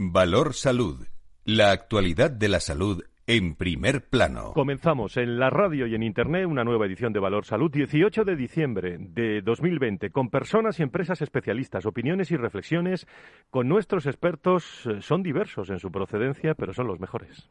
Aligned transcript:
Valor 0.00 0.54
Salud. 0.54 1.08
La 1.44 1.72
actualidad 1.72 2.30
de 2.30 2.48
la 2.48 2.60
salud 2.60 3.02
en 3.26 3.56
primer 3.56 4.08
plano. 4.08 4.52
Comenzamos 4.52 5.16
en 5.16 5.40
la 5.40 5.50
radio 5.50 5.88
y 5.88 5.96
en 5.96 6.04
Internet 6.04 6.46
una 6.46 6.62
nueva 6.62 6.86
edición 6.86 7.12
de 7.12 7.18
Valor 7.18 7.44
Salud, 7.44 7.68
18 7.68 8.24
de 8.24 8.36
diciembre 8.36 8.96
de 9.00 9.42
2020, 9.42 10.10
con 10.10 10.30
personas 10.30 10.78
y 10.78 10.84
empresas 10.84 11.20
especialistas, 11.20 11.84
opiniones 11.84 12.30
y 12.30 12.36
reflexiones 12.36 13.08
con 13.50 13.66
nuestros 13.68 14.06
expertos. 14.06 14.86
Eh, 14.86 15.02
son 15.02 15.24
diversos 15.24 15.68
en 15.68 15.80
su 15.80 15.90
procedencia, 15.90 16.54
pero 16.54 16.72
son 16.72 16.86
los 16.86 17.00
mejores. 17.00 17.50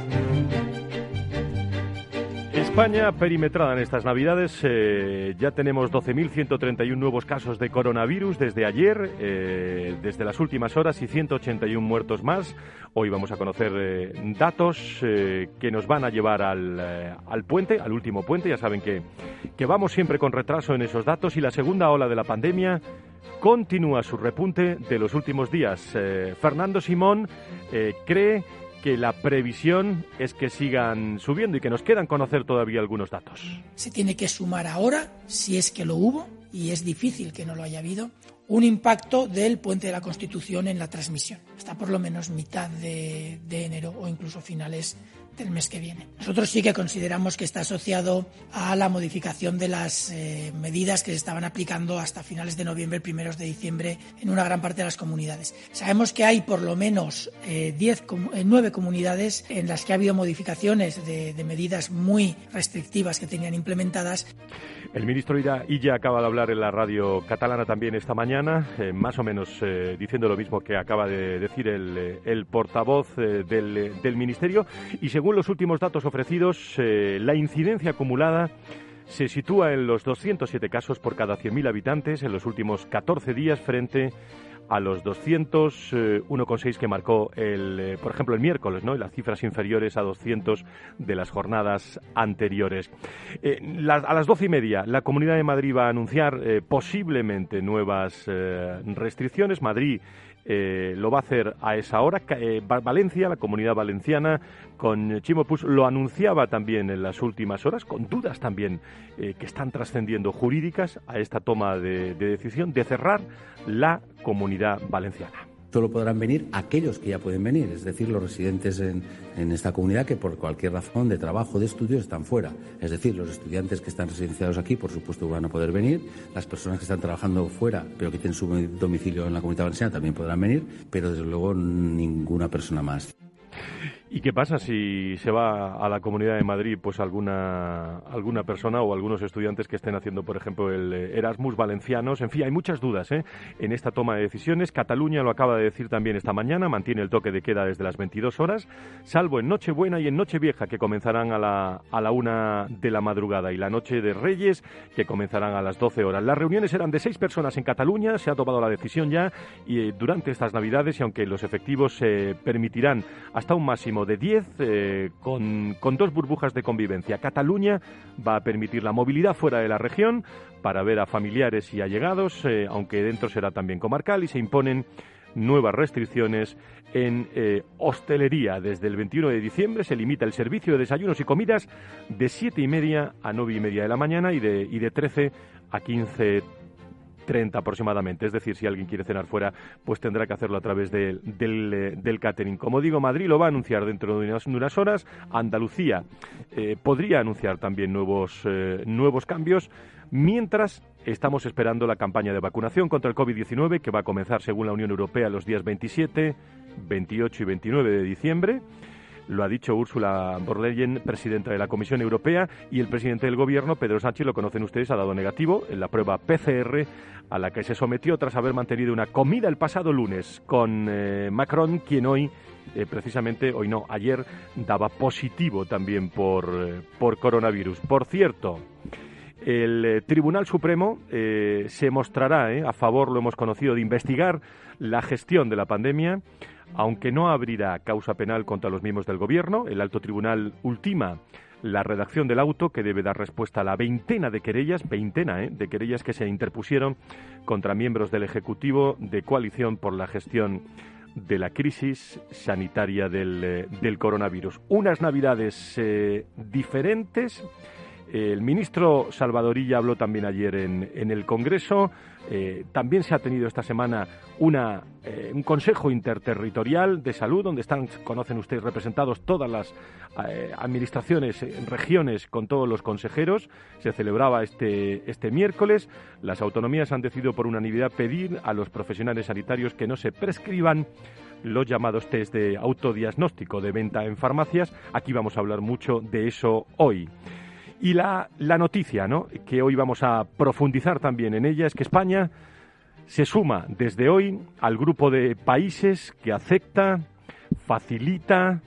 España 2.71 3.11
perimetrada 3.11 3.73
en 3.73 3.79
estas 3.79 4.05
Navidades. 4.05 4.61
Eh, 4.63 5.35
ya 5.37 5.51
tenemos 5.51 5.91
12.131 5.91 6.95
nuevos 6.95 7.25
casos 7.25 7.59
de 7.59 7.69
coronavirus 7.69 8.39
desde 8.39 8.65
ayer, 8.65 9.11
eh, 9.19 9.97
desde 10.01 10.23
las 10.23 10.39
últimas 10.39 10.77
horas, 10.77 11.01
y 11.01 11.07
181 11.07 11.85
muertos 11.85 12.23
más. 12.23 12.55
Hoy 12.93 13.09
vamos 13.09 13.29
a 13.33 13.35
conocer 13.35 13.73
eh, 13.75 14.13
datos 14.39 14.99
que 15.01 15.69
nos 15.69 15.85
van 15.85 16.05
a 16.05 16.09
llevar 16.09 16.41
al, 16.41 16.79
al, 16.79 17.43
puente, 17.43 17.77
al 17.77 17.91
último 17.91 18.23
puente. 18.23 18.47
Ya 18.47 18.57
saben 18.57 18.79
que, 18.79 19.01
que 19.57 19.65
vamos 19.65 19.91
siempre 19.91 20.17
con 20.17 20.31
retraso 20.31 20.73
en 20.73 20.81
esos 20.81 21.03
datos. 21.03 21.35
Y 21.35 21.41
la 21.41 21.51
segunda 21.51 21.89
ola 21.89 22.07
de 22.07 22.15
la 22.15 22.23
pandemia 22.23 22.79
continúa 23.41 24.01
su 24.01 24.15
repunte 24.15 24.77
de 24.77 24.97
los 24.97 25.13
últimos 25.13 25.51
días. 25.51 25.97
Fernando 26.39 26.79
Simón 26.79 27.27
cree 28.05 28.45
que 28.81 28.97
la 28.97 29.13
previsión 29.13 30.05
es 30.19 30.33
que 30.33 30.49
sigan 30.49 31.19
subiendo 31.19 31.57
y 31.57 31.61
que 31.61 31.69
nos 31.69 31.83
quedan 31.83 32.07
conocer 32.07 32.43
todavía 32.43 32.79
algunos 32.79 33.09
datos. 33.09 33.41
Se 33.75 33.91
tiene 33.91 34.15
que 34.15 34.27
sumar 34.27 34.67
ahora, 34.67 35.11
si 35.27 35.57
es 35.57 35.71
que 35.71 35.85
lo 35.85 35.95
hubo, 35.95 36.27
y 36.51 36.71
es 36.71 36.83
difícil 36.83 37.31
que 37.31 37.45
no 37.45 37.55
lo 37.55 37.63
haya 37.63 37.79
habido, 37.79 38.11
un 38.47 38.63
impacto 38.63 39.27
del 39.27 39.59
puente 39.59 39.87
de 39.87 39.93
la 39.93 40.01
Constitución 40.01 40.67
en 40.67 40.77
la 40.77 40.89
transmisión, 40.89 41.39
hasta 41.55 41.77
por 41.77 41.89
lo 41.89 41.99
menos 41.99 42.29
mitad 42.29 42.69
de, 42.69 43.39
de 43.47 43.65
enero 43.65 43.93
o 43.97 44.07
incluso 44.09 44.41
finales 44.41 44.97
del 45.41 45.51
mes 45.51 45.69
que 45.69 45.79
viene. 45.79 46.07
Nosotros 46.19 46.49
sí 46.49 46.61
que 46.61 46.73
consideramos 46.73 47.35
que 47.35 47.45
está 47.45 47.61
asociado 47.61 48.27
a 48.51 48.75
la 48.75 48.89
modificación 48.89 49.57
de 49.57 49.67
las 49.67 50.11
eh, 50.11 50.53
medidas 50.59 51.03
que 51.03 51.11
se 51.11 51.17
estaban 51.17 51.43
aplicando 51.43 51.99
hasta 51.99 52.23
finales 52.23 52.57
de 52.57 52.63
noviembre, 52.63 53.01
primeros 53.01 53.37
de 53.37 53.45
diciembre 53.45 53.97
en 54.21 54.29
una 54.29 54.43
gran 54.43 54.61
parte 54.61 54.81
de 54.81 54.85
las 54.85 54.97
comunidades. 54.97 55.55
Sabemos 55.71 56.13
que 56.13 56.25
hay 56.25 56.41
por 56.41 56.61
lo 56.61 56.75
menos 56.75 57.31
eh, 57.45 57.73
diez, 57.77 58.03
eh, 58.33 58.43
nueve 58.45 58.71
comunidades 58.71 59.45
en 59.49 59.67
las 59.67 59.83
que 59.83 59.93
ha 59.93 59.95
habido 59.95 60.13
modificaciones 60.13 61.05
de, 61.05 61.33
de 61.33 61.43
medidas 61.43 61.89
muy 61.89 62.35
restrictivas 62.53 63.19
que 63.19 63.27
tenían 63.27 63.53
implementadas. 63.53 64.27
El 64.93 65.05
ministro 65.05 65.37
Illa 65.39 65.95
acaba 65.95 66.19
de 66.19 66.25
hablar 66.25 66.51
en 66.51 66.59
la 66.59 66.69
radio 66.69 67.21
catalana 67.25 67.63
también 67.63 67.95
esta 67.95 68.13
mañana, 68.13 68.67
eh, 68.77 68.91
más 68.91 69.17
o 69.19 69.23
menos 69.23 69.49
eh, 69.61 69.95
diciendo 69.97 70.27
lo 70.27 70.35
mismo 70.35 70.59
que 70.59 70.75
acaba 70.75 71.07
de 71.07 71.39
decir 71.39 71.69
el, 71.69 71.97
eh, 71.97 72.19
el 72.25 72.45
portavoz 72.45 73.15
del, 73.15 74.01
del, 74.01 74.17
ministerio. 74.17 74.65
Y 75.01 75.07
según 75.07 75.30
los 75.35 75.49
últimos 75.49 75.79
datos 75.79 76.05
ofrecidos, 76.05 76.75
la 76.77 77.35
incidencia 77.35 77.91
acumulada 77.91 78.49
se 79.05 79.27
sitúa 79.27 79.73
en 79.73 79.87
los 79.87 80.03
207 80.03 80.69
casos 80.69 80.99
por 80.99 81.15
cada 81.15 81.37
100.000 81.37 81.67
habitantes 81.67 82.23
en 82.23 82.31
los 82.31 82.45
últimos 82.45 82.85
14 82.85 83.33
días 83.33 83.59
frente 83.59 84.11
a 84.69 84.79
los 84.79 85.03
200, 85.03 85.91
1,6 85.91 86.65
eh, 86.65 86.79
que 86.79 86.87
marcó, 86.87 87.29
el, 87.35 87.77
eh, 87.77 87.97
por 88.01 88.13
ejemplo, 88.13 88.35
el 88.35 88.39
miércoles, 88.39 88.85
¿no? 88.85 88.95
las 88.95 89.11
cifras 89.11 89.43
inferiores 89.43 89.97
a 89.97 90.01
200 90.01 90.63
de 90.97 91.15
las 91.15 91.29
jornadas 91.29 91.99
anteriores. 92.15 92.89
Eh, 93.43 93.59
a 93.89 94.13
las 94.13 94.27
doce 94.27 94.45
y 94.45 94.49
media, 94.49 94.85
la 94.85 95.01
Comunidad 95.01 95.35
de 95.35 95.43
Madrid 95.43 95.75
va 95.75 95.87
a 95.87 95.89
anunciar 95.89 96.39
posiblemente 96.69 97.61
nuevas 97.61 98.27
restricciones. 98.27 99.61
Madrid 99.61 99.99
eh, 100.45 100.93
lo 100.97 101.11
va 101.11 101.19
a 101.19 101.21
hacer 101.21 101.55
a 101.61 101.75
esa 101.75 102.01
hora. 102.01 102.21
Eh, 102.29 102.61
Valencia, 102.65 103.29
la 103.29 103.35
comunidad 103.35 103.75
valenciana, 103.75 104.41
con 104.77 105.21
Chimo 105.21 105.43
Puig, 105.45 105.63
lo 105.63 105.85
anunciaba 105.85 106.47
también 106.47 106.89
en 106.89 107.03
las 107.03 107.21
últimas 107.21 107.65
horas, 107.65 107.85
con 107.85 108.07
dudas 108.07 108.39
también 108.39 108.79
eh, 109.17 109.35
que 109.37 109.45
están 109.45 109.71
trascendiendo 109.71 110.31
jurídicas 110.31 110.99
a 111.07 111.19
esta 111.19 111.39
toma 111.39 111.77
de 111.77 112.15
decisión 112.15 112.73
de 112.73 112.83
cerrar 112.83 113.21
la 113.67 114.01
comunidad 114.23 114.81
valenciana. 114.89 115.50
Solo 115.71 115.89
podrán 115.89 116.19
venir 116.19 116.47
aquellos 116.51 116.99
que 116.99 117.11
ya 117.11 117.19
pueden 117.19 117.43
venir, 117.43 117.69
es 117.73 117.85
decir, 117.85 118.09
los 118.09 118.21
residentes 118.21 118.79
en, 118.81 119.03
en, 119.37 119.53
esta 119.53 119.71
comunidad 119.71 120.05
que 120.05 120.17
por 120.17 120.35
cualquier 120.35 120.73
razón 120.73 121.07
de 121.07 121.17
trabajo, 121.17 121.59
de 121.59 121.65
estudio, 121.65 121.97
están 121.97 122.25
fuera. 122.25 122.51
Es 122.81 122.91
decir, 122.91 123.15
los 123.15 123.29
estudiantes 123.29 123.79
que 123.79 123.89
están 123.89 124.09
residenciados 124.09 124.57
aquí, 124.57 124.75
por 124.75 124.91
supuesto, 124.91 125.29
van 125.29 125.45
a 125.45 125.49
poder 125.49 125.71
venir. 125.71 126.01
Las 126.35 126.45
personas 126.45 126.79
que 126.79 126.83
están 126.83 126.99
trabajando 126.99 127.47
fuera, 127.47 127.85
pero 127.97 128.11
que 128.11 128.17
tienen 128.17 128.33
su 128.33 128.47
domicilio 128.79 129.25
en 129.27 129.33
la 129.33 129.39
comunidad 129.39 129.65
valenciana, 129.65 129.93
también 129.93 130.13
podrán 130.13 130.41
venir, 130.41 130.63
pero 130.89 131.09
desde 131.09 131.23
luego 131.23 131.53
ninguna 131.53 132.49
persona 132.49 132.81
más. 132.81 133.15
¿Y 134.13 134.19
qué 134.19 134.33
pasa 134.33 134.57
si 134.57 135.15
se 135.19 135.31
va 135.31 135.75
a 135.75 135.87
la 135.87 136.01
Comunidad 136.01 136.35
de 136.35 136.43
Madrid 136.43 136.77
pues 136.81 136.99
alguna, 136.99 137.99
alguna 137.99 138.43
persona 138.43 138.81
o 138.81 138.93
algunos 138.93 139.21
estudiantes 139.21 139.69
que 139.69 139.77
estén 139.77 139.95
haciendo, 139.95 140.23
por 140.23 140.35
ejemplo, 140.35 140.69
el 140.69 140.91
eh, 140.91 141.17
Erasmus 141.17 141.55
valencianos? 141.55 142.19
En 142.19 142.29
fin, 142.29 142.43
hay 142.43 142.51
muchas 142.51 142.81
dudas 142.81 143.09
¿eh? 143.13 143.23
en 143.57 143.71
esta 143.71 143.91
toma 143.91 144.17
de 144.17 144.23
decisiones. 144.23 144.73
Cataluña 144.73 145.23
lo 145.23 145.29
acaba 145.29 145.55
de 145.55 145.63
decir 145.63 145.87
también 145.87 146.17
esta 146.17 146.33
mañana, 146.33 146.67
mantiene 146.67 147.01
el 147.03 147.09
toque 147.09 147.31
de 147.31 147.41
queda 147.41 147.63
desde 147.63 147.85
las 147.85 147.95
22 147.95 148.37
horas, 148.41 148.67
salvo 149.03 149.39
en 149.39 149.47
Nochebuena 149.47 150.01
y 150.01 150.09
en 150.09 150.17
Nochevieja, 150.17 150.67
que 150.67 150.77
comenzarán 150.77 151.31
a 151.31 151.39
la, 151.39 151.81
a 151.89 152.01
la 152.01 152.11
una 152.11 152.67
de 152.67 152.91
la 152.91 152.99
madrugada, 152.99 153.53
y 153.53 153.57
la 153.57 153.69
Noche 153.69 154.01
de 154.01 154.11
Reyes, 154.11 154.61
que 154.93 155.05
comenzarán 155.05 155.53
a 155.53 155.61
las 155.61 155.79
12 155.79 156.03
horas. 156.03 156.21
Las 156.21 156.37
reuniones 156.37 156.73
eran 156.73 156.91
de 156.91 156.99
seis 156.99 157.17
personas 157.17 157.55
en 157.55 157.63
Cataluña, 157.63 158.17
se 158.17 158.29
ha 158.29 158.35
tomado 158.35 158.59
la 158.59 158.67
decisión 158.67 159.09
ya, 159.09 159.31
y 159.65 159.79
eh, 159.79 159.93
durante 159.97 160.31
estas 160.31 160.53
Navidades, 160.53 160.99
y 160.99 161.03
aunque 161.03 161.25
los 161.25 161.43
efectivos 161.43 161.93
se 161.93 162.35
permitirán 162.43 163.05
hasta 163.33 163.55
un 163.55 163.63
máximo 163.63 164.00
de 164.05 164.17
10 164.17 164.45
eh, 164.59 165.09
con, 165.19 165.75
con 165.79 165.97
dos 165.97 166.13
burbujas 166.13 166.53
de 166.53 166.63
convivencia. 166.63 167.19
Cataluña 167.19 167.81
va 168.25 168.37
a 168.37 168.43
permitir 168.43 168.83
la 168.83 168.91
movilidad 168.91 169.33
fuera 169.33 169.59
de 169.59 169.67
la 169.67 169.77
región 169.77 170.23
para 170.61 170.83
ver 170.83 170.99
a 170.99 171.05
familiares 171.05 171.73
y 171.73 171.81
allegados, 171.81 172.45
eh, 172.45 172.67
aunque 172.69 173.03
dentro 173.03 173.29
será 173.29 173.51
también 173.51 173.79
comarcal 173.79 174.23
y 174.23 174.27
se 174.27 174.39
imponen 174.39 174.85
nuevas 175.35 175.73
restricciones 175.73 176.57
en 176.93 177.27
eh, 177.35 177.63
hostelería. 177.77 178.59
Desde 178.59 178.87
el 178.87 178.95
21 178.95 179.29
de 179.29 179.39
diciembre 179.39 179.83
se 179.83 179.95
limita 179.95 180.25
el 180.25 180.33
servicio 180.33 180.73
de 180.73 180.79
desayunos 180.79 181.19
y 181.19 181.23
comidas 181.23 181.67
de 182.09 182.29
7 182.29 182.61
y 182.61 182.67
media 182.67 183.13
a 183.23 183.33
9 183.33 183.53
y 183.53 183.59
media 183.59 183.83
de 183.83 183.87
la 183.87 183.97
mañana 183.97 184.33
y 184.33 184.39
de, 184.39 184.67
y 184.69 184.79
de 184.79 184.91
13 184.91 185.31
a 185.71 185.79
15 185.79 186.43
30 187.25 187.59
aproximadamente. 187.59 188.25
Es 188.25 188.33
decir, 188.33 188.55
si 188.55 188.67
alguien 188.67 188.87
quiere 188.87 189.03
cenar 189.03 189.25
fuera, 189.25 189.53
pues 189.83 189.99
tendrá 189.99 190.27
que 190.27 190.33
hacerlo 190.33 190.57
a 190.57 190.61
través 190.61 190.91
de, 190.91 191.19
del, 191.23 192.01
del, 192.01 192.19
catering. 192.19 192.57
Como 192.57 192.81
digo, 192.81 192.99
Madrid 192.99 193.27
lo 193.27 193.39
va 193.39 193.45
a 193.45 193.49
anunciar 193.49 193.85
dentro 193.85 194.19
de 194.19 194.29
unas, 194.29 194.45
de 194.45 194.55
unas 194.55 194.77
horas. 194.77 195.05
Andalucía 195.31 196.03
eh, 196.51 196.75
podría 196.81 197.19
anunciar 197.19 197.57
también 197.57 197.93
nuevos, 197.93 198.41
eh, 198.45 198.83
nuevos 198.85 199.25
cambios. 199.25 199.69
Mientras 200.11 200.83
estamos 201.05 201.45
esperando 201.45 201.87
la 201.87 201.95
campaña 201.95 202.33
de 202.33 202.39
vacunación 202.39 202.89
contra 202.89 203.09
el 203.09 203.15
COVID-19 203.15 203.81
que 203.81 203.91
va 203.91 204.01
a 204.01 204.03
comenzar 204.03 204.41
según 204.41 204.67
la 204.67 204.73
Unión 204.73 204.89
Europea 204.89 205.29
los 205.29 205.45
días 205.45 205.63
27, 205.63 206.35
28 206.87 207.43
y 207.43 207.45
29 207.45 207.89
de 207.89 208.03
diciembre. 208.03 208.61
Lo 209.31 209.45
ha 209.45 209.47
dicho 209.47 209.73
Ursula 209.73 210.37
von 210.45 210.61
Leyen, 210.61 211.01
presidenta 211.05 211.51
de 211.51 211.57
la 211.57 211.69
Comisión 211.69 212.01
Europea, 212.01 212.49
y 212.69 212.81
el 212.81 212.89
presidente 212.89 213.27
del 213.27 213.37
Gobierno, 213.37 213.77
Pedro 213.77 213.97
Sánchez, 213.97 214.25
lo 214.25 214.33
conocen 214.33 214.61
ustedes, 214.61 214.91
ha 214.91 214.97
dado 214.97 215.13
negativo 215.13 215.63
en 215.69 215.79
la 215.79 215.87
prueba 215.87 216.17
PCR 216.17 216.85
a 217.29 217.39
la 217.39 217.51
que 217.51 217.63
se 217.63 217.73
sometió 217.73 218.17
tras 218.17 218.35
haber 218.35 218.53
mantenido 218.53 218.91
una 218.91 219.05
comida 219.05 219.47
el 219.47 219.55
pasado 219.55 219.93
lunes 219.93 220.43
con 220.45 220.85
eh, 220.89 221.29
Macron, 221.31 221.79
quien 221.79 222.07
hoy 222.07 222.29
eh, 222.75 222.85
precisamente 222.85 223.53
hoy 223.53 223.69
no, 223.69 223.85
ayer 223.87 224.25
daba 224.57 224.89
positivo 224.89 225.65
también 225.65 226.09
por, 226.09 226.49
eh, 226.53 226.81
por 226.99 227.17
coronavirus. 227.17 227.79
Por 227.79 228.03
cierto, 228.03 228.59
el 229.45 230.03
Tribunal 230.05 230.45
Supremo 230.45 230.99
se 231.09 231.89
mostrará 231.89 232.69
a 232.69 232.73
favor, 232.73 233.09
lo 233.09 233.19
hemos 233.19 233.35
conocido, 233.35 233.73
de 233.75 233.81
investigar 233.81 234.41
la 234.81 235.03
gestión 235.03 235.49
de 235.49 235.55
la 235.55 235.65
pandemia 235.65 236.21
aunque 236.73 237.11
no 237.11 237.29
abrirá 237.29 237.79
causa 237.79 238.13
penal 238.13 238.45
contra 238.45 238.69
los 238.69 238.81
miembros 238.81 239.05
del 239.05 239.17
Gobierno, 239.17 239.67
el 239.67 239.81
alto 239.81 239.99
tribunal 239.99 240.53
ultima 240.63 241.19
la 241.61 241.83
redacción 241.83 242.27
del 242.27 242.39
auto 242.39 242.69
que 242.69 242.81
debe 242.81 243.03
dar 243.03 243.17
respuesta 243.17 243.61
a 243.61 243.63
la 243.63 243.75
veintena 243.75 244.31
de 244.31 244.41
querellas, 244.41 244.87
veintena 244.89 245.43
¿eh? 245.43 245.49
de 245.51 245.67
querellas 245.67 246.03
que 246.03 246.13
se 246.13 246.27
interpusieron 246.27 246.97
contra 247.45 247.75
miembros 247.75 248.09
del 248.09 248.23
Ejecutivo 248.23 248.95
de 248.99 249.21
coalición 249.21 249.77
por 249.77 249.93
la 249.93 250.07
gestión 250.07 250.63
de 251.13 251.37
la 251.37 251.51
crisis 251.51 252.19
sanitaria 252.31 253.09
del, 253.09 253.43
eh, 253.43 253.97
coronavirus. 253.99 254.59
Unas 254.69 255.01
navidades 255.01 255.77
eh, 255.77 256.25
diferentes 256.35 257.43
El 258.11 258.41
ministro 258.41 259.07
Salvadorilla 259.09 259.77
habló 259.77 259.95
también 259.95 260.25
ayer 260.25 260.55
en, 260.55 261.11
el 261.11 261.25
Congreso. 261.25 261.91
Eh, 262.29 262.65
también 262.73 263.03
se 263.03 263.15
ha 263.15 263.19
tenido 263.19 263.47
esta 263.47 263.63
semana 263.63 264.05
una, 264.39 264.83
eh, 265.03 265.31
un 265.33 265.43
Consejo 265.43 265.89
Interterritorial 265.89 267.01
de 267.01 267.13
Salud, 267.13 267.41
donde 267.41 267.61
están, 267.61 267.87
conocen 268.03 268.37
ustedes, 268.37 268.63
representados 268.63 269.21
todas 269.21 269.49
las 269.49 269.73
eh, 270.27 270.51
administraciones, 270.57 271.39
regiones, 271.69 272.27
con 272.27 272.47
todos 272.47 272.67
los 272.67 272.81
consejeros. 272.81 273.49
Se 273.79 273.93
celebraba 273.93 274.43
este, 274.43 275.09
este 275.09 275.31
miércoles. 275.31 275.87
Las 276.21 276.41
autonomías 276.41 276.91
han 276.91 277.01
decidido 277.01 277.31
por 277.31 277.47
unanimidad 277.47 277.93
pedir 277.95 278.39
a 278.43 278.53
los 278.53 278.69
profesionales 278.69 279.27
sanitarios 279.27 279.73
que 279.73 279.87
no 279.87 279.95
se 279.95 280.11
prescriban 280.11 280.85
los 281.43 281.65
llamados 281.65 282.09
test 282.09 282.33
de 282.33 282.57
autodiagnóstico 282.57 283.61
de 283.61 283.71
venta 283.71 284.03
en 284.03 284.17
farmacias. 284.17 284.73
Aquí 284.91 285.13
vamos 285.13 285.37
a 285.37 285.39
hablar 285.39 285.61
mucho 285.61 286.01
de 286.01 286.27
eso 286.27 286.67
hoy. 286.75 287.07
Y 287.81 287.93
la, 287.93 288.29
la 288.37 288.57
noticia, 288.57 289.07
¿no? 289.07 289.27
que 289.45 289.61
hoy 289.61 289.75
vamos 289.75 290.03
a 290.03 290.23
profundizar 290.23 290.99
también 290.99 291.33
en 291.33 291.45
ella, 291.45 291.65
es 291.65 291.73
que 291.73 291.83
España 291.83 292.29
se 293.07 293.25
suma 293.25 293.65
desde 293.67 294.07
hoy 294.07 294.39
al 294.59 294.77
grupo 294.77 295.09
de 295.09 295.35
países 295.35 296.13
que 296.23 296.31
acepta, 296.31 296.99
facilita, 297.65 298.61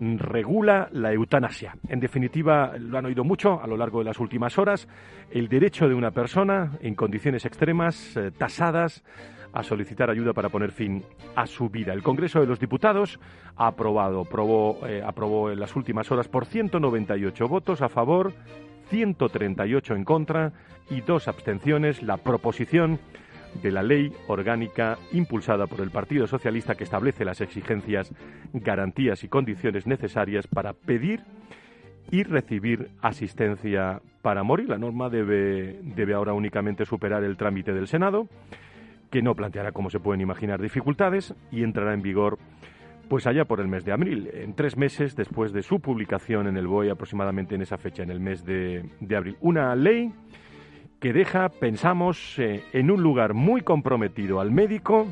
regula 0.00 0.88
la 0.92 1.12
eutanasia. 1.12 1.74
En 1.88 2.00
definitiva, 2.00 2.76
lo 2.78 2.98
han 2.98 3.06
oído 3.06 3.24
mucho 3.24 3.62
a 3.62 3.66
lo 3.66 3.76
largo 3.76 4.00
de 4.00 4.06
las 4.06 4.18
últimas 4.18 4.58
horas, 4.58 4.88
el 5.30 5.48
derecho 5.48 5.88
de 5.88 5.94
una 5.94 6.10
persona 6.10 6.72
en 6.80 6.94
condiciones 6.94 7.44
extremas, 7.44 8.16
eh, 8.16 8.30
tasadas, 8.30 9.04
a 9.52 9.62
solicitar 9.62 10.10
ayuda 10.10 10.32
para 10.32 10.48
poner 10.48 10.72
fin 10.72 11.04
a 11.34 11.46
su 11.46 11.68
vida. 11.68 11.92
El 11.92 12.02
Congreso 12.02 12.40
de 12.40 12.46
los 12.46 12.60
Diputados 12.60 13.18
ha 13.56 13.68
aprobado, 13.68 14.22
aprobó, 14.22 14.86
eh, 14.86 15.02
aprobó 15.04 15.50
en 15.50 15.60
las 15.60 15.74
últimas 15.76 16.10
horas 16.10 16.28
por 16.28 16.46
198 16.46 17.48
votos 17.48 17.82
a 17.82 17.88
favor, 17.88 18.32
138 18.90 19.94
en 19.94 20.04
contra 20.04 20.52
y 20.90 21.00
dos 21.02 21.28
abstenciones 21.28 22.02
la 22.02 22.18
proposición 22.18 22.98
de 23.62 23.72
la 23.72 23.82
ley 23.82 24.12
orgánica 24.26 24.98
impulsada 25.12 25.66
por 25.66 25.80
el 25.80 25.90
Partido 25.90 26.26
Socialista 26.26 26.74
que 26.74 26.84
establece 26.84 27.24
las 27.24 27.40
exigencias, 27.40 28.12
garantías 28.52 29.24
y 29.24 29.28
condiciones 29.28 29.86
necesarias 29.86 30.46
para 30.46 30.74
pedir 30.74 31.22
y 32.10 32.22
recibir 32.22 32.90
asistencia 33.02 34.00
para 34.22 34.42
morir. 34.42 34.68
La 34.68 34.78
norma 34.78 35.08
debe, 35.08 35.80
debe 35.82 36.14
ahora 36.14 36.32
únicamente 36.32 36.84
superar 36.84 37.24
el 37.24 37.36
trámite 37.36 37.72
del 37.72 37.88
Senado 37.88 38.28
que 39.10 39.22
no 39.22 39.34
planteará, 39.34 39.72
como 39.72 39.90
se 39.90 40.00
pueden 40.00 40.20
imaginar, 40.20 40.60
dificultades 40.60 41.34
y 41.50 41.62
entrará 41.62 41.94
en 41.94 42.02
vigor 42.02 42.38
pues 43.08 43.26
allá 43.26 43.46
por 43.46 43.60
el 43.60 43.68
mes 43.68 43.84
de 43.84 43.92
abril, 43.92 44.28
en 44.34 44.54
tres 44.54 44.76
meses 44.76 45.16
después 45.16 45.52
de 45.52 45.62
su 45.62 45.80
publicación 45.80 46.46
en 46.46 46.58
el 46.58 46.66
BOE, 46.66 46.90
aproximadamente 46.90 47.54
en 47.54 47.62
esa 47.62 47.78
fecha, 47.78 48.02
en 48.02 48.10
el 48.10 48.20
mes 48.20 48.44
de, 48.44 48.84
abril. 49.16 49.36
Una 49.40 49.74
ley 49.74 50.12
que 51.00 51.12
deja, 51.14 51.48
pensamos, 51.48 52.38
eh, 52.38 52.64
en 52.72 52.90
un 52.90 53.02
lugar 53.02 53.32
muy 53.32 53.62
comprometido 53.62 54.40
al 54.40 54.50
médico 54.50 55.06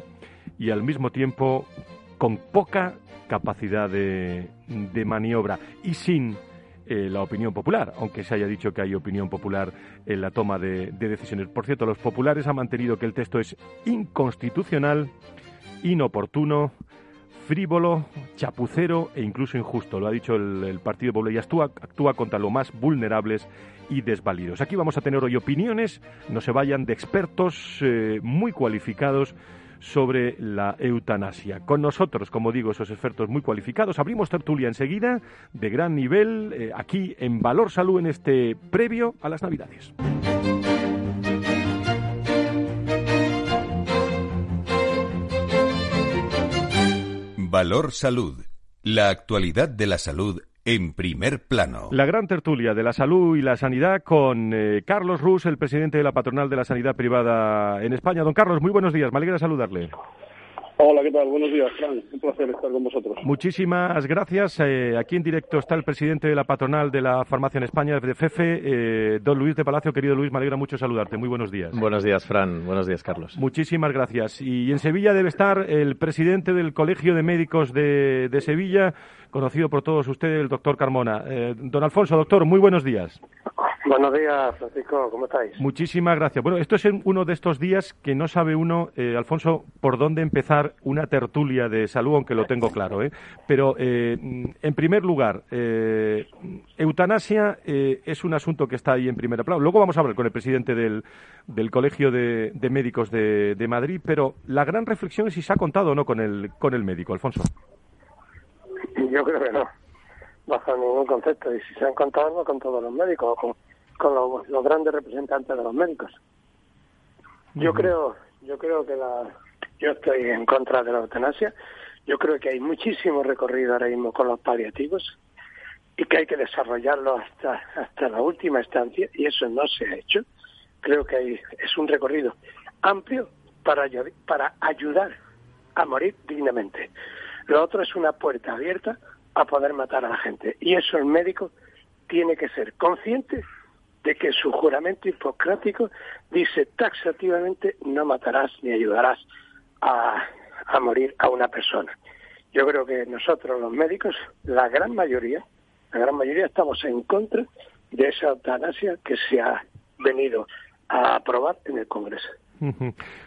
y 0.59 0.71
al 0.71 0.83
mismo 0.83 1.11
tiempo 1.11 1.67
con 2.19 2.37
poca 2.53 2.97
capacidad 3.29 3.89
de, 3.89 4.51
de 4.69 5.05
maniobra 5.05 5.59
y 5.83 5.95
sin 5.95 6.37
eh, 6.89 7.09
la 7.11 7.23
opinión 7.23 7.53
popular, 7.53 7.93
aunque 7.99 8.23
se 8.23 8.35
haya 8.35 8.47
dicho 8.47 8.73
que 8.73 8.81
hay 8.81 8.95
opinión 8.95 9.29
popular 9.29 9.73
en 10.07 10.21
la 10.21 10.31
toma 10.31 10.59
de, 10.59 10.93
decisiones. 10.93 11.49
Por 11.49 11.67
cierto, 11.67 11.85
los 11.85 11.99
populares 11.99 12.47
han 12.47 12.57
mantenido 12.57 12.97
que 12.97 13.07
el 13.07 13.13
texto 13.13 13.41
es 13.41 13.57
inconstitucional, 13.85 15.11
inoportuno, 15.83 16.71
frívolo, 17.47 18.07
chapucero 18.37 19.11
e 19.15 19.23
incluso 19.23 19.59
injusto. 19.59 19.99
Lo 19.99 20.07
ha 20.07 20.13
dicho 20.13 20.37
el, 20.37 20.79
Partido 20.79 21.13
Popular 21.13 21.35
y 21.35 21.39
actúa, 21.39 21.65
actúa 21.65 22.15
contra 22.15 22.39
los 22.39 22.53
más 22.53 22.73
vulnerables 22.73 23.49
y 23.91 24.03
desvalidos. 24.03 24.61
Aquí 24.61 24.77
vamos 24.77 24.97
a 24.97 25.01
tener 25.01 25.23
hoy 25.25 25.35
opiniones, 25.37 26.01
no 26.29 26.41
se 26.41 26.53
vayan, 26.53 26.85
de 26.85 26.93
expertos 26.93 27.79
eh, 27.83 28.21
muy 28.23 28.53
cualificados 28.53 29.35
sobre 29.81 30.37
la 30.39 30.77
eutanasia. 30.79 31.61
Con 31.61 31.83
nosotros, 31.83 32.31
como 32.31 32.53
digo, 32.53 32.71
esos 32.71 32.91
expertos 32.91 33.29
muy 33.29 33.43
cualificados. 33.43 33.99
Abrimos 33.99 34.31
tertulia 34.31 34.69
enseguida, 34.69 35.21
de 35.53 35.71
gran 35.71 35.95
nivel, 35.95 36.53
eh, 36.53 36.73
aquí 36.75 37.15
en 37.19 37.41
Valor 37.41 37.71
Salud, 37.71 37.99
en 37.99 38.07
este 38.07 38.57
previo 38.71 39.15
a 39.21 39.29
las 39.29 39.43
Navidades. 39.43 39.93
Valor 47.37 47.93
Salud. 47.93 48.45
La 48.83 49.09
actualidad 49.09 49.69
de 49.69 49.87
la 49.87 49.99
salud 49.99 50.43
en 50.67 50.93
primer 50.93 51.47
plano. 51.47 51.89
La 51.93 52.05
gran 52.07 52.27
tertulia 52.27 52.75
de 52.75 52.83
la 52.83 52.93
salud 52.93 53.37
y 53.37 53.43
la 53.43 53.57
sanidad 53.57 54.03
con 54.03 54.53
eh, 54.53 54.83
Carlos 54.85 55.21
Rus, 55.21 55.47
el 55.47 55.59
presidente 55.59 55.97
de 55.97 56.05
la 56.05 56.11
patronal 56.11 56.51
de 56.51 56.57
la 56.57 56.65
sanidad 56.65 56.97
privada 56.97 57.83
en 57.85 57.93
España. 57.93 58.25
Don 58.25 58.35
Carlos, 58.35 58.61
muy 58.61 58.73
buenos 58.73 58.93
días, 58.93 59.13
me 59.13 59.19
alegra 59.19 59.39
saludarle. 59.39 59.91
Hola, 60.79 61.03
¿qué 61.03 61.11
tal? 61.11 61.27
Buenos 61.29 61.51
días, 61.51 61.73
Fran. 61.79 62.03
Un 62.13 62.21
placer 62.21 62.51
estar 62.51 62.71
con 62.71 62.85
vosotros. 62.85 63.17
Muchísimas 63.25 64.07
gracias. 64.07 64.61
Eh, 64.61 64.95
aquí 64.99 65.17
en 65.17 65.23
directo 65.23 65.59
está 65.59 65.75
el 65.75 65.85
presidente 65.85 66.29
de 66.29 66.35
la 66.35 66.45
patronal 66.45 66.91
de 66.91 67.01
la 67.01 67.25
farmacia 67.25 67.57
en 67.57 67.65
España, 67.65 67.99
de 67.99 68.15
FEFE, 68.15 68.61
eh, 68.63 69.19
don 69.23 69.39
Luis 69.39 69.57
de 69.57 69.65
Palacio. 69.65 69.91
Querido 69.95 70.15
Luis, 70.15 70.31
me 70.31 70.37
alegra 70.37 70.57
mucho 70.57 70.77
saludarte. 70.77 71.17
Muy 71.17 71.31
buenos 71.31 71.51
días. 71.51 71.73
Buenos 71.79 72.05
días, 72.05 72.27
Fran. 72.27 72.67
Buenos 72.67 72.87
días, 72.87 73.03
Carlos. 73.03 73.39
Muchísimas 73.39 73.91
gracias. 73.93 74.43
Y 74.43 74.71
en 74.71 74.79
Sevilla 74.79 75.15
debe 75.15 75.31
estar 75.31 75.65
el 75.71 75.97
presidente 75.97 76.53
del 76.53 76.75
Colegio 76.75 77.15
de 77.15 77.23
Médicos 77.23 77.73
de, 77.73 78.29
de 78.31 78.41
Sevilla, 78.43 78.93
conocido 79.31 79.71
por 79.71 79.81
todos 79.81 80.07
ustedes, 80.09 80.43
el 80.43 80.49
doctor 80.49 80.77
Carmona. 80.77 81.25
Eh, 81.27 81.55
don 81.57 81.85
Alfonso, 81.85 82.19
doctor, 82.19 82.45
muy 82.45 82.59
buenos 82.59 82.85
días. 82.85 83.19
Buenos 83.87 84.13
días, 84.15 84.57
Francisco, 84.59 85.09
¿cómo 85.13 85.27
estáis? 85.27 85.61
Muchísimas 85.61 86.17
gracias. 86.17 86.43
Bueno, 86.43 86.59
esto 86.59 86.75
es 86.75 86.85
uno 87.05 87.25
de 87.25 87.33
estos 87.33 87.61
días 87.61 87.95
que 88.03 88.17
no 88.17 88.27
sabe 88.27 88.57
uno, 88.57 88.89
eh, 88.97 89.15
Alfonso, 89.17 89.65
por 89.81 89.97
dónde 89.97 90.23
empezar 90.23 90.75
una 90.83 91.07
tertulia 91.07 91.69
de 91.69 91.87
salud, 91.87 92.17
aunque 92.17 92.35
lo 92.35 92.47
tengo 92.47 92.71
claro. 92.71 93.05
¿eh? 93.05 93.13
Pero, 93.47 93.77
eh, 93.79 94.19
en 94.61 94.75
primer 94.75 95.05
lugar, 95.05 95.45
eutanasia 96.77 97.59
es 97.65 98.25
un 98.25 98.35
asunto 98.35 98.67
que 98.67 98.75
está 98.75 98.95
ahí 98.95 99.09
en 99.09 99.15
primera 99.15 99.45
plano. 99.45 99.61
Luego 99.61 99.79
vamos 99.79 99.97
a 99.97 100.01
hablar 100.01 100.17
con 100.17 100.27
el 100.27 100.33
presidente 100.33 100.75
del, 100.75 101.05
del 101.47 101.71
Colegio 101.71 102.11
de, 102.11 102.51
Médicos 102.69 103.13
de, 103.13 103.55
de, 103.55 103.69
Madrid, 103.69 104.01
pero 104.05 104.35
la 104.49 104.65
gran 104.65 104.85
reflexión 104.85 105.29
es 105.29 105.35
si 105.35 105.43
se 105.43 105.53
ha 105.53 105.57
contado 105.57 105.93
o 105.93 105.95
no 105.95 106.05
con 106.05 106.19
el, 106.19 106.51
con 106.59 106.75
el 106.75 106.83
médico, 106.83 107.13
Alfonso. 107.13 107.41
Yo 108.97 109.23
creo 109.23 109.41
que 109.41 109.53
no, 109.53 109.65
bajo 110.47 110.77
ningún 110.77 111.07
concepto. 111.07 111.55
Y 111.55 111.61
si 111.61 111.75
se 111.75 111.85
han 111.85 111.95
contado, 111.95 112.31
no 112.31 112.45
con 112.45 112.59
todos 112.59 112.83
los 112.83 112.93
médicos, 112.93 113.39
con, 113.39 113.55
con 113.99 114.15
los, 114.15 114.65
grandes 114.65 114.93
representantes 114.93 115.57
de 115.57 115.63
los 115.63 115.75
médicos. 115.75 116.13
Yo 117.55 117.73
creo, 117.73 118.17
yo 118.43 118.59
creo 118.59 118.85
que 118.85 118.97
la, 118.97 119.31
yo 119.79 119.93
estoy 119.93 120.31
en 120.31 120.45
contra 120.47 120.83
de 120.83 120.93
la 120.93 120.99
eutanasia. 120.99 121.55
Yo 122.07 122.19
creo 122.19 122.39
que 122.39 122.51
hay 122.51 122.61
muchísimo 122.61 123.23
recorrido 123.23 123.73
ahora 123.73 123.89
mismo 123.89 124.13
con 124.13 124.29
los 124.29 124.39
paliativos 124.41 125.19
y 125.97 126.05
que 126.05 126.19
hay 126.19 126.27
que 126.27 126.37
desarrollarlo 126.37 127.17
hasta 127.17 127.55
hasta 127.75 128.09
la 128.09 128.21
última 128.21 128.61
estancia 128.61 129.09
y 129.15 129.27
eso 129.27 129.49
no 129.49 129.67
se 129.67 129.87
ha 129.87 129.97
hecho. 129.97 130.21
Creo 130.81 131.05
que 131.05 131.17
hay, 131.17 131.41
es 131.59 131.77
un 131.77 131.89
recorrido 131.89 132.35
amplio 132.83 133.29
para 133.65 133.89
para 134.27 134.55
ayudar 134.61 135.17
a 135.75 135.85
morir 135.85 136.15
dignamente. 136.29 136.91
Lo 137.47 137.63
otro 137.63 137.83
es 137.83 137.95
una 137.97 138.13
puerta 138.13 138.53
abierta 138.53 138.99
a 139.35 139.45
poder 139.45 139.73
matar 139.73 140.05
a 140.05 140.11
la 140.11 140.17
gente. 140.19 140.57
Y 140.61 140.75
eso 140.75 140.99
el 140.99 141.05
médico 141.05 141.51
tiene 142.09 142.37
que 142.37 142.49
ser 142.51 142.73
consciente 142.75 143.43
de 144.07 144.15
que 144.15 144.31
su 144.31 144.53
juramento 144.53 145.09
hipocrático 145.09 145.91
dice 146.31 146.67
taxativamente 146.77 147.77
no 147.85 148.05
matarás 148.05 148.53
ni 148.63 148.71
ayudarás 148.71 149.19
a, 149.81 150.23
a 150.67 150.81
morir 150.81 151.15
a 151.19 151.29
una 151.29 151.49
persona. 151.49 151.93
Yo 152.53 152.65
creo 152.67 152.87
que 152.87 153.05
nosotros 153.07 153.61
los 153.61 153.73
médicos, 153.73 154.15
la 154.45 154.69
gran 154.69 154.95
mayoría, 154.95 155.45
la 155.93 155.99
gran 155.99 156.15
mayoría 156.15 156.47
estamos 156.47 156.83
en 156.85 157.03
contra 157.03 157.45
de 157.91 158.09
esa 158.09 158.29
eutanasia 158.29 158.97
que 159.05 159.17
se 159.29 159.41
ha 159.41 159.65
venido 159.99 160.47
a 160.89 161.17
aprobar 161.17 161.59
en 161.65 161.79
el 161.79 161.89
Congreso. 161.89 162.29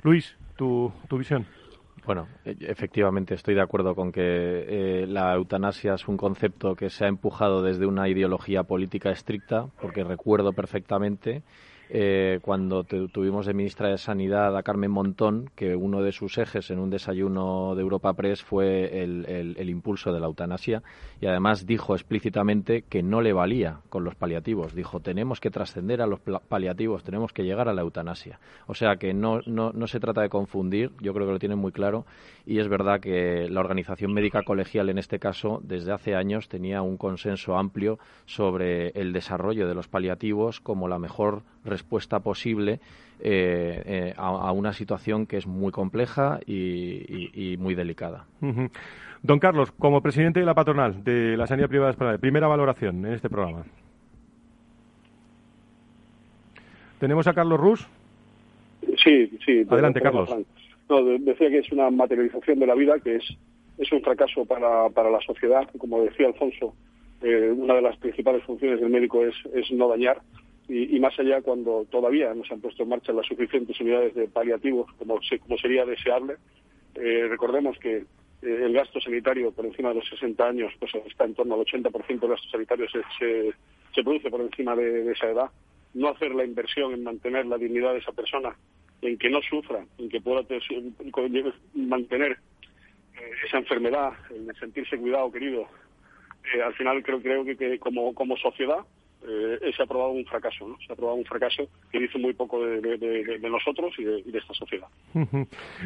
Luis, 0.04 0.36
tu, 0.56 0.92
tu 1.10 1.18
visión. 1.18 1.46
Bueno, 2.10 2.28
e, 2.44 2.58
efectivamente 2.62 3.36
estoy 3.36 3.54
de 3.54 3.62
acuerdo 3.62 3.94
con 3.94 4.12
que 4.12 4.24
eh, 4.24 5.06
la 5.08 5.32
eutanasia 5.36 5.94
es 5.94 6.08
un 6.08 6.18
concepto 6.18 6.76
que 6.76 6.90
se 6.90 7.06
ha 7.06 7.08
empujado 7.08 7.62
desde 7.62 7.86
una 7.86 8.10
ideología 8.10 8.64
política 8.64 9.12
estricta, 9.12 9.68
porque 9.80 10.04
recuerdo 10.04 10.54
perfectamente 10.54 11.44
eh, 11.92 12.40
cuando 12.44 12.84
tuvimos 12.84 13.48
de 13.48 13.54
ministra 13.54 13.90
de 13.90 13.98
Sanidad 13.98 14.56
a 14.56 14.64
Carmen 14.64 14.92
Montón, 14.92 15.50
que 15.56 15.76
uno 15.76 16.04
de 16.04 16.12
sus 16.12 16.38
ejes 16.38 16.70
en 16.70 16.80
un 16.80 16.92
desayuno 16.92 17.74
de 17.76 17.82
Europa 17.82 18.14
Press 18.14 18.44
fue 18.44 19.04
el, 19.04 19.70
impulso 19.70 20.14
de 20.14 20.20
la 20.20 20.28
eutanasia 20.28 20.84
y 21.20 21.26
además 21.26 21.66
dijo 21.66 21.96
explícitamente 21.96 22.84
que 22.84 23.02
no 23.02 23.22
le 23.22 23.34
valía 23.34 23.80
con 23.90 24.04
los 24.04 24.16
paliativos. 24.16 24.76
Dijo, 24.76 25.00
tenemos 25.00 25.40
que 25.40 25.50
trascender 25.50 26.02
a 26.02 26.08
los 26.08 26.20
paliativos, 26.20 27.04
tenemos 27.04 27.34
que 27.34 27.44
llegar 27.44 27.68
a 27.68 27.74
la 27.74 27.82
eutanasia. 27.82 28.40
O 28.68 28.76
sea 28.76 28.98
que 28.98 29.14
no, 29.14 29.42
no 29.46 29.88
se 29.88 30.00
trata 30.00 30.22
de 30.22 30.30
confundir, 30.30 30.92
yo 31.02 31.14
creo 31.14 31.26
que 31.26 31.34
lo 31.34 31.40
tienen 31.40 31.58
muy 31.58 31.72
claro 31.72 32.06
y 32.46 32.60
es 32.60 32.68
verdad 32.68 33.00
que 33.00 33.48
la 33.50 33.60
Organización 33.60 34.14
Médica 34.14 34.44
Colegial 34.44 34.90
en 34.90 34.98
este 34.98 35.20
caso 35.20 35.60
desde 35.64 35.92
hace 35.92 36.16
años 36.16 36.50
tenía 36.50 36.82
un 36.82 36.98
consenso 36.98 37.58
amplio 37.58 38.00
sobre 38.26 38.90
el 38.90 39.14
desarrollo 39.14 39.68
de 39.68 39.76
los 39.76 39.88
paliativos 39.88 40.60
como 40.60 40.88
la 40.88 41.00
mejor 41.00 41.44
respuesta 41.64 42.20
posible 42.20 42.80
eh, 43.22 43.82
eh, 43.86 44.14
a, 44.16 44.52
una 44.52 44.74
situación 44.74 45.26
que 45.26 45.38
es 45.38 45.48
muy 45.48 45.72
compleja 45.72 46.40
y, 46.46 47.56
muy 47.60 47.76
delicada. 47.76 48.26
Don 49.22 49.40
Carlos, 49.40 49.72
como 49.74 50.02
presidente 50.02 50.40
de 50.40 50.46
la 50.46 50.54
patronal 50.54 51.04
de 51.04 51.36
la 51.36 51.46
sanidad 51.46 51.68
privada 51.68 51.92
española, 51.92 52.18
primera 52.18 52.48
valoración 52.48 53.06
en 53.06 53.14
este 53.14 53.30
programa. 53.30 53.66
¿Tenemos 57.00 57.28
a 57.28 57.34
Carlos 57.34 57.60
Rus? 57.60 57.88
Sí, 59.04 59.38
sí. 59.46 59.66
Adelante, 59.70 60.02
Carlos. 60.02 60.30
No, 60.90 61.04
decía 61.04 61.50
que 61.50 61.60
es 61.60 61.72
una 61.72 61.90
materialización 61.90 62.60
de 62.60 62.68
la 62.68 62.76
vida, 62.76 63.00
que 63.00 63.18
es, 63.18 63.24
es 63.78 63.92
un 63.92 64.02
fracaso 64.02 64.46
para, 64.46 64.90
para 64.90 65.10
la 65.10 65.22
sociedad. 65.22 65.68
Como 65.78 66.02
decía 66.02 66.28
Alfonso, 66.28 66.74
eh, 67.22 67.54
una 67.56 67.76
de 67.76 67.82
las 67.82 67.98
principales 67.98 68.44
funciones 68.44 68.80
del 68.80 68.90
médico 68.90 69.24
es, 69.24 69.36
es 69.54 69.72
no 69.72 69.88
dañar. 69.90 70.22
Y, 70.70 71.00
más 71.00 71.18
allá 71.20 71.42
cuando 71.42 71.88
todavía 71.90 72.32
no 72.36 72.46
se 72.46 72.54
han 72.54 72.62
puesto 72.62 72.84
en 72.84 72.90
marcha 72.90 73.12
las 73.12 73.26
suficientes 73.26 73.80
unidades 73.82 74.14
de 74.14 74.28
paliativos 74.28 74.88
como, 75.00 75.20
como 75.42 75.58
sería 75.58 75.84
deseable. 75.84 76.36
Eh, 76.94 77.26
recordemos 77.28 77.76
que 77.80 77.98
eh, 77.98 78.06
el 78.42 78.74
gasto 78.74 79.02
sanitario 79.02 79.52
por 79.52 79.66
encima 79.66 79.90
de 79.90 79.96
los 79.96 80.08
60 80.10 80.48
años 80.48 80.72
pues 80.80 80.94
está 81.08 81.26
en 81.26 81.34
torno 81.34 81.56
al 81.56 81.62
80% 81.62 82.20
del 82.20 82.30
gasto 82.30 82.50
sanitario 82.52 82.86
se, 82.88 83.02
se, 83.18 84.04
produce 84.04 84.30
por 84.30 84.42
encima 84.42 84.76
de, 84.76 85.12
esa 85.12 85.32
edad. 85.32 85.50
No 85.96 86.10
hacer 86.10 86.36
la 86.36 86.46
inversión 86.46 86.94
en 86.94 87.04
mantener 87.04 87.48
la 87.48 87.58
dignidad 87.58 87.94
de 87.94 88.00
esa 88.00 88.12
persona, 88.12 88.56
en 89.02 89.18
que 89.18 89.30
no 89.30 89.42
sufra, 89.42 89.84
en 89.98 90.08
que 90.08 90.22
pueda 90.22 90.46
mantener 91.74 92.34
eh, 92.34 93.32
esa 93.48 93.58
enfermedad, 93.58 94.14
en 94.30 94.54
sentirse 94.56 95.00
cuidado, 95.00 95.32
querido, 95.32 95.66
al 96.64 96.74
final 96.76 97.02
creo, 97.02 97.22
creo 97.22 97.44
que, 97.44 97.80
como, 97.80 98.14
como 98.14 98.38
sociedad 98.38 98.86
eh, 99.28 99.72
se 99.76 99.82
ha 99.82 99.86
aprobado 99.86 100.12
un 100.12 100.26
fracaso, 100.26 100.68
¿no? 100.68 100.78
Se 100.78 100.92
ha 100.92 100.94
aprobado 100.94 101.18
un 101.18 101.26
fracaso 101.26 101.68
que 101.92 102.00
dice 102.00 102.18
muy 102.18 102.34
poco 102.34 102.64
de, 102.64 103.40
nosotros 103.50 103.94
y 103.98 104.04
de, 104.04 104.38
esta 104.38 104.54
sociedad. 104.54 104.88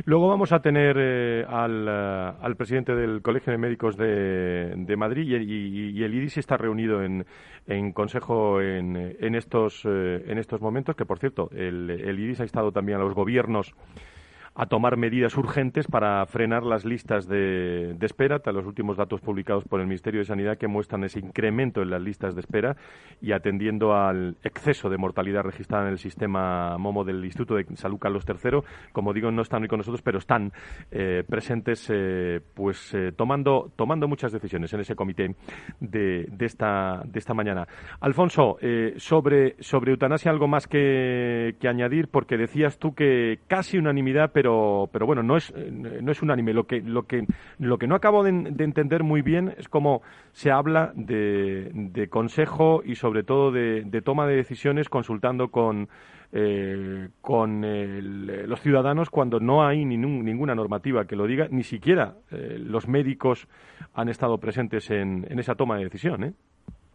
Luego 0.05 0.27
vamos 0.27 0.51
a 0.51 0.61
tener 0.61 0.97
eh, 0.99 1.41
eh, 1.41 1.45
al, 1.49 2.55
presidente 2.55 2.93
del 2.95 3.21
Colegio 3.21 3.51
de 3.51 3.57
Médicos 3.57 3.97
de, 3.97 4.95
Madrid 4.97 5.27
y, 5.27 6.03
el 6.03 6.13
IDIS 6.13 6.37
está 6.37 6.57
reunido 6.57 7.03
en, 7.03 7.25
en 7.67 7.91
consejo 7.91 8.61
en, 8.61 9.17
en 9.19 9.35
estos 9.35 9.85
en 9.85 10.37
estos 10.37 10.61
momentos, 10.61 10.95
que 10.95 11.05
por 11.05 11.17
cierto, 11.19 11.49
el, 11.53 11.89
el 11.89 12.19
IDIS 12.19 12.41
ha 12.41 12.43
estado 12.43 12.71
también 12.71 12.99
a 12.99 13.01
los 13.01 13.13
gobiernos 13.13 13.73
a 14.55 14.67
tomar 14.67 14.97
medidas 14.97 15.35
urgentes 15.35 15.87
para 15.87 16.25
frenar 16.27 16.63
las 16.63 16.85
listas 16.85 17.27
de, 17.27 17.95
espera, 18.01 18.39
tras 18.39 18.55
los 18.55 18.65
últimos 18.65 18.97
datos 18.97 19.21
publicados 19.21 19.63
por 19.63 19.79
el 19.79 19.87
Ministerio 19.87 20.19
de 20.19 20.25
Sanidad 20.25 20.57
que 20.57 20.67
muestran 20.67 21.03
ese 21.03 21.19
incremento 21.19 21.81
en 21.81 21.89
las 21.89 22.01
listas 22.01 22.35
de 22.35 22.41
espera 22.41 22.75
y 23.21 23.31
atendiendo 23.31 23.95
al 23.95 24.37
exceso 24.43 24.89
de 24.89 24.97
mortalidad 24.97 25.43
registrada 25.43 25.85
en 25.85 25.93
el 25.93 25.97
sistema 25.97 26.77
MOMO 26.77 27.03
del 27.03 27.23
Instituto 27.25 27.55
de 27.55 27.65
Salud 27.75 27.97
Carlos 27.97 28.25
III. 28.27 28.59
Como 28.91 29.13
digo, 29.13 29.31
no 29.31 29.41
están 29.41 29.63
hoy 29.63 29.67
con 29.67 29.79
nosotros, 29.79 30.01
pero 30.01 30.19
están 30.19 30.51
eh, 30.91 31.23
presentes 31.27 31.89
eh, 31.91 32.39
pues 32.53 32.93
eh, 32.93 33.11
tomando, 33.15 33.71
tomando 33.75 34.07
muchas 34.07 34.31
decisiones 34.31 34.71
en 34.73 34.81
ese 34.81 34.95
comité 34.95 35.35
de, 35.79 36.27
de, 36.31 36.45
esta, 36.45 37.01
de 37.05 37.19
esta 37.19 37.33
mañana. 37.33 37.67
Alfonso, 38.01 38.57
sobre, 38.97 39.55
sobre 39.59 39.91
eutanasia, 39.91 40.31
algo 40.31 40.47
más 40.47 40.67
que, 40.67 41.55
que 41.59 41.67
añadir, 41.67 42.07
porque 42.09 42.37
decías 42.37 42.77
tú 42.77 42.93
que 42.93 43.39
casi 43.47 43.77
unanimidad, 43.77 44.31
pero, 44.33 44.42
pero 44.91 45.05
bueno, 45.05 45.23
no 45.23 45.37
es, 45.37 45.53
no 45.55 46.11
es 46.11 46.21
unánime. 46.21 46.53
Lo 46.53 46.65
que, 46.65 46.81
lo 46.81 47.03
que, 47.03 47.25
lo 47.59 47.77
que 47.77 47.87
no 47.87 47.95
acabo 47.95 48.23
de, 48.23 48.29
entender 48.29 49.03
muy 49.03 49.21
bien 49.21 49.53
es 49.57 49.69
cómo 49.69 50.01
se 50.31 50.51
habla 50.51 50.91
de, 50.95 51.71
de 51.73 52.07
consejo 52.09 52.81
y 52.83 52.95
sobre 52.95 53.23
todo 53.23 53.51
de, 53.51 54.01
toma 54.03 54.27
de 54.27 54.35
decisiones 54.35 54.89
consultando 54.89 55.49
con, 55.49 55.89
eh, 56.31 57.09
con 57.21 57.61
los 58.47 58.61
ciudadanos 58.61 59.09
cuando 59.09 59.39
no 59.39 59.65
hay 59.65 59.85
ninguna 59.85 60.55
normativa 60.55 61.05
que 61.05 61.15
lo 61.15 61.25
diga, 61.27 61.47
ni 61.49 61.63
siquiera 61.63 62.15
eh, 62.31 62.57
los 62.59 62.87
médicos 62.87 63.47
han 63.93 64.09
estado 64.09 64.37
presentes 64.37 64.89
en, 64.91 65.25
en 65.29 65.39
esa 65.39 65.55
toma 65.55 65.77
de 65.77 65.85
decisión. 65.85 66.23
¿eh? 66.23 66.33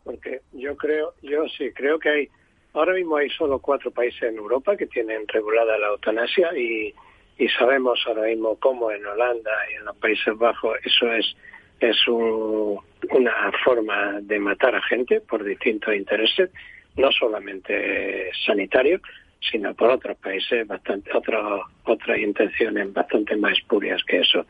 Porque 0.05 0.41
yo 0.53 0.77
creo, 0.77 1.15
yo 1.23 1.47
sí, 1.57 1.71
creo 1.75 1.99
que 1.99 2.09
hay, 2.09 2.29
ahora 2.73 2.95
mismo 2.95 3.17
hay 3.17 3.29
solo 3.31 3.59
cuatro 3.59 3.91
países 3.91 4.23
en 4.23 4.37
Europa 4.37 4.77
que 4.77 4.87
tienen 4.87 5.27
regulada 5.29 5.79
la 5.79 5.89
eutanasia 5.89 6.57
y, 6.57 6.95
y 7.39 7.49
sabemos 7.49 8.03
ahora 8.07 8.23
mismo 8.23 8.57
cómo 8.57 8.91
en 8.91 9.07
Holanda 9.07 9.53
y 9.71 9.75
en 9.77 9.85
los 9.85 9.97
Países 9.97 10.37
Bajos 10.37 10.77
eso 10.85 11.13
es 11.13 11.37
es 11.81 11.97
una 12.09 13.53
forma 13.65 14.21
de 14.21 14.41
matar 14.41 14.75
a 14.75 14.83
gente 14.83 15.21
por 15.21 15.45
distintos 15.45 15.95
intereses, 15.95 16.51
no 16.97 17.13
solamente 17.13 18.33
sanitarios, 18.45 19.01
sino 19.41 19.73
por 19.75 19.91
otros 19.91 20.17
países, 20.19 20.67
bastante 20.67 21.17
otras 21.17 21.63
otras 21.85 22.19
intenciones 22.19 22.93
bastante 22.93 23.37
más 23.37 23.53
espurias 23.53 24.03
que 24.05 24.19
eso. 24.19 24.45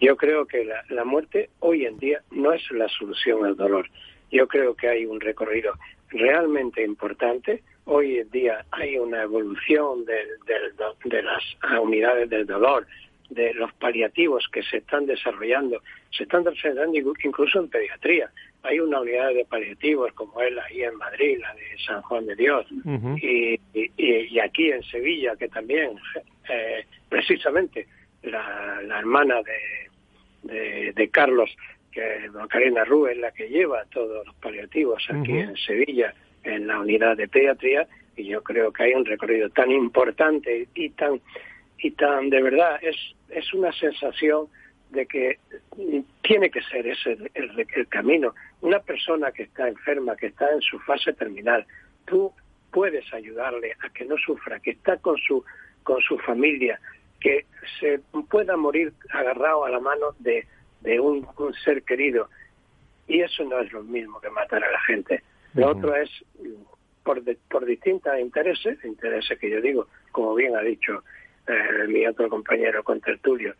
Yo 0.00 0.16
creo 0.16 0.46
que 0.46 0.66
la 0.88 1.04
muerte 1.04 1.50
hoy 1.58 1.84
en 1.84 1.98
día 1.98 2.22
no 2.30 2.54
es 2.54 2.62
la 2.70 2.88
solución 2.88 3.44
al 3.44 3.56
dolor. 3.56 3.86
Yo 4.32 4.48
creo 4.48 4.74
que 4.74 4.88
hay 4.88 5.04
un 5.04 5.20
recorrido 5.20 5.74
realmente 6.08 6.82
importante 6.82 7.62
hoy 7.84 8.18
en 8.18 8.30
día 8.30 8.64
hay 8.70 8.98
una 8.98 9.22
evolución 9.22 10.04
de, 10.04 11.22
las 11.22 11.42
unidades 11.80 12.28
del 12.30 12.46
dolor, 12.46 12.86
de 13.30 13.54
los 13.54 13.72
paliativos 13.74 14.48
que 14.52 14.62
se 14.62 14.78
están 14.78 15.06
desarrollando, 15.06 15.82
se 16.10 16.24
están 16.24 16.44
desarrollando 16.44 16.98
incluso 17.22 17.60
en 17.60 17.68
pediatría. 17.68 18.30
Hay 18.62 18.80
una 18.80 19.00
unidad 19.00 19.32
de 19.32 19.44
paliativos 19.44 20.12
como 20.12 20.40
es 20.42 20.52
la 20.52 20.64
ahí 20.64 20.82
en 20.82 20.96
Madrid, 20.96 21.38
la 21.40 21.54
de 21.54 21.78
San 21.86 22.02
Juan 22.02 22.26
de 22.26 22.36
Dios, 22.36 22.66
y, 23.22 24.38
aquí 24.38 24.70
en 24.70 24.82
Sevilla, 24.82 25.36
que 25.36 25.48
también 25.48 25.96
eh, 26.48 26.84
precisamente 27.08 27.86
la, 28.22 28.80
hermana 28.98 29.40
de, 30.42 31.10
Carlos, 31.10 31.50
que 31.92 32.28
Macarena 32.32 32.84
Rú 32.84 33.06
es 33.06 33.16
la 33.18 33.30
que 33.32 33.48
lleva 33.48 33.84
todos 33.86 34.26
los 34.26 34.34
paliativos 34.36 35.02
aquí 35.10 35.38
en 35.38 35.56
Sevilla, 35.56 36.14
en 36.44 36.66
la 36.66 36.80
unidad 36.80 37.16
de 37.16 37.28
pediatría 37.28 37.86
y 38.16 38.24
yo 38.24 38.42
creo 38.42 38.72
que 38.72 38.84
hay 38.84 38.94
un 38.94 39.04
recorrido 39.04 39.48
tan 39.50 39.70
importante 39.70 40.68
y 40.74 40.90
tan 40.90 41.20
y 41.78 41.90
tan 41.92 42.30
de 42.30 42.42
verdad 42.42 42.78
es 42.82 42.96
es 43.30 43.52
una 43.54 43.72
sensación 43.72 44.48
de 44.90 45.06
que 45.06 45.38
tiene 46.22 46.50
que 46.50 46.62
ser 46.62 46.86
ese 46.86 47.12
el, 47.34 47.66
el, 47.74 47.88
camino. 47.88 48.34
Una 48.60 48.80
persona 48.80 49.30
que 49.30 49.44
está 49.44 49.68
enferma, 49.68 50.16
que 50.16 50.26
está 50.26 50.50
en 50.52 50.60
su 50.60 50.78
fase 50.80 51.12
terminal, 51.12 51.64
tú 52.06 52.32
puedes 52.72 53.12
ayudarle 53.14 53.76
a 53.84 53.88
que 53.90 54.04
no 54.04 54.16
sufra, 54.16 54.58
que 54.60 54.72
está 54.72 54.96
con 54.96 55.16
su 55.16 55.44
con 55.84 56.00
su 56.02 56.18
familia, 56.18 56.80
que 57.20 57.46
se 57.78 58.00
pueda 58.28 58.56
morir 58.56 58.92
agarrado 59.10 59.64
a 59.64 59.70
la 59.70 59.80
mano 59.80 60.14
de, 60.18 60.46
de 60.80 61.00
un 61.00 61.26
ser 61.64 61.82
querido. 61.84 62.28
Y 63.08 63.22
eso 63.22 63.44
no 63.44 63.58
es 63.60 63.72
lo 63.72 63.82
mismo 63.82 64.20
que 64.20 64.30
matar 64.30 64.62
a 64.62 64.70
la 64.70 64.80
gente. 64.82 65.22
Lo 65.54 65.70
otro 65.70 65.94
es 65.96 66.10
por, 67.02 67.22
por 67.48 67.64
distintos 67.64 68.18
intereses, 68.18 68.82
intereses 68.84 69.38
que 69.38 69.50
yo 69.50 69.60
digo, 69.60 69.88
como 70.12 70.34
bien 70.34 70.56
ha 70.56 70.60
dicho 70.60 71.02
eh, 71.46 71.86
mi 71.88 72.06
otro 72.06 72.28
compañero 72.28 72.84
con 72.84 73.00
Tertulio, 73.00 73.54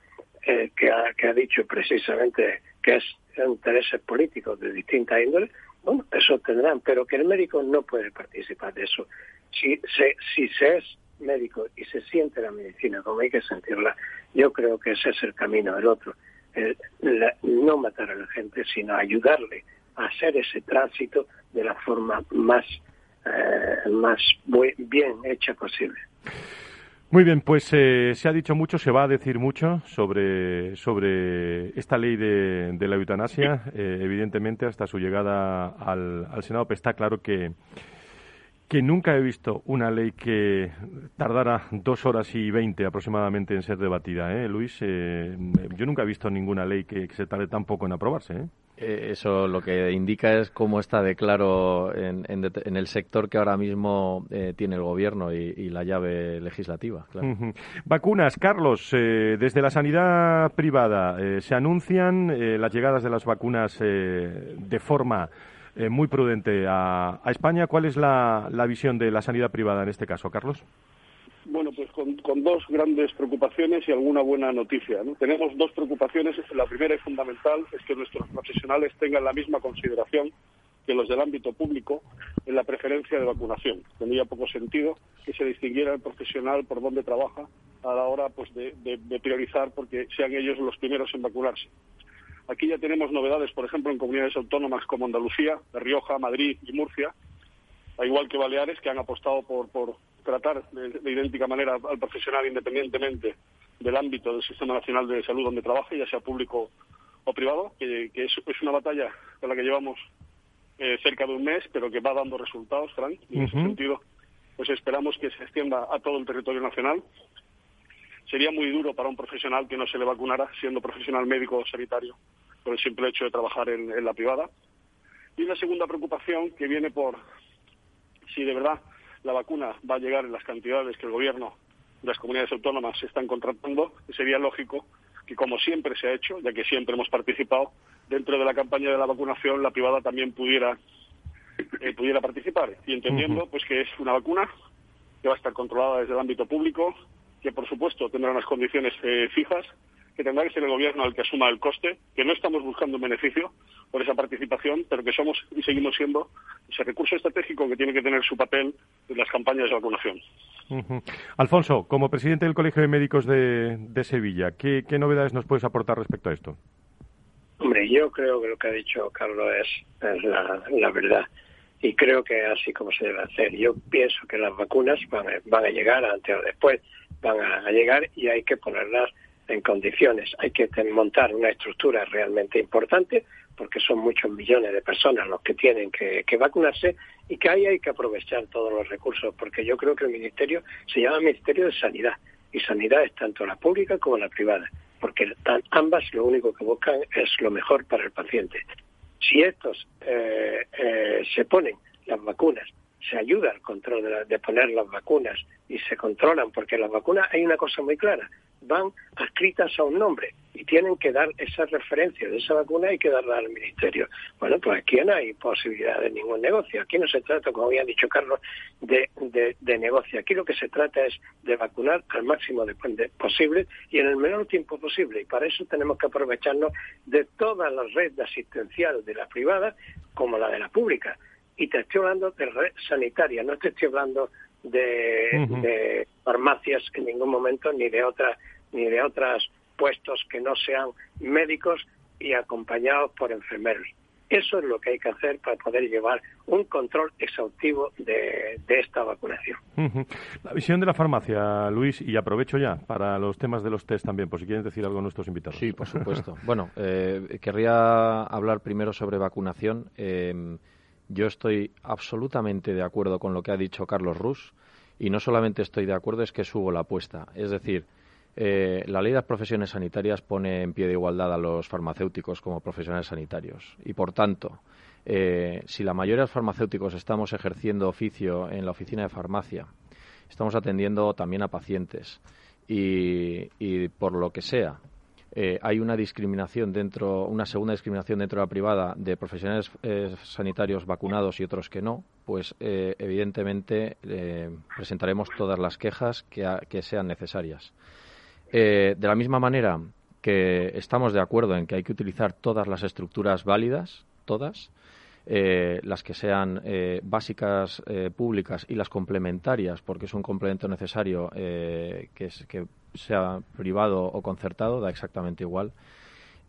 eh, 0.47 0.71
que, 0.77 0.91
ha, 0.91 1.13
que 1.15 1.29
ha 1.29 1.35
dicho 1.35 1.67
precisamente 1.67 2.63
que 2.83 2.97
es 2.97 3.05
intereses 3.47 4.01
políticos 4.03 4.61
de 4.61 4.73
distintas 4.73 5.23
índoles, 5.23 5.51
bueno, 5.83 6.05
eso 6.13 6.39
tendrán, 6.41 6.81
pero 6.81 7.07
que 7.07 7.17
el 7.17 7.25
médico 7.25 7.63
no 7.63 7.83
puede 7.83 8.11
participar 8.11 8.75
de 8.75 8.85
eso. 8.85 9.07
Si 9.51 9.81
se, 9.97 10.17
si 10.35 10.49
se 10.49 10.79
es 10.79 10.85
médico 11.21 11.67
y 11.77 11.85
se 11.85 12.01
siente 12.03 12.41
la 12.41 12.51
medicina 12.51 13.03
como 13.03 13.21
hay 13.21 13.31
que 13.31 13.41
sentirla, 13.43 13.97
yo 14.35 14.53
creo 14.53 14.79
que 14.79 14.93
ese 14.93 15.11
es 15.11 15.23
el 15.23 15.35
camino, 15.35 15.77
el 15.77 15.87
otro. 15.87 16.15
no 17.43 17.77
matar 17.77 18.11
a 18.11 18.15
la 18.15 18.27
gente, 18.29 18.65
sino 18.65 18.95
ayudarle 18.95 19.65
hacer 19.97 20.37
ese 20.37 20.61
tránsito 20.63 21.27
de 21.53 21.65
la 21.65 21.75
forma 21.77 22.23
más, 22.31 22.65
eh, 23.27 23.91
más 23.91 24.21
bien 24.79 25.17
hecha 25.25 25.55
posible. 25.55 25.99
Muy 27.11 27.25
bien, 27.25 27.41
pues 27.41 27.69
eh, 27.73 28.13
se 28.15 28.29
ha 28.29 28.33
dicho 28.33 28.55
mucho, 28.55 28.79
se 28.79 28.93
va 28.93 29.03
a 29.03 29.09
decir 29.09 29.41
mucho 29.41 29.83
sobre, 29.85 30.77
sobre 30.77 31.71
esta 31.71 31.99
ley 31.99 32.17
de, 32.17 32.77
la 32.79 32.95
eutanasia. 32.95 33.65
Eh, 33.75 33.99
evidentemente, 34.01 34.65
hasta 34.65 34.87
su 34.87 34.99
llegada 34.99 35.67
al, 35.67 36.27
al 36.31 36.43
Senado, 36.45 36.67
pues 36.67 36.79
está 36.79 36.93
claro 36.93 37.21
que, 37.21 37.51
que 38.71 38.83
nunca 38.83 39.17
he 39.17 39.21
visto 39.21 39.63
una 39.67 39.91
ley 39.91 40.13
que 40.13 40.71
tardara 41.17 41.65
dos 41.73 42.07
horas 42.07 42.33
y 42.37 42.53
veinte 42.53 42.87
aproximadamente 42.87 43.53
en 43.53 43.63
ser 43.63 43.79
debatida, 43.79 44.33
¿eh, 44.33 44.49
Luis? 44.49 44.79
Eh, 44.81 45.37
yo 45.75 45.87
nunca 45.87 46.03
he 46.03 46.07
visto 46.07 46.31
ninguna 46.31 46.65
ley 46.65 46.85
que, 46.85 47.09
se 47.09 47.27
tarde 47.27 47.49
tan 47.49 47.65
poco 47.65 47.87
en 47.87 47.93
aprobarse, 47.95 48.35
¿eh? 48.35 48.47
¿Eh? 48.81 49.11
Eso 49.11 49.47
lo 49.47 49.61
que 49.61 49.93
indica 49.93 50.39
es 50.39 50.51
cómo 50.51 50.81
está 50.81 51.03
de 51.03 51.15
claro 51.15 51.95
en, 51.95 52.25
el 52.29 52.87
sector 52.87 53.29
que 53.29 53.39
ahora 53.39 53.57
mismo 53.57 54.27
eh, 54.31 54.55
tiene 54.57 54.77
el 54.77 54.83
gobierno 54.83 55.33
y, 55.33 55.71
la 55.71 55.85
llave 55.85 56.41
legislativa. 56.41 57.07
Vacunas, 57.85 58.37
Carlos, 58.37 58.89
desde 58.91 59.63
la 59.63 59.71
sanidad 59.71 60.53
privada 60.53 61.17
se 61.41 61.55
anuncian 61.55 62.61
las 62.61 62.73
llegadas 62.73 63.05
de 63.05 63.11
las 63.11 63.25
vacunas 63.25 63.79
de 63.79 64.79
forma 64.81 65.31
eh, 65.77 65.89
muy 65.89 66.09
prudente 66.09 66.67
a, 66.69 67.21
España. 67.27 67.67
¿Cuál 67.67 67.85
es 67.85 67.97
la, 67.97 68.49
visión 68.69 68.99
de 68.99 69.11
la 69.11 69.23
sanidad 69.23 69.51
privada 69.51 69.83
en 69.83 69.89
este 69.89 70.07
caso, 70.07 70.31
Carlos? 70.31 70.63
Bueno, 71.51 71.73
pues 71.73 71.91
con, 71.91 72.45
dos 72.45 72.65
grandes 72.69 73.13
preocupaciones 73.13 73.87
y 73.89 73.93
alguna 73.93 74.23
buena 74.23 74.53
noticia. 74.53 75.01
Tenemos 75.19 75.57
dos 75.57 75.73
preocupaciones. 75.73 76.37
La 76.55 76.65
primera 76.67 76.95
y 76.95 76.99
fundamental 76.99 77.65
es 77.73 77.85
que 77.85 77.97
nuestros 77.97 78.29
profesionales 78.29 78.93
tengan 79.01 79.25
la 79.25 79.33
misma 79.33 79.59
consideración 79.59 80.31
que 80.87 80.95
los 80.95 81.09
del 81.09 81.21
ámbito 81.21 81.53
público 81.53 82.03
en 82.47 82.55
la 82.55 82.63
preferencia 82.63 83.19
de 83.19 83.25
vacunación. 83.25 83.83
Tendría 83.99 84.25
poco 84.25 84.47
sentido 84.47 84.97
que 85.27 85.33
se 85.33 85.45
distinguiera 85.45 85.93
el 85.95 86.01
profesional 86.01 86.65
por 86.65 86.81
dónde 86.81 87.03
trabaja 87.03 87.49
a 87.83 87.95
la 87.95 88.05
hora 88.05 88.29
pues, 88.29 88.55
de 88.55 89.21
priorizar 89.21 89.73
porque 89.75 90.07
sean 90.17 90.33
ellos 90.33 90.59
los 90.59 90.77
primeros 90.79 91.13
en 91.15 91.23
vacunarse. 91.23 91.69
Aquí 92.51 92.67
ya 92.67 92.79
tenemos 92.79 93.13
novedades, 93.13 93.53
por 93.53 93.65
ejemplo, 93.65 93.93
en 93.93 93.99
comunidades 93.99 94.37
autónomas 94.37 94.85
como 94.87 95.05
Andalucía, 95.05 95.59
Rioja, 95.73 96.19
Madrid 96.19 96.59
y 96.63 96.73
Murcia, 96.73 97.15
al 97.97 98.07
igual 98.07 98.29
que 98.29 98.39
Baleares, 98.39 98.81
que 98.81 98.91
han 98.91 98.99
apostado 98.99 99.43
por, 99.43 99.69
tratar 100.21 100.63
de, 100.71 101.11
idéntica 101.11 101.47
manera 101.47 101.77
al 101.89 101.99
profesional 101.99 102.47
independientemente 102.47 103.35
del 103.79 103.97
ámbito 103.97 104.33
del 104.33 104.43
Sistema 104.43 104.75
Nacional 104.75 105.09
de 105.09 105.23
Salud 105.23 105.45
donde 105.45 105.63
trabaje, 105.63 105.99
ya 105.99 106.07
sea 106.07 106.21
público 106.21 106.71
o 107.25 107.33
privado, 107.33 107.73
que, 107.79 108.11
es, 108.15 108.63
una 108.63 108.73
batalla 108.73 109.11
con 109.41 109.49
la 109.49 109.57
que 109.57 109.63
llevamos 109.63 109.99
eh, 110.79 110.99
cerca 111.03 111.27
de 111.27 111.35
un 111.35 111.45
mes, 111.45 111.65
pero 111.73 111.91
que 111.91 112.01
va 112.01 112.15
dando 112.15 112.39
resultados, 112.39 112.93
Frank, 112.95 113.19
y 113.29 113.39
en 113.39 113.45
ese 113.45 113.53
sentido 113.53 114.01
pues 114.61 114.69
esperamos 114.69 115.17
que 115.19 115.31
se 115.31 115.43
extienda 115.43 115.89
a 115.91 115.99
todo 116.01 116.19
el 116.19 116.27
territorio 116.27 116.61
nacional. 116.61 117.03
Sería 118.31 118.51
muy 118.51 118.71
duro 118.71 118.93
para 118.93 119.09
un 119.09 119.17
profesional 119.17 119.67
que 119.67 119.79
no 119.79 119.87
se 119.87 119.97
le 119.97 120.05
vacunara 120.05 120.51
siendo 120.61 120.83
profesional 120.83 121.25
médico 121.25 121.57
o 121.57 121.67
sanitario 121.67 122.15
por 122.63 122.75
el 122.75 122.79
simple 122.79 123.09
hecho 123.09 123.25
de 123.25 123.31
trabajar 123.31 123.71
en, 123.71 124.05
la 124.05 124.13
privada. 124.13 124.51
Y 125.39 125.45
una 125.45 125.57
segunda 125.57 125.87
preocupación 125.87 126.51
que 126.51 126.69
viene 126.69 126.91
por 126.91 127.17
si 128.35 128.45
de 128.45 128.53
verdad 128.53 128.83
la 129.23 129.33
vacuna 129.33 129.75
va 129.89 129.97
a 129.97 129.99
llegar 129.99 130.25
en 130.25 130.33
las 130.33 130.45
cantidades 130.45 130.97
que 130.97 131.07
el 131.07 131.13
gobierno 131.13 131.55
de 132.03 132.09
las 132.09 132.19
comunidades 132.19 132.53
autónomas 132.53 132.99
se 132.99 133.07
están 133.07 133.27
contratando, 133.27 133.93
sería 134.17 134.39
lógico 134.39 134.87
que, 135.27 135.35
como 135.37 135.59
siempre 135.59 135.95
se 135.97 136.09
ha 136.09 136.15
hecho, 136.15 136.39
ya 136.41 136.53
que 136.53 136.65
siempre 136.65 136.95
hemos 136.95 137.09
participado, 137.09 137.73
dentro 138.09 138.39
de 138.39 138.45
la 138.45 138.55
campaña 138.55 138.91
de 138.91 138.99
la 138.99 139.07
vacunación 139.07 139.63
la 139.63 139.71
privada 139.71 140.01
también 140.01 140.33
pudiera, 140.33 140.79
eh, 141.81 141.95
pudiera 141.95 142.21
participar. 142.21 142.77
Y 142.87 142.95
entendiendo 142.95 143.47
pues 143.47 143.65
que 143.65 143.83
es 143.83 143.89
una 143.99 144.13
vacuna 144.13 144.49
que 145.23 145.29
va 145.29 145.35
a 145.35 145.37
estar 145.37 145.53
controlada 145.53 146.01
desde 146.01 146.15
el 146.15 146.21
ámbito 146.21 146.47
público, 146.47 146.95
que 147.43 147.53
por 147.53 147.69
supuesto 147.69 148.09
tendrá 148.09 148.31
unas 148.31 148.45
condiciones 148.45 148.95
eh, 149.03 149.29
fijas 149.35 149.67
que 150.17 150.25
tendrá 150.25 150.45
que 150.45 150.51
ser 150.51 150.63
el 150.63 150.71
gobierno 150.71 151.05
el 151.05 151.15
que 151.15 151.23
asuma 151.23 151.49
el 151.49 151.59
coste, 151.59 151.99
que 152.15 152.25
no 152.25 152.33
estamos 152.33 152.63
buscando 152.63 152.97
un 152.97 153.03
beneficio 153.03 153.53
por 153.91 154.03
esa 154.03 154.15
participación, 154.15 154.85
pero 154.89 155.03
que 155.03 155.13
somos 155.13 155.39
y 155.55 155.63
seguimos 155.63 155.97
siendo 155.97 156.29
ese 156.69 156.85
recurso 156.85 157.17
estratégico 157.17 157.69
que 157.69 157.77
tiene 157.77 157.93
que 157.93 158.03
tener 158.03 158.23
su 158.23 158.37
papel 158.37 158.75
en 159.09 159.17
las 159.17 159.29
campañas 159.29 159.69
de 159.69 159.75
vacunación. 159.75 160.21
Alfonso, 161.37 161.87
como 161.89 162.11
presidente 162.11 162.45
del 162.45 162.55
Colegio 162.55 162.83
de 162.83 162.89
Médicos 162.89 163.27
de, 163.27 164.05
Sevilla, 164.05 164.53
¿qué, 164.53 164.85
novedades 164.99 165.33
nos 165.33 165.45
puedes 165.45 165.65
aportar 165.65 165.99
respecto 165.99 166.31
a 166.31 166.33
esto? 166.33 166.57
Hombre, 167.59 167.89
yo 167.89 168.11
creo 168.11 168.41
que 168.41 168.49
lo 168.49 168.57
que 168.57 168.69
ha 168.69 168.73
dicho 168.73 169.11
Carlos 169.11 169.49
es, 169.61 170.23
la, 170.23 170.91
verdad 170.91 171.27
y 171.83 171.95
creo 171.95 172.23
que 172.23 172.45
así 172.45 172.73
como 172.73 172.93
se 172.93 173.07
debe 173.07 173.23
hacer. 173.23 173.57
Yo 173.57 173.75
pienso 173.91 174.19
que 174.29 174.39
las 174.39 174.57
vacunas 174.57 174.99
van, 175.09 175.27
van 175.47 175.65
a 175.65 175.71
llegar 175.71 176.05
antes 176.05 176.37
o 176.37 176.43
después, 176.43 176.81
van 177.21 177.41
a 177.41 177.71
llegar 177.71 178.09
y 178.15 178.29
hay 178.29 178.43
que 178.43 178.57
ponerlas 178.57 179.11
en 179.51 179.61
condiciones. 179.61 180.33
Hay 180.39 180.51
que 180.51 180.69
montar 180.93 181.35
una 181.35 181.51
estructura 181.51 182.05
realmente 182.07 182.59
importante 182.59 183.25
porque 183.57 183.81
son 183.81 183.99
muchos 183.99 184.31
millones 184.31 184.73
de 184.73 184.81
personas 184.81 185.29
los 185.29 185.43
que 185.43 185.55
tienen 185.55 185.91
que, 185.91 186.25
vacunarse 186.39 186.97
y 187.29 187.37
que 187.37 187.51
ahí 187.51 187.67
hay 187.67 187.79
que 187.79 187.91
aprovechar 187.91 188.47
todos 188.47 188.73
los 188.73 188.89
recursos 188.89 189.35
porque 189.39 189.65
yo 189.65 189.77
creo 189.77 189.95
que 189.95 190.07
el 190.07 190.13
ministerio 190.13 190.63
se 190.87 191.01
llama 191.03 191.21
Ministerio 191.21 191.67
de 191.67 191.73
Sanidad 191.73 192.15
y 192.53 192.61
sanidad 192.61 193.05
es 193.05 193.15
tanto 193.15 193.45
la 193.45 193.57
pública 193.57 193.99
como 193.99 194.17
la 194.17 194.29
privada 194.29 194.67
porque 194.99 195.33
ambas 195.71 196.05
lo 196.15 196.25
único 196.25 196.53
que 196.55 196.65
buscan 196.65 197.01
es 197.15 197.31
lo 197.41 197.51
mejor 197.51 197.85
para 197.85 198.05
el 198.05 198.11
paciente. 198.11 198.65
Si 199.19 199.43
estos 199.43 199.87
eh, 200.01 200.67
eh, 200.79 201.23
se 201.35 201.45
ponen 201.45 201.77
las 202.07 202.23
vacunas 202.23 202.67
se 203.09 203.19
ayuda 203.19 203.51
al 203.51 203.61
control 203.61 204.03
de, 204.03 204.25
de, 204.27 204.39
poner 204.39 204.71
las 204.71 204.87
vacunas 204.89 205.39
y 205.69 205.79
se 205.79 205.97
controlan, 205.97 206.51
porque 206.51 206.77
las 206.77 206.91
vacunas 206.91 207.29
hay 207.33 207.45
una 207.45 207.57
cosa 207.57 207.81
muy 207.83 207.97
clara, 207.97 208.29
van 208.63 208.93
adscritas 209.17 209.79
a 209.79 209.85
un 209.85 209.99
nombre 209.99 210.35
y 210.55 210.65
tienen 210.65 210.97
que 210.97 211.13
dar 211.13 211.29
esa 211.39 211.65
referencia 211.67 212.29
de 212.29 212.39
esa 212.39 212.55
vacuna 212.55 212.89
hay 212.89 212.99
que 212.99 213.09
darla 213.09 213.39
al 213.39 213.49
ministerio. 213.49 214.09
Bueno, 214.39 214.59
pues 214.59 214.81
aquí 214.81 214.97
no 215.05 215.15
hay 215.15 215.33
posibilidad 215.35 216.01
de 216.01 216.11
ningún 216.11 216.41
negocio. 216.41 216.83
Aquí 216.83 216.99
no 216.99 217.07
se 217.07 217.21
trata, 217.21 217.53
como 217.53 217.67
había 217.67 217.85
dicho 217.85 218.09
Carlos, 218.09 218.41
de, 218.81 219.09
de, 219.61 219.79
negocio. 219.79 220.19
Aquí 220.19 220.35
lo 220.35 220.45
que 220.45 220.55
se 220.55 220.69
trata 220.69 221.07
es 221.07 221.15
de 221.45 221.57
vacunar 221.57 222.05
al 222.09 222.25
máximo 222.25 222.67
de, 222.67 222.75
posible 223.17 223.67
y 223.91 224.01
en 224.01 224.09
el 224.09 224.17
menor 224.17 224.47
tiempo 224.47 224.79
posible. 224.79 225.23
Y 225.23 225.25
para 225.25 225.47
eso 225.47 225.65
tenemos 225.67 225.99
que 225.99 226.07
aprovecharnos 226.07 226.73
de 227.07 227.25
toda 227.39 227.71
la 227.71 227.85
red 227.95 228.19
asistencial 228.21 229.05
de 229.05 229.15
la 229.15 229.27
privada 229.29 229.77
como 230.15 230.37
la 230.37 230.49
de 230.49 230.59
la 230.59 230.69
pública. 230.69 231.17
Y 231.57 231.69
te 231.69 231.81
estoy 231.81 232.01
hablando 232.01 232.33
de 232.33 232.47
red 232.47 232.73
sanitaria, 232.89 233.43
no 233.43 233.57
te 233.57 233.69
estoy 233.69 233.89
hablando 233.89 234.31
de, 234.63 236.07
farmacias 236.25 236.83
en 236.95 237.07
ningún 237.07 237.31
momento 237.31 237.73
ni 237.73 237.89
de 237.89 238.05
otras 238.05 238.39
ni 238.73 238.85
de 238.85 239.03
otros 239.03 239.51
puestos 239.77 240.25
que 240.31 240.41
no 240.41 240.55
sean 240.55 240.91
médicos 241.21 241.87
y 242.19 242.35
acompañados 242.35 243.11
por 243.19 243.33
enfermeros. 243.33 243.87
Eso 244.29 244.59
es 244.59 244.65
lo 244.65 244.79
que 244.79 244.91
hay 244.91 244.99
que 245.01 245.09
hacer 245.09 245.41
para 245.41 245.57
poder 245.57 245.89
llevar 245.89 246.23
un 246.47 246.63
control 246.65 247.11
exhaustivo 247.19 247.91
de, 247.99 248.61
esta 248.69 249.03
vacunación. 249.03 249.59
La 250.45 250.53
visión 250.53 250.79
de 250.79 250.87
la 250.87 250.95
farmacia, 250.95 251.69
Luis, 251.71 252.01
y 252.01 252.17
aprovecho 252.17 252.57
ya 252.57 252.77
para 252.77 253.19
los 253.19 253.39
temas 253.39 253.65
de 253.65 253.71
los 253.71 253.85
test 253.85 254.07
también, 254.07 254.29
por 254.29 254.39
si 254.39 254.47
quieren 254.47 254.63
decir 254.63 254.85
algo 254.85 255.01
a 255.01 255.03
nuestros 255.03 255.27
invitados. 255.27 255.59
Sí, 255.59 255.73
por 255.73 255.89
supuesto. 255.89 256.37
bueno, 256.45 256.71
eh, 256.77 257.39
querría 257.41 258.23
hablar 258.23 258.61
primero 258.61 258.93
sobre 258.93 259.19
vacunación. 259.19 259.91
Eh, 259.97 260.59
yo 261.11 261.27
estoy 261.27 261.73
absolutamente 261.83 262.73
de 262.73 262.83
acuerdo 262.83 263.19
con 263.19 263.35
lo 263.35 263.43
que 263.43 263.51
ha 263.51 263.57
dicho 263.57 263.87
Carlos 263.87 264.17
Rus 264.17 264.55
y 264.99 265.11
no 265.11 265.19
solamente 265.19 265.63
estoy 265.63 265.85
de 265.85 265.93
acuerdo, 265.93 266.23
es 266.23 266.33
que 266.33 266.45
subo 266.45 266.71
la 266.71 266.81
apuesta. 266.81 267.27
Es 267.35 267.51
decir, 267.51 267.85
eh, 268.37 268.85
la 268.87 269.03
ley 269.03 269.11
de 269.11 269.17
las 269.17 269.25
profesiones 269.25 269.71
sanitarias 269.71 270.23
pone 270.23 270.63
en 270.63 270.73
pie 270.73 270.87
de 270.87 270.93
igualdad 270.93 271.35
a 271.35 271.39
los 271.39 271.69
farmacéuticos 271.69 272.41
como 272.41 272.61
profesionales 272.61 273.09
sanitarios 273.09 273.77
y, 273.85 273.93
por 273.93 274.13
tanto, 274.13 274.61
eh, 275.05 275.63
si 275.67 275.83
la 275.83 275.95
mayoría 275.95 276.19
de 276.19 276.23
los 276.23 276.31
farmacéuticos 276.31 276.95
estamos 276.95 277.33
ejerciendo 277.33 277.89
oficio 277.89 278.49
en 278.51 278.65
la 278.65 278.71
oficina 278.71 279.03
de 279.03 279.09
farmacia, 279.09 279.67
estamos 280.29 280.55
atendiendo 280.55 281.13
también 281.15 281.43
a 281.43 281.49
pacientes 281.49 282.21
y 282.69 283.89
por 283.89 284.13
lo 284.13 284.31
que 284.31 284.43
sea, 284.43 284.79
eh, 285.33 285.61
hay 285.63 285.79
una 285.79 285.97
discriminación 285.97 286.73
dentro, 286.73 287.27
una 287.27 287.47
segunda 287.47 287.73
discriminación 287.73 288.19
dentro 288.19 288.41
de 288.41 288.47
la 288.47 288.49
privada 288.49 288.95
de 288.97 289.17
profesionales 289.17 289.71
eh, 289.83 290.13
sanitarios 290.25 290.87
vacunados 290.87 291.39
y 291.39 291.45
otros 291.45 291.71
que 291.71 291.81
no, 291.81 292.03
pues 292.25 292.55
eh, 292.59 292.97
evidentemente 292.99 293.97
presentaremos 294.75 295.29
todas 295.37 295.59
las 295.59 295.79
quejas 295.79 296.25
que, 296.25 296.83
sean 296.83 297.07
necesarias. 297.07 297.73
de 298.51 298.97
la 299.01 299.15
misma 299.15 299.39
manera 299.39 299.81
que 300.21 300.77
estamos 300.77 301.13
de 301.13 301.21
acuerdo 301.21 301.57
en 301.57 301.67
que 301.67 301.77
hay 301.77 301.83
que 301.85 301.93
utilizar 301.93 302.33
todas 302.33 302.67
las 302.67 302.83
estructuras 302.83 303.45
válidas, 303.45 304.05
todas, 304.25 304.71
las 305.27 306.03
que 306.03 306.15
sean 306.15 306.61
básicas 307.03 307.83
públicas 308.17 308.67
y 308.69 308.75
las 308.75 308.89
complementarias, 308.89 309.81
porque 309.83 310.07
es 310.07 310.15
un 310.15 310.23
complemento 310.23 310.67
necesario 310.67 311.31
que, 311.31 312.09
es, 312.19 312.45
que 312.47 312.67
sea 312.95 313.41
privado 313.57 314.05
o 314.05 314.23
concertado, 314.23 314.81
da 314.81 314.91
exactamente 314.91 315.45
igual. 315.45 315.73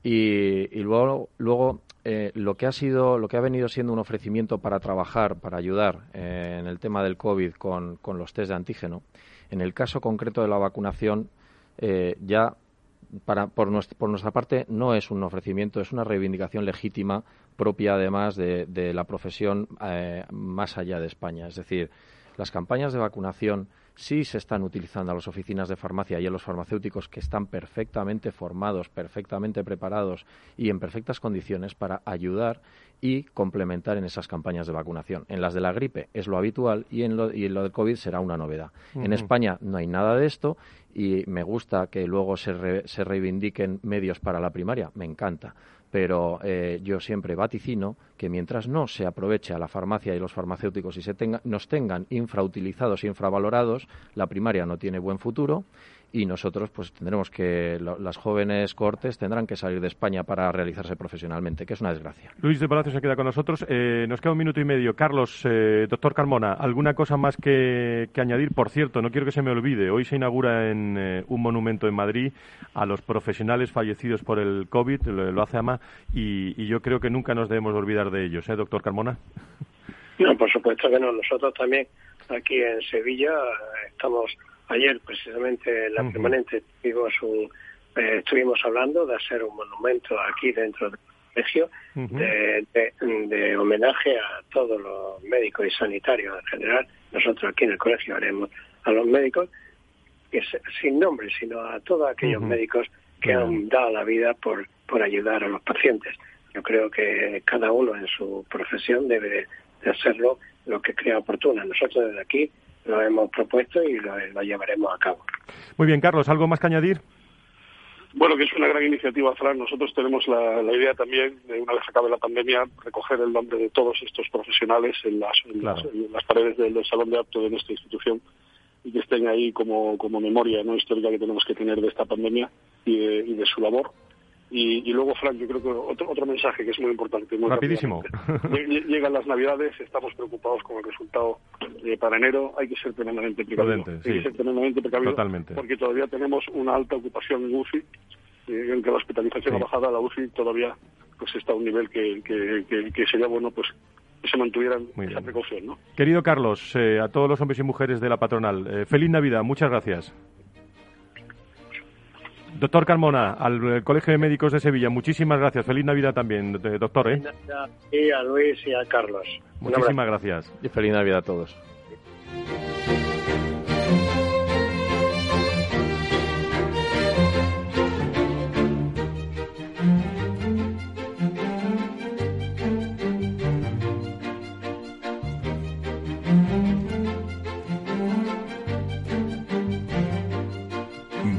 Y, 0.04 0.68
luego, 0.82 1.30
luego 1.38 1.82
eh, 2.04 2.32
lo 2.34 2.56
que 2.56 2.66
ha 2.66 2.72
sido, 2.72 3.20
lo 3.20 3.28
que 3.28 3.38
ha 3.38 3.42
venido 3.42 3.68
siendo 3.68 3.94
un 3.94 4.00
ofrecimiento 4.00 4.58
para 4.58 4.80
trabajar, 4.80 5.36
para 5.36 5.58
ayudar 5.58 6.08
eh, 6.14 6.58
en 6.60 6.68
el 6.68 6.80
tema 6.80 7.04
del 7.04 7.18
COVID 7.18 7.54
con, 7.54 8.00
los 8.06 8.34
test 8.34 8.50
de 8.50 8.56
antígeno, 8.56 9.04
en 9.52 9.62
el 9.62 9.74
caso 9.74 10.02
concreto 10.02 10.42
de 10.42 10.48
la 10.48 10.58
vacunación, 10.58 11.30
eh, 11.78 12.18
ya 12.26 12.56
para, 13.26 13.48
por, 13.48 13.70
nuestra, 13.70 13.98
por 13.98 14.10
nuestra 14.10 14.32
parte 14.32 14.66
no 14.70 14.96
es 14.96 15.12
un 15.12 15.24
ofrecimiento, 15.24 15.82
es 15.82 15.92
una 15.92 16.04
reivindicación 16.04 16.66
legítima 16.66 17.24
propia 17.56 17.96
además 17.96 18.36
de, 18.36 18.66
de 18.66 18.94
la 18.94 19.04
profesión 19.04 19.68
eh, 19.82 20.24
más 20.32 20.78
allá 20.78 21.00
de 21.00 21.08
España. 21.08 21.48
Es 21.48 21.56
decir, 21.56 21.92
las 22.38 22.52
campañas 22.52 22.94
de 22.94 23.00
vacunación 23.00 23.68
sí 24.02 24.24
se 24.24 24.40
están 24.40 24.64
utilizando 24.64 25.12
a 25.12 25.16
las 25.16 25.28
oficinas 25.28 25.70
de 25.70 25.76
farmacia 25.76 26.20
y 26.20 26.26
a 26.26 26.32
los 26.32 26.42
farmacéuticos 26.42 27.08
que 27.08 27.20
están 27.20 27.46
perfectamente 27.46 28.32
formados, 28.32 28.90
perfectamente 28.90 29.64
preparados 29.64 30.26
y 30.58 30.70
en 30.70 30.80
perfectas 30.80 31.20
condiciones 31.20 31.76
para 31.76 32.02
ayudar 32.06 32.62
y 33.00 33.24
complementar 33.24 33.98
en 33.98 34.06
esas 34.06 34.28
campañas 34.28 34.66
de 34.66 34.74
vacunación. 34.74 35.26
En 35.28 35.40
las 35.40 35.54
de 35.54 35.62
la 35.62 35.72
gripe 35.72 36.10
es 36.14 36.28
lo 36.28 36.38
habitual 36.38 36.88
y 36.90 37.04
en 37.04 37.16
lo, 37.16 37.32
y 37.32 37.46
en 37.46 37.54
lo 37.54 37.62
del 37.62 37.72
COVID 37.72 37.96
será 37.96 38.20
una 38.20 38.38
novedad. 38.38 38.72
En 38.96 39.14
España 39.14 39.58
no 39.62 39.78
hay 39.78 39.86
nada 39.86 40.16
de 40.16 40.26
esto 40.26 40.58
y 40.96 41.24
me 41.28 41.44
gusta 41.44 41.88
que 41.88 42.08
luego 42.08 42.38
se, 42.38 42.88
se 42.88 43.04
reivindiquen 43.04 43.80
medios 43.84 44.20
para 44.20 44.40
la 44.40 44.50
primaria, 44.50 44.92
me 44.96 45.06
encanta 45.06 45.54
pero 45.92 46.40
eh, 46.42 46.80
yo 46.84 47.00
siempre 47.00 47.36
vaticino 47.36 47.98
que 48.18 48.30
mientras 48.30 48.68
no 48.68 48.88
se 48.88 49.06
aproveche 49.06 49.54
a 49.54 49.60
la 49.60 49.68
farmacia 49.68 50.16
y 50.16 50.20
los 50.20 50.32
farmacéuticos 50.32 50.98
y 50.98 51.02
se 51.02 51.14
tenga, 51.14 51.42
nos 51.44 51.68
tengan 51.68 52.08
infrautilizados, 52.10 53.04
infravalorados, 53.04 53.88
la 54.16 54.28
primaria 54.28 54.66
no 54.66 54.78
tiene 54.78 55.00
buen 55.00 55.20
futuro 55.20 55.66
y 56.14 56.26
nosotros 56.26 56.70
pues 56.70 56.92
tendremos 56.92 57.30
que 57.30 57.80
las 57.80 58.18
jóvenes 58.18 58.74
cortes 58.76 59.18
tendrán 59.18 59.48
que 59.48 59.56
salir 59.56 59.80
de 59.80 59.88
España 59.88 60.24
para 60.24 60.52
realizarse 60.52 60.96
profesionalmente, 60.96 61.66
que 61.66 61.74
es 61.74 61.82
una 61.82 61.92
desgracia. 61.92 62.32
Luis 62.42 62.60
de 62.60 62.68
Palacio 62.68 62.92
se 62.92 63.02
queda 63.02 63.16
con 63.16 63.26
nosotros. 63.26 63.66
Eh, 63.70 64.06
nos 64.08 64.20
queda 64.20 64.34
un 64.34 64.38
minuto 64.38 64.60
y 64.60 64.66
medio. 64.66 64.96
Carlos, 64.96 65.46
eh, 65.46 65.88
doctor 65.90 66.14
Carmona, 66.14 66.54
¿alguna 66.54 66.94
cosa 66.94 67.18
más 67.18 67.38
que, 67.38 68.10
añadir? 68.18 68.50
Por 68.54 68.70
cierto, 68.70 69.02
no 69.02 69.10
quiero 69.10 69.26
que 69.26 69.32
se 69.32 69.42
me 69.42 69.52
olvide, 69.52 69.90
hoy 69.90 70.06
se 70.06 70.16
inaugura 70.16 70.70
en 70.70 70.98
eh, 70.98 71.24
un 71.28 71.42
monumento 71.42 71.88
en 71.88 71.96
Madrid 71.96 72.34
a 72.74 72.86
los 72.86 73.02
profesionales 73.02 73.72
fallecidos 73.72 74.24
por 74.24 74.40
el 74.40 74.68
COVID, 74.70 75.08
lo, 75.08 75.42
hace 75.42 75.58
AMA, 75.58 75.80
y, 76.14 76.62
y, 76.62 76.68
yo 76.68 76.82
creo 76.82 77.00
que 77.00 77.10
nunca 77.10 77.34
nos 77.34 77.50
debemos 77.50 77.74
olvidar 77.74 78.12
de 78.12 78.26
ellos, 78.26 78.48
¿eh, 78.50 78.56
doctor 78.56 78.82
Carmona? 78.82 79.18
No, 80.20 80.38
por 80.38 80.52
supuesto 80.52 80.90
que 80.90 81.00
no. 81.00 81.12
Nosotros 81.12 81.54
también 81.56 81.88
aquí 82.30 82.62
en 82.62 82.82
Sevilla 82.84 83.32
estamos 83.90 84.32
ayer 84.72 85.00
precisamente 85.06 85.88
en 85.88 85.94
la 85.94 86.10
permanente 86.12 86.64
un, 86.84 87.50
eh, 87.96 88.18
estuvimos 88.20 88.60
hablando 88.64 89.06
de 89.06 89.16
hacer 89.16 89.44
un 89.44 89.56
monumento 89.56 90.16
aquí 90.20 90.52
dentro 90.52 90.90
del 90.90 91.00
colegio 91.34 91.70
de, 91.96 93.58
homenaje 93.58 94.18
a 94.18 94.42
todos 94.52 94.82
los 94.82 95.24
médicos 95.24 95.68
y 95.68 95.72
sanitarios 95.72 96.38
en 96.40 96.46
general. 96.46 96.88
Nosotros 97.12 97.52
aquí 97.52 97.66
en 97.66 97.72
el 97.72 97.78
colegio 97.78 98.16
haremos 98.16 98.50
a 98.84 98.92
los 98.92 99.06
médicos, 99.06 99.50
que 100.32 100.42
sin 100.82 101.00
nombre, 101.00 101.30
sino 101.38 101.60
a 101.60 101.80
todos 101.82 102.10
aquellos 102.10 102.42
médicos 102.42 102.88
que 103.22 103.34
han 103.34 103.70
dado 103.70 103.92
la 103.92 104.04
vida 104.04 104.34
por, 104.34 104.68
por 104.88 105.04
ayudar 105.04 105.44
a 105.44 105.48
los 105.48 105.62
pacientes. 105.62 106.16
Yo 106.54 106.64
creo 106.64 106.90
que 106.90 107.42
cada 107.46 107.72
uno 107.72 107.96
en 107.96 108.08
su 108.08 108.46
profesión 108.50 109.08
debe 109.08 109.48
de 109.84 109.90
hacerlo 109.90 110.40
lo 110.66 110.82
que 110.82 110.94
crea 110.94 111.20
oportuno. 111.20 111.64
Nosotros 111.64 112.08
desde 112.08 112.22
aquí 112.22 112.52
lo 112.86 113.02
hemos 113.02 113.30
propuesto 113.30 113.84
y 113.84 114.00
lo, 114.00 114.42
llevaremos 114.42 114.94
a 114.94 114.98
cabo. 114.98 115.26
Muy 115.78 115.88
bien, 115.88 116.02
Carlos, 116.02 116.28
¿algo 116.30 116.48
más 116.48 116.60
que 116.60 116.68
añadir? 116.68 117.02
Bueno, 118.14 118.36
que 118.36 118.44
es 118.44 118.54
una 118.54 118.68
gran 118.68 118.86
iniciativa, 118.86 119.34
Fran. 119.36 119.58
Nosotros 119.58 119.94
tenemos 119.94 120.28
la, 120.28 120.62
idea 120.74 120.94
también, 120.94 121.40
de 121.48 121.62
una 121.62 121.74
vez 121.74 121.84
acabe 121.88 122.10
la 122.10 122.18
pandemia, 122.18 122.66
recoger 122.84 123.22
el 123.22 123.32
nombre 123.32 123.58
de 123.58 123.70
todos 123.70 124.02
estos 124.04 124.28
profesionales 124.30 124.98
en 125.06 125.20
las, 125.20 125.38
las, 125.56 126.24
paredes 126.26 126.58
del, 126.58 126.84
salón 126.86 127.10
de 127.10 127.20
acto 127.20 127.42
de 127.42 127.50
nuestra 127.50 127.72
institución 127.72 128.22
y 128.84 128.92
que 128.92 129.00
estén 129.00 129.28
ahí 129.28 129.54
como, 129.54 129.98
como 129.98 130.20
memoria 130.20 130.64
no 130.64 130.76
histórica 130.76 131.10
que 131.10 131.20
tenemos 131.20 131.46
que 131.46 131.54
tener 131.54 131.80
de 131.80 131.88
esta 131.88 132.04
pandemia 132.04 132.50
y 132.84 132.96
y 132.96 133.34
de 133.34 133.46
su 133.46 133.62
labor. 133.62 133.92
Y, 134.54 134.92
luego, 134.92 135.16
Frank, 135.16 135.38
yo 135.38 135.48
creo 135.48 135.62
que 135.62 135.70
otro, 135.70 136.10
otro 136.10 136.26
mensaje 136.26 136.66
que 136.66 136.72
es 136.72 136.80
muy 136.82 136.92
importante. 136.92 137.38
Muy 137.38 137.50
Rapidísimo. 137.50 138.04
Llegan 138.86 139.14
las 139.14 139.26
Navidades, 139.26 139.80
estamos 139.80 140.14
preocupados 140.14 140.62
con 140.64 140.78
el 140.78 140.84
resultado 140.84 141.40
eh, 141.86 141.98
para 141.98 142.18
enero. 142.18 142.54
Hay 142.60 142.68
que 142.68 142.76
ser 142.76 142.94
tremendamente 142.94 143.46
precavidos. 143.46 143.88
hay 143.88 144.02
que 144.02 144.24
ser 144.24 144.34
tremendamente 144.34 144.82
precavidos 144.82 145.16
porque 145.56 145.78
todavía 145.78 146.06
tenemos 146.08 146.44
una 146.50 146.76
alta 146.76 146.98
ocupación 146.98 147.46
en 147.46 147.56
UCI, 147.56 147.78
eh, 147.78 148.74
en 148.74 148.84
que 148.84 148.92
la 148.92 148.98
hospitalización 148.98 149.56
ha 149.56 149.60
bajado, 149.60 149.90
la 149.90 150.00
UCI 150.00 150.28
todavía 150.30 150.76
pues 151.18 151.34
está 151.34 151.54
a 151.54 151.56
un 151.56 151.64
nivel 151.64 151.90
que, 151.90 152.22
que, 152.22 153.06
sería 153.06 153.28
bueno 153.28 153.52
pues 153.52 153.68
que 154.22 154.28
se 154.28 154.38
mantuvieran 154.38 154.86
esa 154.98 155.22
precaución. 155.22 155.66
¿no? 155.66 155.78
Querido 155.96 156.24
Carlos, 156.24 156.76
eh, 156.76 157.00
a 157.00 157.08
todos 157.08 157.30
los 157.30 157.40
hombres 157.40 157.60
y 157.60 157.64
mujeres 157.64 158.02
de 158.02 158.10
la 158.10 158.18
patronal, 158.18 158.86
feliz 158.86 159.10
Navidad, 159.10 159.44
muchas 159.44 159.70
gracias. 159.70 160.14
Doctor 162.60 162.86
Carmona, 162.86 163.34
al 163.34 163.78
eh, 163.78 163.82
Colegio 163.84 164.12
de 164.12 164.18
Médicos 164.18 164.52
de 164.52 164.60
Sevilla, 164.60 164.90
muchísimas 164.90 165.40
gracias. 165.40 165.66
Feliz 165.66 165.86
Navidad 165.86 166.14
también, 166.14 166.54
doctor. 166.54 167.12
¿eh? 167.12 167.22
Y 167.92 168.12
a 168.12 168.24
Luis 168.24 168.60
y 168.66 168.74
a 168.74 168.86
Carlos. 168.86 169.28
Muchísimas 169.60 170.06
gracias. 170.06 170.54
Y 170.62 170.70
feliz 170.70 170.94
Navidad 170.94 171.20
a 171.20 171.22
todos. 171.22 171.56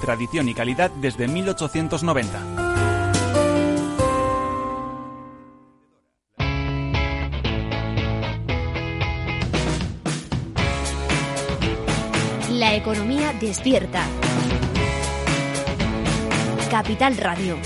tradición 0.00 0.48
y 0.48 0.54
calidad 0.54 0.90
desde 0.90 1.28
1890. 1.28 2.60
La 12.50 12.74
economía 12.74 13.32
despierta. 13.40 14.04
Capital 16.70 17.16
Radio. 17.16 17.56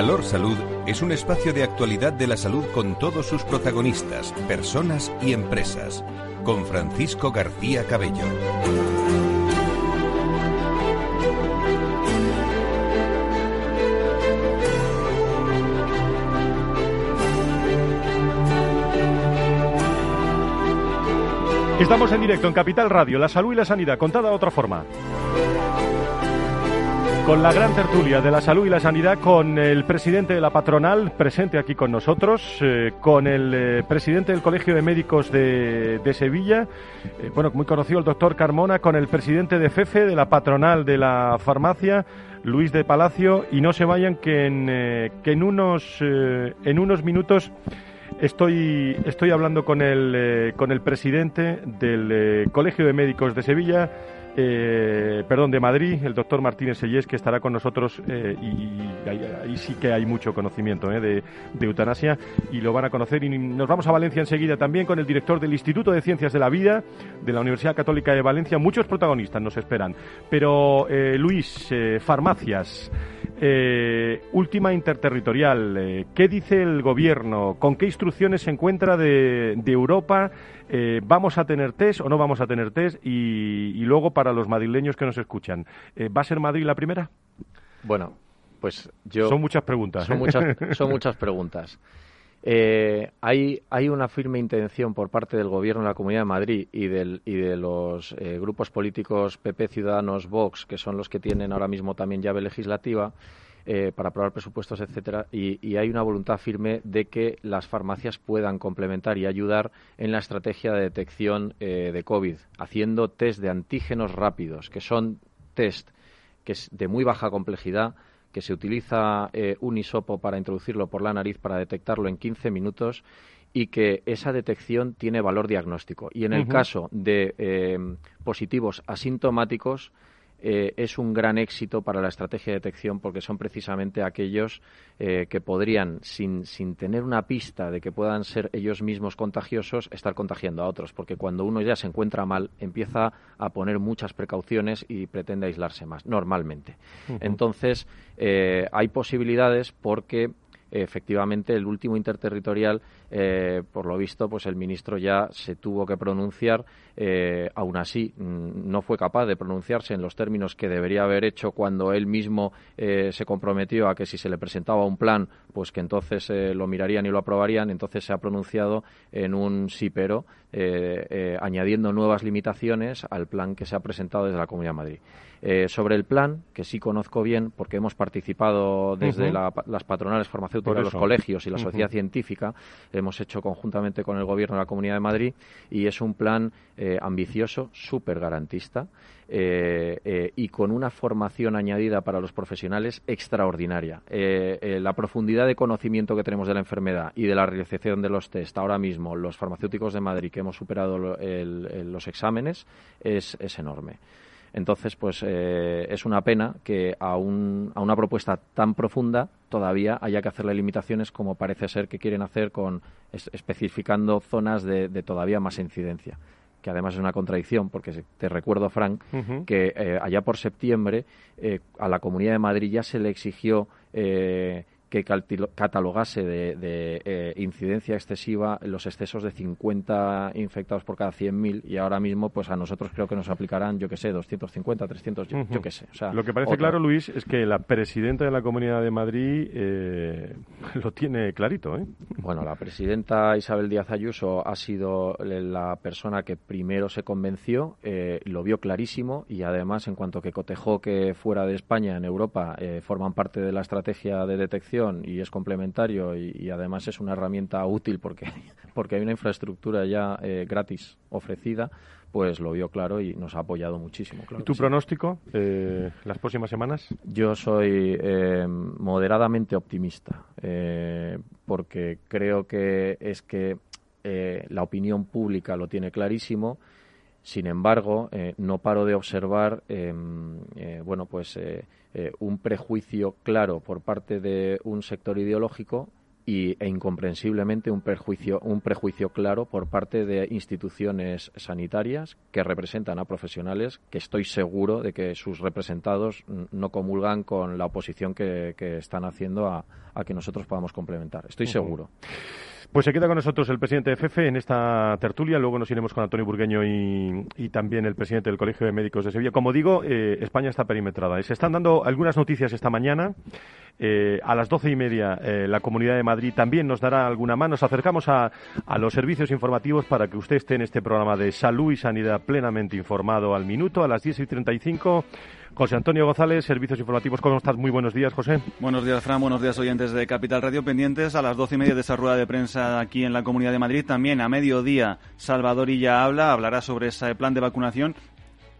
Valor 0.00 0.24
Salud 0.24 0.56
es 0.86 1.02
un 1.02 1.12
espacio 1.12 1.52
de 1.52 1.62
actualidad 1.62 2.14
de 2.14 2.26
la 2.26 2.38
salud 2.38 2.64
con 2.72 2.98
todos 2.98 3.26
sus 3.26 3.42
protagonistas, 3.42 4.32
personas 4.48 5.12
y 5.20 5.34
empresas. 5.34 6.02
Con 6.42 6.64
Francisco 6.64 7.30
García 7.32 7.86
Cabello. 7.86 8.24
Estamos 21.78 22.10
en 22.12 22.22
directo 22.22 22.46
en 22.46 22.54
Capital 22.54 22.88
Radio, 22.88 23.18
la 23.18 23.28
salud 23.28 23.52
y 23.52 23.56
la 23.56 23.66
sanidad, 23.66 23.98
contada 23.98 24.30
de 24.30 24.34
otra 24.34 24.50
forma. 24.50 24.86
Con 27.30 27.44
la 27.44 27.52
gran 27.52 27.72
tertulia 27.76 28.20
de 28.20 28.32
la 28.32 28.40
salud 28.40 28.66
y 28.66 28.70
la 28.70 28.80
sanidad, 28.80 29.20
con 29.20 29.56
el 29.56 29.84
presidente 29.84 30.34
de 30.34 30.40
la 30.40 30.50
patronal 30.50 31.12
presente 31.12 31.60
aquí 31.60 31.76
con 31.76 31.92
nosotros, 31.92 32.58
eh, 32.60 32.90
con 32.98 33.28
el 33.28 33.54
eh, 33.54 33.84
presidente 33.88 34.32
del 34.32 34.42
Colegio 34.42 34.74
de 34.74 34.82
Médicos 34.82 35.30
de, 35.30 36.00
Sevilla, 36.12 36.66
eh, 37.20 37.30
bueno, 37.32 37.52
muy 37.54 37.66
conocido 37.66 38.00
el 38.00 38.04
doctor 38.04 38.34
Carmona, 38.34 38.80
con 38.80 38.96
el 38.96 39.06
presidente 39.06 39.60
de 39.60 39.70
FEFE, 39.70 40.06
de 40.06 40.16
la 40.16 40.28
patronal 40.28 40.84
de 40.84 40.98
la 40.98 41.36
farmacia, 41.38 42.04
Luis 42.42 42.72
de 42.72 42.82
Palacio, 42.82 43.46
y 43.52 43.60
no 43.60 43.72
se 43.72 43.84
vayan 43.84 44.16
que 44.16 44.46
en, 44.46 44.66
que 45.22 45.30
en, 45.30 45.44
unos, 45.44 46.00
en 46.00 46.78
unos 46.80 47.04
minutos 47.04 47.52
estoy, 48.20 48.96
estoy 49.04 49.30
hablando 49.30 49.64
con 49.64 49.82
el, 49.82 50.52
con 50.56 50.72
el 50.72 50.80
presidente 50.80 51.60
del 51.64 52.50
Colegio 52.50 52.86
de 52.86 52.92
Médicos 52.92 53.36
de 53.36 53.42
Sevilla, 53.44 53.88
eh, 54.36 55.24
perdón, 55.28 55.50
de 55.50 55.60
Madrid, 55.60 55.98
el 56.04 56.14
doctor 56.14 56.40
Martínez 56.40 56.78
Sellés, 56.78 57.06
que 57.06 57.16
estará 57.16 57.40
con 57.40 57.52
nosotros 57.52 58.00
eh, 58.08 58.36
y 58.40 59.08
ahí, 59.08 59.56
sí 59.56 59.74
que 59.74 59.92
hay 59.92 60.06
mucho 60.06 60.32
conocimiento 60.32 60.90
eh, 60.92 61.00
de, 61.00 61.66
eutanasia 61.66 62.18
y 62.52 62.60
lo 62.60 62.72
van 62.72 62.84
a 62.84 62.90
conocer. 62.90 63.24
Y 63.24 63.38
nos 63.38 63.68
vamos 63.68 63.86
a 63.86 63.92
Valencia 63.92 64.20
enseguida 64.20 64.56
también 64.56 64.86
con 64.86 64.98
el 64.98 65.06
director 65.06 65.40
del 65.40 65.52
Instituto 65.52 65.90
de 65.90 66.00
Ciencias 66.00 66.32
de 66.32 66.38
la 66.38 66.48
Vida 66.48 66.82
de 67.22 67.32
la 67.32 67.40
Universidad 67.40 67.74
Católica 67.74 68.12
de 68.12 68.22
Valencia. 68.22 68.58
Muchos 68.58 68.86
protagonistas 68.86 69.42
nos 69.42 69.56
esperan. 69.56 69.94
Pero, 70.28 70.86
Luis, 71.18 71.68
farmacias. 72.00 72.90
Última 74.32 74.72
interterritorial. 74.72 76.06
¿Qué 76.14 76.28
dice 76.28 76.62
el 76.62 76.82
gobierno? 76.82 77.56
¿Con 77.58 77.76
qué 77.76 77.86
instrucciones 77.86 78.42
se 78.42 78.50
encuentra 78.50 78.96
de, 78.96 79.54
de 79.56 79.72
Europa? 79.72 80.30
Eh, 80.72 81.00
¿Vamos 81.04 81.36
a 81.36 81.44
tener 81.44 81.72
test 81.72 82.00
o 82.00 82.08
no 82.08 82.16
vamos 82.16 82.40
a 82.40 82.46
tener 82.46 82.70
test? 82.70 83.04
Y, 83.04 83.72
luego, 83.84 84.12
para 84.12 84.32
los 84.32 84.46
madrileños 84.46 84.94
que 84.94 85.04
nos 85.04 85.18
escuchan, 85.18 85.66
eh, 85.96 86.08
¿va 86.08 86.20
a 86.20 86.24
ser 86.24 86.38
Madrid 86.38 86.64
la 86.64 86.76
primera? 86.76 87.10
Bueno, 87.82 88.12
pues 88.60 88.88
yo... 89.04 89.28
Son 89.28 89.40
muchas 89.40 89.64
preguntas. 89.64 90.06
Son, 90.06 90.16
¿eh? 90.16 90.20
muchas, 90.20 90.56
son 90.76 90.90
muchas 90.90 91.16
preguntas. 91.16 91.80
Hay, 92.42 93.62
hay 93.68 93.88
una 93.88 94.08
firme 94.08 94.38
intención 94.38 94.94
por 94.94 95.10
parte 95.10 95.36
del 95.36 95.48
Gobierno 95.48 95.82
de 95.82 95.88
la 95.88 95.94
Comunidad 95.94 96.22
de 96.22 96.26
Madrid 96.26 96.68
y, 96.72 96.84
y 96.84 97.36
de 97.36 97.56
los 97.56 98.14
grupos 98.40 98.70
políticos 98.70 99.36
PP, 99.36 99.68
Ciudadanos, 99.68 100.28
Vox, 100.28 100.66
que 100.66 100.78
son 100.78 100.96
los 100.96 101.08
que 101.08 101.20
tienen 101.20 101.52
ahora 101.52 101.68
mismo 101.68 101.94
también 101.94 102.22
llave 102.22 102.40
legislativa, 102.40 103.12
eh, 103.66 103.92
para 103.94 104.08
aprobar 104.08 104.32
presupuestos, 104.32 104.80
etcétera, 104.80 105.26
y, 105.30 105.76
hay 105.76 105.90
una 105.90 106.02
voluntad 106.02 106.38
firme 106.38 106.80
de 106.82 107.04
que 107.04 107.38
las 107.42 107.66
farmacias 107.66 108.16
puedan 108.16 108.58
complementar 108.58 109.18
y 109.18 109.26
ayudar 109.26 109.70
en 109.98 110.12
la 110.12 110.18
estrategia 110.18 110.72
de 110.72 110.80
detección 110.80 111.54
eh, 111.60 111.90
de 111.92 112.02
COVID, 112.02 112.36
haciendo 112.58 113.10
test 113.10 113.38
de 113.38 113.50
antígenos 113.50 114.12
rápidos, 114.12 114.70
que 114.70 114.80
son 114.80 115.20
test 115.54 115.90
que 116.42 116.52
es 116.52 116.70
de 116.72 116.88
muy 116.88 117.04
baja 117.04 117.30
complejidad, 117.30 117.94
que 118.32 118.42
se 118.42 118.52
utiliza 118.52 119.30
eh, 119.32 119.56
un 119.60 119.78
hisopo 119.78 120.18
para 120.18 120.38
introducirlo 120.38 120.88
por 120.88 121.02
la 121.02 121.12
nariz 121.12 121.38
para 121.38 121.56
detectarlo 121.56 122.08
en 122.08 122.16
15 122.16 122.50
minutos 122.50 123.04
y 123.52 123.66
que 123.66 124.02
esa 124.06 124.32
detección 124.32 124.94
tiene 124.94 125.20
valor 125.20 125.48
diagnóstico. 125.48 126.08
Y 126.12 126.24
en 126.24 126.32
el 126.32 126.46
caso 126.46 126.88
de 126.92 127.98
positivos 128.22 128.84
asintomáticos, 128.86 129.90
eh, 130.42 130.72
es 130.76 130.98
un 130.98 131.12
gran 131.12 131.38
éxito 131.38 131.82
para 131.82 132.00
la 132.00 132.08
estrategia 132.08 132.52
de 132.52 132.60
detección 132.60 133.00
porque 133.00 133.20
son 133.20 133.38
precisamente 133.38 134.02
aquellos 134.02 134.62
eh, 134.98 135.26
que 135.28 135.40
podrían, 135.40 135.98
sin, 136.02 136.46
sin 136.46 136.74
tener 136.76 137.02
una 137.02 137.22
pista 137.26 137.70
de 137.70 137.80
que 137.80 137.92
puedan 137.92 138.24
ser 138.24 138.50
ellos 138.52 138.82
mismos 138.82 139.16
contagiosos, 139.16 139.88
estar 139.92 140.14
contagiando 140.14 140.62
a 140.62 140.68
otros. 140.68 140.92
Porque 140.92 141.16
cuando 141.16 141.44
uno 141.44 141.60
ya 141.60 141.76
se 141.76 141.86
encuentra 141.86 142.26
mal, 142.26 142.50
empieza 142.58 143.12
a 143.38 143.48
poner 143.50 143.78
muchas 143.78 144.12
precauciones 144.12 144.84
y 144.88 145.06
pretende 145.06 145.46
aislarse 145.46 145.86
más, 145.86 146.06
normalmente. 146.06 146.76
Entonces, 147.20 147.86
eh, 148.16 148.66
hay 148.72 148.88
posibilidades 148.88 149.72
porque 149.72 150.30
efectivamente 150.70 151.54
el 151.54 151.66
último 151.66 151.96
interterritorial, 151.96 152.80
eh, 153.10 153.62
por 153.72 153.86
lo 153.86 153.96
visto, 153.96 154.28
pues 154.28 154.46
el 154.46 154.56
ministro 154.56 154.98
ya 154.98 155.28
se 155.30 155.56
tuvo 155.56 155.86
que 155.86 155.96
pronunciar. 155.96 156.64
Eh, 156.96 157.48
aún 157.54 157.76
así, 157.76 158.12
mm, 158.16 158.70
no 158.70 158.82
fue 158.82 158.98
capaz 158.98 159.26
de 159.26 159.36
pronunciarse 159.36 159.94
en 159.94 160.02
los 160.02 160.14
términos 160.14 160.54
que 160.54 160.68
debería 160.68 161.04
haber 161.04 161.24
hecho 161.24 161.52
cuando 161.52 161.92
él 161.92 162.06
mismo 162.06 162.52
eh, 162.76 163.10
se 163.12 163.24
comprometió 163.24 163.88
a 163.88 163.94
que 163.94 164.06
si 164.06 164.18
se 164.18 164.28
le 164.28 164.38
presentaba 164.38 164.84
un 164.84 164.96
plan, 164.96 165.28
pues 165.52 165.72
que 165.72 165.80
entonces 165.80 166.30
lo 166.54 166.66
mirarían 166.66 167.06
y 167.06 167.10
lo 167.10 167.18
aprobarían. 167.18 167.70
Entonces 167.70 168.04
se 168.04 168.12
ha 168.12 168.18
pronunciado 168.18 168.84
en 169.12 169.34
un 169.34 169.70
sí 169.70 169.90
pero, 169.90 170.24
añadiendo 171.40 171.92
nuevas 171.92 172.22
limitaciones 172.22 173.06
al 173.08 173.26
plan 173.26 173.54
que 173.54 173.66
se 173.66 173.76
ha 173.76 173.80
presentado 173.80 174.26
desde 174.26 174.38
la 174.38 174.46
Comunidad 174.46 174.70
de 174.70 174.76
Madrid. 174.76 174.98
Eh, 175.42 175.68
sobre 175.68 175.94
el 175.94 176.04
plan, 176.04 176.42
que 176.52 176.64
sí 176.64 176.78
conozco 176.78 177.22
bien 177.22 177.50
porque 177.50 177.78
hemos 177.78 177.94
participado 177.94 178.96
desde 178.96 179.32
las 179.32 179.84
patronales 179.84 180.28
farmacéuticas, 180.28 180.59
los 180.64 180.94
colegios 180.94 181.46
y 181.46 181.50
la 181.50 181.58
sociedad 181.58 181.90
científica, 181.90 182.54
hemos 182.92 183.20
hecho 183.20 183.40
conjuntamente 183.40 184.02
con 184.02 184.16
el 184.18 184.24
Gobierno 184.24 184.56
de 184.56 184.62
la 184.62 184.66
Comunidad 184.66 184.94
de 184.94 185.00
Madrid 185.00 185.34
y 185.70 185.86
es 185.86 186.00
un 186.00 186.14
plan 186.14 186.52
eh, 186.76 186.98
ambicioso, 187.00 187.70
súper 187.72 188.20
garantista. 188.20 188.86
Eh, 189.32 190.32
y 190.34 190.48
con 190.48 190.72
una 190.72 190.90
formación 190.90 191.54
añadida 191.54 192.00
para 192.00 192.18
los 192.18 192.32
profesionales 192.32 193.00
extraordinaria. 193.06 194.02
la 194.10 194.92
profundidad 194.92 195.46
de 195.46 195.54
conocimiento 195.54 196.16
que 196.16 196.24
tenemos 196.24 196.48
de 196.48 196.54
la 196.54 196.58
enfermedad 196.58 197.12
y 197.14 197.26
de 197.26 197.36
la 197.36 197.46
realización 197.46 198.02
de 198.02 198.08
los 198.08 198.28
test 198.28 198.58
ahora 198.58 198.76
mismo, 198.76 199.14
los 199.14 199.36
farmacéuticos 199.36 199.94
de 199.94 200.00
Madrid 200.00 200.32
que 200.32 200.40
hemos 200.40 200.56
superado 200.56 200.98
los 200.98 202.08
exámenes, 202.08 202.66
es 203.04 203.36
enorme. 203.56 204.00
Entonces, 204.52 204.96
pues 204.96 205.22
eh, 205.26 205.86
es 205.90 206.04
una 206.04 206.22
pena 206.22 206.54
que 206.64 206.96
a, 206.98 207.16
un, 207.16 207.72
a 207.74 207.80
una 207.80 207.94
propuesta 207.94 208.38
tan 208.54 208.74
profunda 208.74 209.28
todavía 209.48 209.98
haya 210.00 210.22
que 210.22 210.28
hacerle 210.28 210.54
limitaciones 210.54 211.12
como 211.12 211.36
parece 211.36 211.68
ser 211.68 211.88
que 211.88 211.98
quieren 211.98 212.22
hacer 212.22 212.50
con 212.50 212.82
especificando 213.12 214.20
zonas 214.20 214.62
de, 214.62 214.88
todavía 215.02 215.40
más 215.40 215.58
incidencia. 215.58 216.18
que 216.62 216.70
además 216.70 216.94
es 216.94 217.00
una 217.00 217.12
contradicción, 217.12 217.70
porque 217.70 218.04
te 218.18 218.28
recuerdo, 218.28 218.68
Frank, 218.68 219.02
que 219.46 219.72
eh, 219.74 219.98
allá 220.00 220.20
por 220.20 220.36
septiembre 220.36 221.04
eh, 221.38 221.60
a 221.78 221.88
la 221.88 222.00
Comunidad 222.00 222.32
de 222.32 222.38
Madrid 222.38 222.70
ya 222.70 222.82
se 222.82 222.98
le 222.98 223.08
exigió 223.08 223.66
eh, 223.92 224.64
que 224.90 225.04
catalogase 225.04 226.24
de, 226.24 227.00
eh, 227.04 227.32
incidencia 227.36 227.94
excesiva 227.94 228.58
los 228.62 228.86
excesos 228.86 229.22
de 229.22 229.30
50 229.30 230.32
infectados 230.34 230.82
por 230.82 230.96
cada 230.96 231.12
100.000 231.12 231.62
y 231.64 231.76
ahora 231.76 232.00
mismo 232.00 232.30
pues 232.30 232.50
a 232.50 232.56
nosotros 232.56 232.90
creo 232.92 233.06
que 233.06 233.14
nos 233.14 233.28
aplicarán, 233.30 233.78
yo 233.78 233.88
que 233.88 233.96
sé, 233.96 234.10
250, 234.10 234.88
300, 234.88 235.28
yo, 235.28 235.62
que 235.62 235.70
sé. 235.70 235.86
lo 236.12 236.24
que 236.24 236.34
parece 236.34 236.56
claro, 236.56 236.80
Luis, 236.80 237.08
es 237.08 237.24
que 237.24 237.46
la 237.46 237.60
presidenta 237.60 238.24
de 238.24 238.32
la 238.32 238.42
Comunidad 238.42 238.82
de 238.82 238.90
Madrid 238.90 239.48
eh, 239.52 240.36
lo 240.82 240.90
tiene 240.90 241.32
clarito. 241.32 241.76
¿eh? 241.76 241.86
Bueno, 242.18 242.42
la 242.42 242.56
presidenta 242.56 243.36
Isabel 243.36 243.68
Díaz 243.68 243.90
Ayuso 243.90 244.46
ha 244.46 244.56
sido 244.56 245.16
la 245.20 245.76
persona 245.76 246.24
que 246.24 246.36
primero 246.36 246.88
se 246.88 247.04
convenció, 247.04 247.76
lo 248.24 248.42
vio 248.42 248.58
clarísimo 248.58 249.24
y 249.28 249.42
además 249.42 249.86
en 249.86 249.94
cuanto 249.94 250.20
que 250.20 250.32
cotejó 250.32 250.80
que 250.80 251.14
fuera 251.14 251.46
de 251.46 251.54
España, 251.54 251.96
en 251.96 252.04
Europa, 252.04 252.56
forman 252.82 253.12
parte 253.12 253.40
de 253.40 253.52
la 253.52 253.60
estrategia 253.60 254.26
de 254.26 254.36
detección 254.36 254.79
y 255.04 255.20
es 255.20 255.30
complementario 255.30 256.16
y, 256.16 256.50
además 256.50 256.88
es 256.88 257.00
una 257.00 257.12
herramienta 257.12 257.64
útil 257.66 257.98
porque, 257.98 258.26
porque 258.74 258.96
hay 258.96 259.02
una 259.02 259.12
infraestructura 259.12 259.84
ya 259.86 260.18
eh, 260.22 260.46
gratis 260.48 260.96
ofrecida, 261.10 261.70
pues 262.10 262.40
lo 262.40 262.52
vio 262.52 262.68
claro 262.68 263.00
y 263.00 263.14
nos 263.14 263.36
ha 263.36 263.40
apoyado 263.40 263.78
muchísimo. 263.78 264.24
¿Y 264.38 264.42
tu 264.42 264.54
pronóstico 264.54 265.18
eh, 265.32 265.90
las 266.04 266.18
próximas 266.18 266.50
semanas? 266.50 266.88
Yo 267.04 267.34
soy 267.36 267.96
eh, 268.00 268.46
moderadamente 268.48 269.54
optimista 269.54 270.24
porque 271.46 271.98
creo 272.08 272.46
que 272.46 272.96
es 273.00 273.22
que 273.22 273.58
la 274.02 274.62
opinión 274.62 275.04
pública 275.04 275.56
lo 275.56 275.68
tiene 275.68 275.90
clarísimo. 275.90 276.58
Sin 277.22 277.46
embargo, 277.46 278.08
no 278.38 278.58
paro 278.58 278.84
de 278.84 278.94
observar, 278.94 279.62
bueno, 280.84 281.06
pues 281.06 281.36
eh, 281.92 282.12
un 282.20 282.38
prejuicio 282.38 283.16
claro 283.24 283.58
por 283.58 283.80
parte 283.80 284.20
de 284.20 284.60
un 284.62 284.82
sector 284.82 285.18
ideológico 285.18 285.88
y, 286.24 286.56
e 286.60 286.68
incomprensiblemente 286.68 287.72
un 287.72 287.80
prejuicio, 287.80 288.38
un 288.44 288.60
prejuicio 288.60 289.08
claro 289.08 289.46
por 289.46 289.66
parte 289.66 290.06
de 290.06 290.28
instituciones 290.30 291.32
sanitarias 291.34 292.16
que 292.30 292.44
representan 292.44 293.00
a 293.00 293.06
profesionales 293.06 293.80
que 293.90 293.98
estoy 293.98 294.24
seguro 294.24 294.82
de 294.82 294.92
que 294.92 295.16
sus 295.16 295.40
representados 295.40 296.22
no 296.52 296.68
comulgan 296.68 297.24
con 297.24 297.58
la 297.58 297.66
oposición 297.66 298.14
que, 298.14 298.54
están 298.78 299.04
haciendo 299.04 299.48
a, 299.48 299.64
que 300.06 300.14
nosotros 300.14 300.46
podamos 300.46 300.72
complementar. 300.72 301.26
Estoy 301.28 301.48
seguro. 301.48 301.90
Pues 302.72 302.84
se 302.84 302.92
queda 302.92 303.08
con 303.08 303.16
nosotros 303.16 303.48
el 303.48 303.58
presidente 303.58 303.90
de 303.90 303.96
FEFE 303.96 304.28
en 304.28 304.36
esta 304.36 304.96
tertulia. 305.00 305.40
Luego 305.40 305.58
nos 305.58 305.68
iremos 305.72 305.92
con 305.92 306.04
Antonio 306.04 306.24
Burgueño 306.24 306.62
y, 306.64 307.48
también 307.48 307.84
el 307.84 307.96
presidente 307.96 308.30
del 308.30 308.38
Colegio 308.38 308.64
de 308.64 308.72
Médicos 308.72 309.04
de 309.04 309.10
Sevilla. 309.10 309.32
Como 309.32 309.52
digo, 309.52 309.82
eh, 309.82 310.18
España 310.20 310.50
está 310.50 310.64
perimetrada. 310.66 311.20
Se 311.24 311.32
están 311.32 311.50
dando 311.50 311.84
algunas 311.84 312.16
noticias 312.16 312.52
esta 312.52 312.70
mañana. 312.70 313.12
Eh, 313.80 314.20
a 314.22 314.36
las 314.36 314.48
doce 314.48 314.70
y 314.70 314.76
media 314.76 315.18
eh, 315.20 315.48
la 315.48 315.58
Comunidad 315.58 315.96
de 315.96 316.04
Madrid 316.04 316.32
también 316.32 316.68
nos 316.68 316.80
dará 316.80 317.08
alguna 317.08 317.34
mano. 317.34 317.54
Nos 317.54 317.62
acercamos 317.64 318.08
a, 318.08 318.30
a, 318.66 318.78
los 318.78 318.94
servicios 318.94 319.32
informativos 319.32 319.86
para 319.86 320.06
que 320.06 320.16
usted 320.16 320.36
esté 320.36 320.54
en 320.54 320.62
este 320.62 320.80
programa 320.80 321.16
de 321.16 321.32
salud 321.32 321.72
y 321.72 321.76
sanidad 321.76 322.20
plenamente 322.20 322.76
informado 322.76 323.34
al 323.34 323.46
minuto. 323.46 323.82
A 323.82 323.88
las 323.88 324.04
diez 324.04 324.20
y 324.20 324.26
treinta 324.26 324.52
y 324.52 324.60
cinco 324.60 325.04
José 325.54 325.76
Antonio 325.76 326.06
González, 326.06 326.44
Servicios 326.44 326.78
Informativos. 326.78 327.20
¿Cómo 327.20 327.36
estás? 327.36 327.56
Muy 327.56 327.70
buenos 327.70 327.92
días, 327.92 328.12
José. 328.12 328.40
Buenos 328.60 328.84
días, 328.84 329.02
Fran. 329.02 329.20
Buenos 329.20 329.42
días, 329.42 329.58
oyentes 329.58 329.92
de 329.92 330.06
Capital 330.06 330.40
Radio. 330.40 330.64
Pendientes 330.64 331.14
a 331.14 331.22
las 331.22 331.36
doce 331.36 331.56
y 331.56 331.58
media 331.58 331.74
de 331.74 331.82
esa 331.82 331.96
rueda 331.96 332.16
de 332.16 332.26
prensa 332.26 332.80
aquí 332.80 333.04
en 333.04 333.12
la 333.12 333.22
Comunidad 333.22 333.52
de 333.52 333.58
Madrid. 333.58 333.84
También 333.84 334.20
a 334.20 334.28
mediodía, 334.28 334.98
Salvador 335.16 335.70
ya 335.70 336.04
habla, 336.04 336.32
hablará 336.32 336.62
sobre 336.62 336.88
ese 336.88 337.14
plan 337.14 337.34
de 337.34 337.40
vacunación 337.40 337.94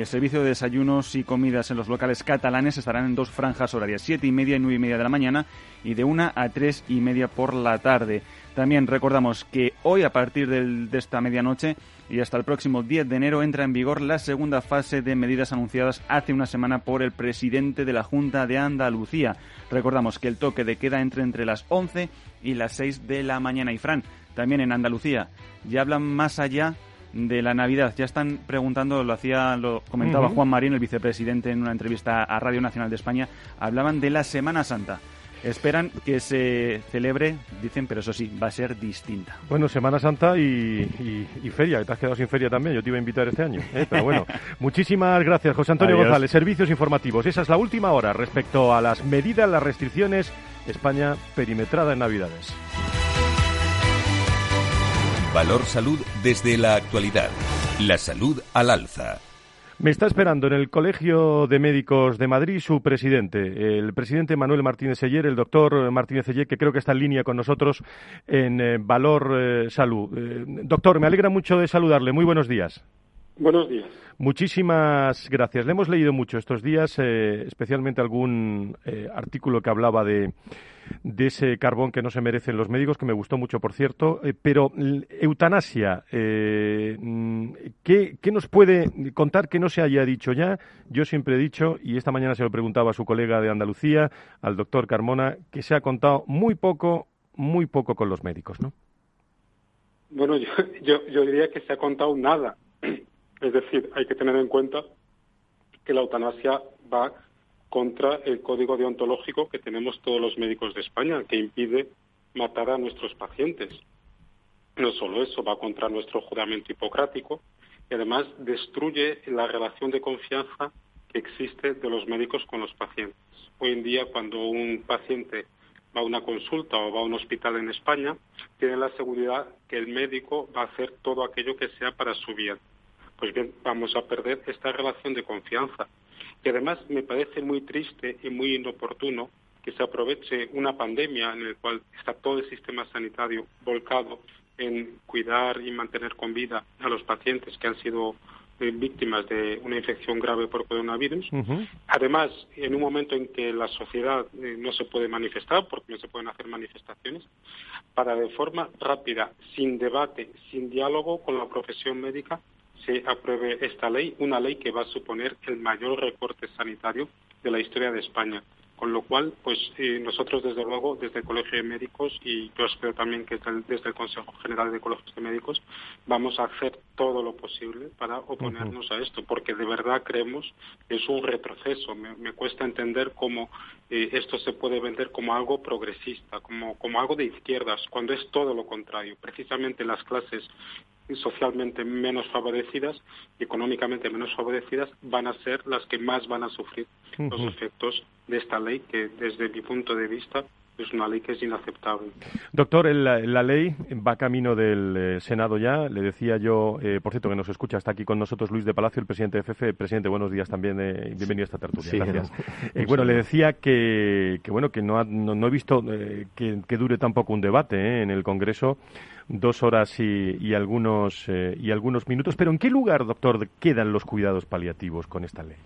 el 0.00 0.06
servicio 0.06 0.42
de 0.42 0.48
desayunos 0.48 1.14
y 1.14 1.22
comidas 1.22 1.70
en 1.70 1.76
los 1.76 1.86
locales 1.86 2.24
catalanes 2.24 2.76
estarán 2.76 3.06
en 3.06 3.14
dos 3.14 3.30
franjas 3.30 3.74
horarias, 3.74 4.02
siete 4.02 4.26
y 4.26 4.32
media 4.32 4.56
y 4.56 4.58
nueve 4.58 4.74
y 4.74 4.78
media 4.80 4.96
de 4.98 5.04
la 5.04 5.08
mañana 5.08 5.46
y 5.84 5.94
de 5.94 6.02
una 6.02 6.32
a 6.34 6.48
tres 6.48 6.82
y 6.88 6.94
media 6.94 7.28
por 7.28 7.54
la 7.54 7.78
tarde. 7.78 8.22
También 8.56 8.88
recordamos 8.88 9.44
que 9.44 9.72
hoy, 9.84 10.02
a 10.02 10.10
partir 10.10 10.48
de 10.48 10.98
esta 10.98 11.20
medianoche 11.20 11.76
y 12.10 12.18
hasta 12.18 12.36
el 12.36 12.42
próximo 12.42 12.82
10 12.82 13.08
de 13.08 13.16
enero, 13.16 13.42
entra 13.44 13.62
en 13.62 13.72
vigor 13.72 14.00
la 14.00 14.18
segunda 14.18 14.60
fase 14.62 15.00
de 15.00 15.14
medidas 15.14 15.52
anunciadas 15.52 16.02
hace 16.08 16.32
una 16.32 16.46
semana 16.46 16.80
por 16.80 17.00
el 17.00 17.12
presidente 17.12 17.84
de 17.84 17.92
la 17.92 18.02
Junta 18.02 18.48
de 18.48 18.58
Andalucía. 18.58 19.36
Recordamos 19.70 20.18
que 20.18 20.26
el 20.26 20.38
toque 20.38 20.64
de 20.64 20.76
queda 20.76 21.00
entra 21.00 21.22
entre 21.22 21.46
las 21.46 21.66
11 21.68 22.08
y 22.42 22.54
las 22.54 22.72
6 22.72 23.06
de 23.06 23.22
la 23.22 23.38
mañana. 23.38 23.72
Y 23.72 23.78
Fran, 23.78 24.02
también 24.34 24.60
en 24.60 24.72
Andalucía, 24.72 25.28
ya 25.68 25.82
hablan 25.82 26.02
más 26.02 26.40
allá 26.40 26.74
de 27.14 27.42
la 27.42 27.54
Navidad. 27.54 27.94
Ya 27.96 28.04
están 28.04 28.40
preguntando, 28.46 29.02
lo 29.04 29.12
hacía, 29.12 29.56
lo 29.56 29.82
comentaba 29.90 30.28
Juan 30.28 30.48
Marín, 30.48 30.74
el 30.74 30.80
vicepresidente, 30.80 31.50
en 31.50 31.62
una 31.62 31.72
entrevista 31.72 32.24
a 32.24 32.40
Radio 32.40 32.60
Nacional 32.60 32.90
de 32.90 32.96
España, 32.96 33.28
hablaban 33.58 34.00
de 34.00 34.10
la 34.10 34.24
Semana 34.24 34.64
Santa. 34.64 35.00
Esperan 35.42 35.90
que 36.06 36.20
se 36.20 36.80
celebre, 36.90 37.36
dicen, 37.60 37.86
pero 37.86 38.00
eso 38.00 38.14
sí, 38.14 38.34
va 38.42 38.46
a 38.46 38.50
ser 38.50 38.80
distinta. 38.80 39.36
Bueno, 39.46 39.68
Semana 39.68 39.98
Santa 39.98 40.38
y, 40.38 40.86
feria, 41.54 41.80
que 41.80 41.84
te 41.84 41.92
has 41.92 41.98
quedado 41.98 42.16
sin 42.16 42.28
feria 42.28 42.48
también, 42.48 42.74
yo 42.74 42.82
te 42.82 42.88
iba 42.88 42.96
a 42.96 43.00
invitar 43.00 43.28
este 43.28 43.42
año. 43.42 43.60
¿eh? 43.74 43.86
Pero 43.88 44.04
bueno, 44.04 44.26
muchísimas 44.58 45.22
gracias, 45.22 45.54
José 45.54 45.72
Antonio 45.72 45.98
González, 45.98 46.30
Servicios 46.30 46.70
Informativos. 46.70 47.26
Esa 47.26 47.42
es 47.42 47.50
la 47.50 47.58
última 47.58 47.92
hora 47.92 48.14
respecto 48.14 48.74
a 48.74 48.80
las 48.80 49.04
medidas, 49.04 49.48
las 49.48 49.62
restricciones, 49.62 50.32
España 50.66 51.14
perimetrada 51.36 51.92
en 51.92 51.98
Navidades. 51.98 52.54
Valor 55.34 55.62
Salud 55.62 55.98
desde 56.22 56.56
la 56.56 56.76
actualidad. 56.76 57.28
La 57.80 57.98
salud 57.98 58.40
al 58.54 58.70
alza. 58.70 59.18
Me 59.80 59.90
está 59.90 60.06
esperando 60.06 60.46
en 60.46 60.52
el 60.52 60.70
Colegio 60.70 61.48
de 61.48 61.58
Médicos 61.58 62.18
de 62.18 62.28
Madrid 62.28 62.60
su 62.60 62.80
presidente, 62.82 63.78
el 63.78 63.92
presidente 63.94 64.36
Manuel 64.36 64.62
Martínez 64.62 65.00
Seller, 65.00 65.26
el 65.26 65.34
doctor 65.34 65.90
Martínez 65.90 66.26
Seller, 66.26 66.46
que 66.46 66.56
creo 66.56 66.70
que 66.70 66.78
está 66.78 66.92
en 66.92 67.00
línea 67.00 67.24
con 67.24 67.36
nosotros 67.36 67.82
en 68.28 68.60
eh, 68.60 68.78
Valor 68.78 69.32
eh, 69.36 69.70
Salud. 69.70 70.16
Eh, 70.16 70.44
doctor, 70.46 71.00
me 71.00 71.08
alegra 71.08 71.30
mucho 71.30 71.58
de 71.58 71.66
saludarle. 71.66 72.12
Muy 72.12 72.24
buenos 72.24 72.46
días. 72.46 72.84
Buenos 73.36 73.68
días. 73.68 74.03
Muchísimas 74.18 75.28
gracias. 75.28 75.66
Le 75.66 75.72
hemos 75.72 75.88
leído 75.88 76.12
mucho 76.12 76.38
estos 76.38 76.62
días, 76.62 76.98
especialmente 76.98 78.00
algún 78.00 78.76
artículo 79.14 79.60
que 79.60 79.70
hablaba 79.70 80.04
de 81.02 81.26
ese 81.26 81.58
carbón 81.58 81.92
que 81.92 82.02
no 82.02 82.10
se 82.10 82.20
merecen 82.20 82.56
los 82.56 82.68
médicos, 82.68 82.98
que 82.98 83.06
me 83.06 83.12
gustó 83.12 83.38
mucho, 83.38 83.60
por 83.60 83.72
cierto. 83.72 84.20
Eh, 84.24 84.34
pero 84.40 84.72
eutanasia, 85.20 86.04
eh, 86.10 86.96
¿qué, 87.82 88.18
nos 88.32 88.48
puede 88.48 89.12
contar 89.12 89.48
que 89.48 89.58
no 89.58 89.68
se 89.68 89.82
haya 89.82 90.04
dicho 90.04 90.32
ya? 90.32 90.58
Yo 90.88 91.04
siempre 91.04 91.36
he 91.36 91.38
dicho, 91.38 91.76
y 91.82 91.96
esta 91.96 92.12
mañana 92.12 92.34
se 92.34 92.42
lo 92.42 92.50
preguntaba 92.50 92.90
a 92.90 92.94
su 92.94 93.04
colega 93.04 93.40
de 93.40 93.50
Andalucía, 93.50 94.10
al 94.40 94.56
doctor 94.56 94.86
Carmona, 94.86 95.36
que 95.50 95.62
se 95.62 95.74
ha 95.74 95.80
contado 95.80 96.24
muy 96.26 96.54
poco, 96.54 97.08
muy 97.34 97.66
poco 97.66 97.94
con 97.94 98.08
los 98.08 98.24
médicos, 98.24 98.60
¿no? 98.60 98.72
Bueno, 100.10 100.36
yo, 100.36 101.06
yo 101.08 101.22
diría 101.22 101.50
que 101.50 101.60
se 101.60 101.72
ha 101.72 101.76
contado 101.76 102.16
nada. 102.16 102.56
Es 103.44 103.52
decir, 103.52 103.90
hay 103.94 104.06
que 104.06 104.14
tener 104.14 104.36
en 104.36 104.48
cuenta 104.48 104.82
que 105.84 105.92
la 105.92 106.00
eutanasia 106.00 106.62
va 106.90 107.12
contra 107.68 108.14
el 108.24 108.40
código 108.40 108.78
deontológico 108.78 109.50
que 109.50 109.58
tenemos 109.58 110.00
todos 110.00 110.18
los 110.18 110.38
médicos 110.38 110.72
de 110.72 110.80
España, 110.80 111.22
que 111.24 111.36
impide 111.36 111.90
matar 112.32 112.70
a 112.70 112.78
nuestros 112.78 113.14
pacientes. 113.16 113.68
No 114.76 114.92
solo 114.92 115.22
eso, 115.22 115.44
va 115.44 115.58
contra 115.58 115.90
nuestro 115.90 116.22
juramento 116.22 116.72
hipocrático 116.72 117.42
y 117.90 117.94
además 117.94 118.24
destruye 118.38 119.20
la 119.26 119.46
relación 119.46 119.90
de 119.90 120.00
confianza 120.00 120.72
que 121.12 121.18
existe 121.18 121.74
de 121.74 121.90
los 121.90 122.06
médicos 122.06 122.42
con 122.46 122.60
los 122.60 122.72
pacientes. 122.72 123.20
Hoy 123.58 123.72
en 123.72 123.82
día, 123.82 124.06
cuando 124.10 124.38
un 124.40 124.84
paciente 124.86 125.44
va 125.94 126.00
a 126.00 126.04
una 126.04 126.22
consulta 126.22 126.78
o 126.78 126.90
va 126.90 127.00
a 127.00 127.04
un 127.04 127.12
hospital 127.12 127.56
en 127.56 127.68
España, 127.68 128.16
tiene 128.58 128.78
la 128.78 128.88
seguridad 128.96 129.46
que 129.68 129.76
el 129.76 129.88
médico 129.88 130.48
va 130.56 130.62
a 130.62 130.66
hacer 130.72 130.94
todo 131.02 131.22
aquello 131.22 131.56
que 131.56 131.68
sea 131.78 131.92
para 131.92 132.14
su 132.14 132.34
bien. 132.34 132.58
Pues 133.18 133.32
bien, 133.32 133.52
vamos 133.62 133.94
a 133.96 134.02
perder 134.02 134.42
esta 134.46 134.72
relación 134.72 135.14
de 135.14 135.22
confianza. 135.22 135.86
Y 136.44 136.48
además 136.48 136.78
me 136.88 137.02
parece 137.02 137.40
muy 137.40 137.62
triste 137.62 138.18
y 138.22 138.30
muy 138.30 138.54
inoportuno 138.56 139.30
que 139.62 139.72
se 139.72 139.82
aproveche 139.82 140.48
una 140.52 140.76
pandemia 140.76 141.32
en 141.32 141.48
la 141.48 141.54
cual 141.54 141.80
está 141.98 142.12
todo 142.12 142.38
el 142.38 142.50
sistema 142.50 142.84
sanitario 142.92 143.46
volcado 143.64 144.20
en 144.58 144.98
cuidar 145.06 145.60
y 145.60 145.70
mantener 145.70 146.14
con 146.16 146.34
vida 146.34 146.64
a 146.80 146.88
los 146.88 147.02
pacientes 147.02 147.56
que 147.58 147.66
han 147.66 147.76
sido 147.80 148.14
eh, 148.60 148.70
víctimas 148.72 149.26
de 149.26 149.58
una 149.64 149.76
infección 149.76 150.20
grave 150.20 150.46
por 150.46 150.66
coronavirus. 150.66 151.28
Además, 151.88 152.30
en 152.54 152.74
un 152.74 152.80
momento 152.80 153.16
en 153.16 153.26
que 153.28 153.52
la 153.52 153.66
sociedad 153.68 154.26
eh, 154.40 154.56
no 154.58 154.70
se 154.72 154.84
puede 154.84 155.08
manifestar, 155.08 155.66
porque 155.66 155.92
no 155.92 155.98
se 155.98 156.06
pueden 156.06 156.28
hacer 156.28 156.46
manifestaciones, 156.46 157.24
para 157.94 158.14
de 158.14 158.28
forma 158.30 158.68
rápida, 158.78 159.32
sin 159.56 159.78
debate, 159.78 160.30
sin 160.50 160.70
diálogo 160.70 161.22
con 161.22 161.36
la 161.36 161.48
profesión 161.48 162.00
médica, 162.00 162.40
se 162.84 163.02
apruebe 163.06 163.58
esta 163.60 163.90
ley, 163.90 164.14
una 164.18 164.40
ley 164.40 164.56
que 164.56 164.70
va 164.70 164.82
a 164.82 164.86
suponer 164.86 165.36
el 165.46 165.56
mayor 165.56 166.00
recorte 166.00 166.48
sanitario 166.56 167.08
de 167.42 167.50
la 167.50 167.60
historia 167.60 167.92
de 167.92 168.00
España. 168.00 168.42
Con 168.76 168.92
lo 168.92 169.02
cual, 169.02 169.32
pues 169.44 169.58
eh, 169.78 170.00
nosotros 170.00 170.42
desde 170.42 170.64
luego, 170.64 170.96
desde 170.96 171.20
el 171.20 171.24
Colegio 171.24 171.58
de 171.58 171.62
Médicos 171.62 172.12
y 172.24 172.50
yo 172.58 172.66
espero 172.66 172.92
también 172.92 173.24
que 173.24 173.38
desde 173.68 173.88
el 173.88 173.94
Consejo 173.94 174.32
General 174.42 174.72
de 174.72 174.80
Colegios 174.80 175.14
de 175.14 175.20
Médicos, 175.20 175.62
vamos 176.06 176.38
a 176.40 176.44
hacer 176.44 176.76
todo 176.96 177.22
lo 177.22 177.36
posible 177.36 177.90
para 177.96 178.18
oponernos 178.18 178.90
a 178.90 178.98
esto, 178.98 179.22
porque 179.22 179.54
de 179.54 179.64
verdad 179.64 180.02
creemos 180.02 180.52
que 180.88 180.96
es 180.96 181.08
un 181.08 181.22
retroceso. 181.22 181.94
Me, 181.94 182.32
cuesta 182.32 182.64
entender 182.64 183.12
cómo 183.14 183.48
eh, 183.90 184.08
esto 184.12 184.38
se 184.38 184.52
puede 184.52 184.80
vender 184.80 185.12
como 185.12 185.34
algo 185.34 185.62
progresista, 185.62 186.40
como, 186.40 186.76
como 186.76 187.00
algo 187.00 187.14
de 187.14 187.26
izquierdas, 187.26 187.80
cuando 187.90 188.12
es 188.12 188.28
todo 188.32 188.54
lo 188.54 188.66
contrario. 188.66 189.16
Precisamente 189.20 189.84
las 189.84 190.02
clases 190.02 190.42
socialmente 191.12 191.84
menos 191.84 192.26
favorecidas 192.28 192.96
y 193.38 193.44
económicamente 193.44 194.08
menos 194.10 194.34
favorecidas 194.34 194.88
van 195.02 195.26
a 195.26 195.34
ser 195.44 195.66
las 195.66 195.84
que 195.86 195.98
más 195.98 196.26
van 196.26 196.44
a 196.44 196.48
sufrir 196.48 196.86
los 197.18 197.40
efectos 197.42 198.02
de 198.26 198.38
esta 198.38 198.58
ley 198.58 198.80
que 198.80 199.08
desde 199.08 199.48
mi 199.50 199.60
punto 199.60 199.94
de 199.94 200.08
vista 200.08 200.44
es 200.78 200.92
una 200.92 201.06
ley 201.06 201.20
que 201.20 201.32
es 201.32 201.42
inaceptable. 201.42 202.08
Doctor, 202.52 202.86
la, 202.92 203.42
ley 203.42 203.76
va 204.06 204.16
camino 204.16 204.56
del 204.56 204.96
eh, 204.96 205.20
Senado 205.20 205.56
ya. 205.56 205.88
Le 205.88 206.00
decía 206.00 206.36
yo, 206.36 206.78
eh, 206.82 207.00
por 207.00 207.12
cierto, 207.12 207.28
que 207.28 207.36
nos 207.36 207.48
escucha, 207.48 207.78
está 207.78 207.92
aquí 207.92 208.04
con 208.04 208.18
nosotros 208.18 208.50
Luis 208.50 208.64
de 208.64 208.74
Palacio, 208.74 209.00
el 209.00 209.06
presidente 209.06 209.38
de 209.38 209.44
FF. 209.44 209.72
Presidente, 209.74 210.08
buenos 210.08 210.32
días 210.32 210.48
también 210.48 210.80
eh, 210.80 211.14
bienvenido 211.16 211.44
a 211.44 211.44
esta 211.44 211.58
tertulia. 211.58 212.04
Gracias. 212.04 212.32
bueno, 212.88 213.04
le 213.04 213.14
decía 213.14 213.52
que, 213.52 214.40
que, 214.42 214.50
bueno, 214.50 214.70
que 214.70 214.82
no, 214.82 215.04
no, 215.04 215.46
he 215.46 215.50
visto 215.50 215.80
que, 216.34 216.60
que, 216.66 216.76
dure 216.76 216.98
tampoco 216.98 217.32
un 217.32 217.40
debate 217.40 218.02
en 218.02 218.10
el 218.10 218.24
Congreso 218.24 218.76
dos 219.28 219.62
horas 219.62 219.98
y, 219.98 220.54
algunos, 220.54 221.26
y 221.28 221.70
algunos 221.70 222.08
minutos. 222.08 222.36
Pero 222.36 222.50
¿en 222.50 222.58
qué 222.58 222.70
lugar, 222.70 223.06
doctor, 223.06 223.48
quedan 223.60 223.92
los 223.92 224.04
cuidados 224.04 224.44
paliativos 224.46 225.06
con 225.06 225.24
esta 225.24 225.42
ley? 225.42 225.56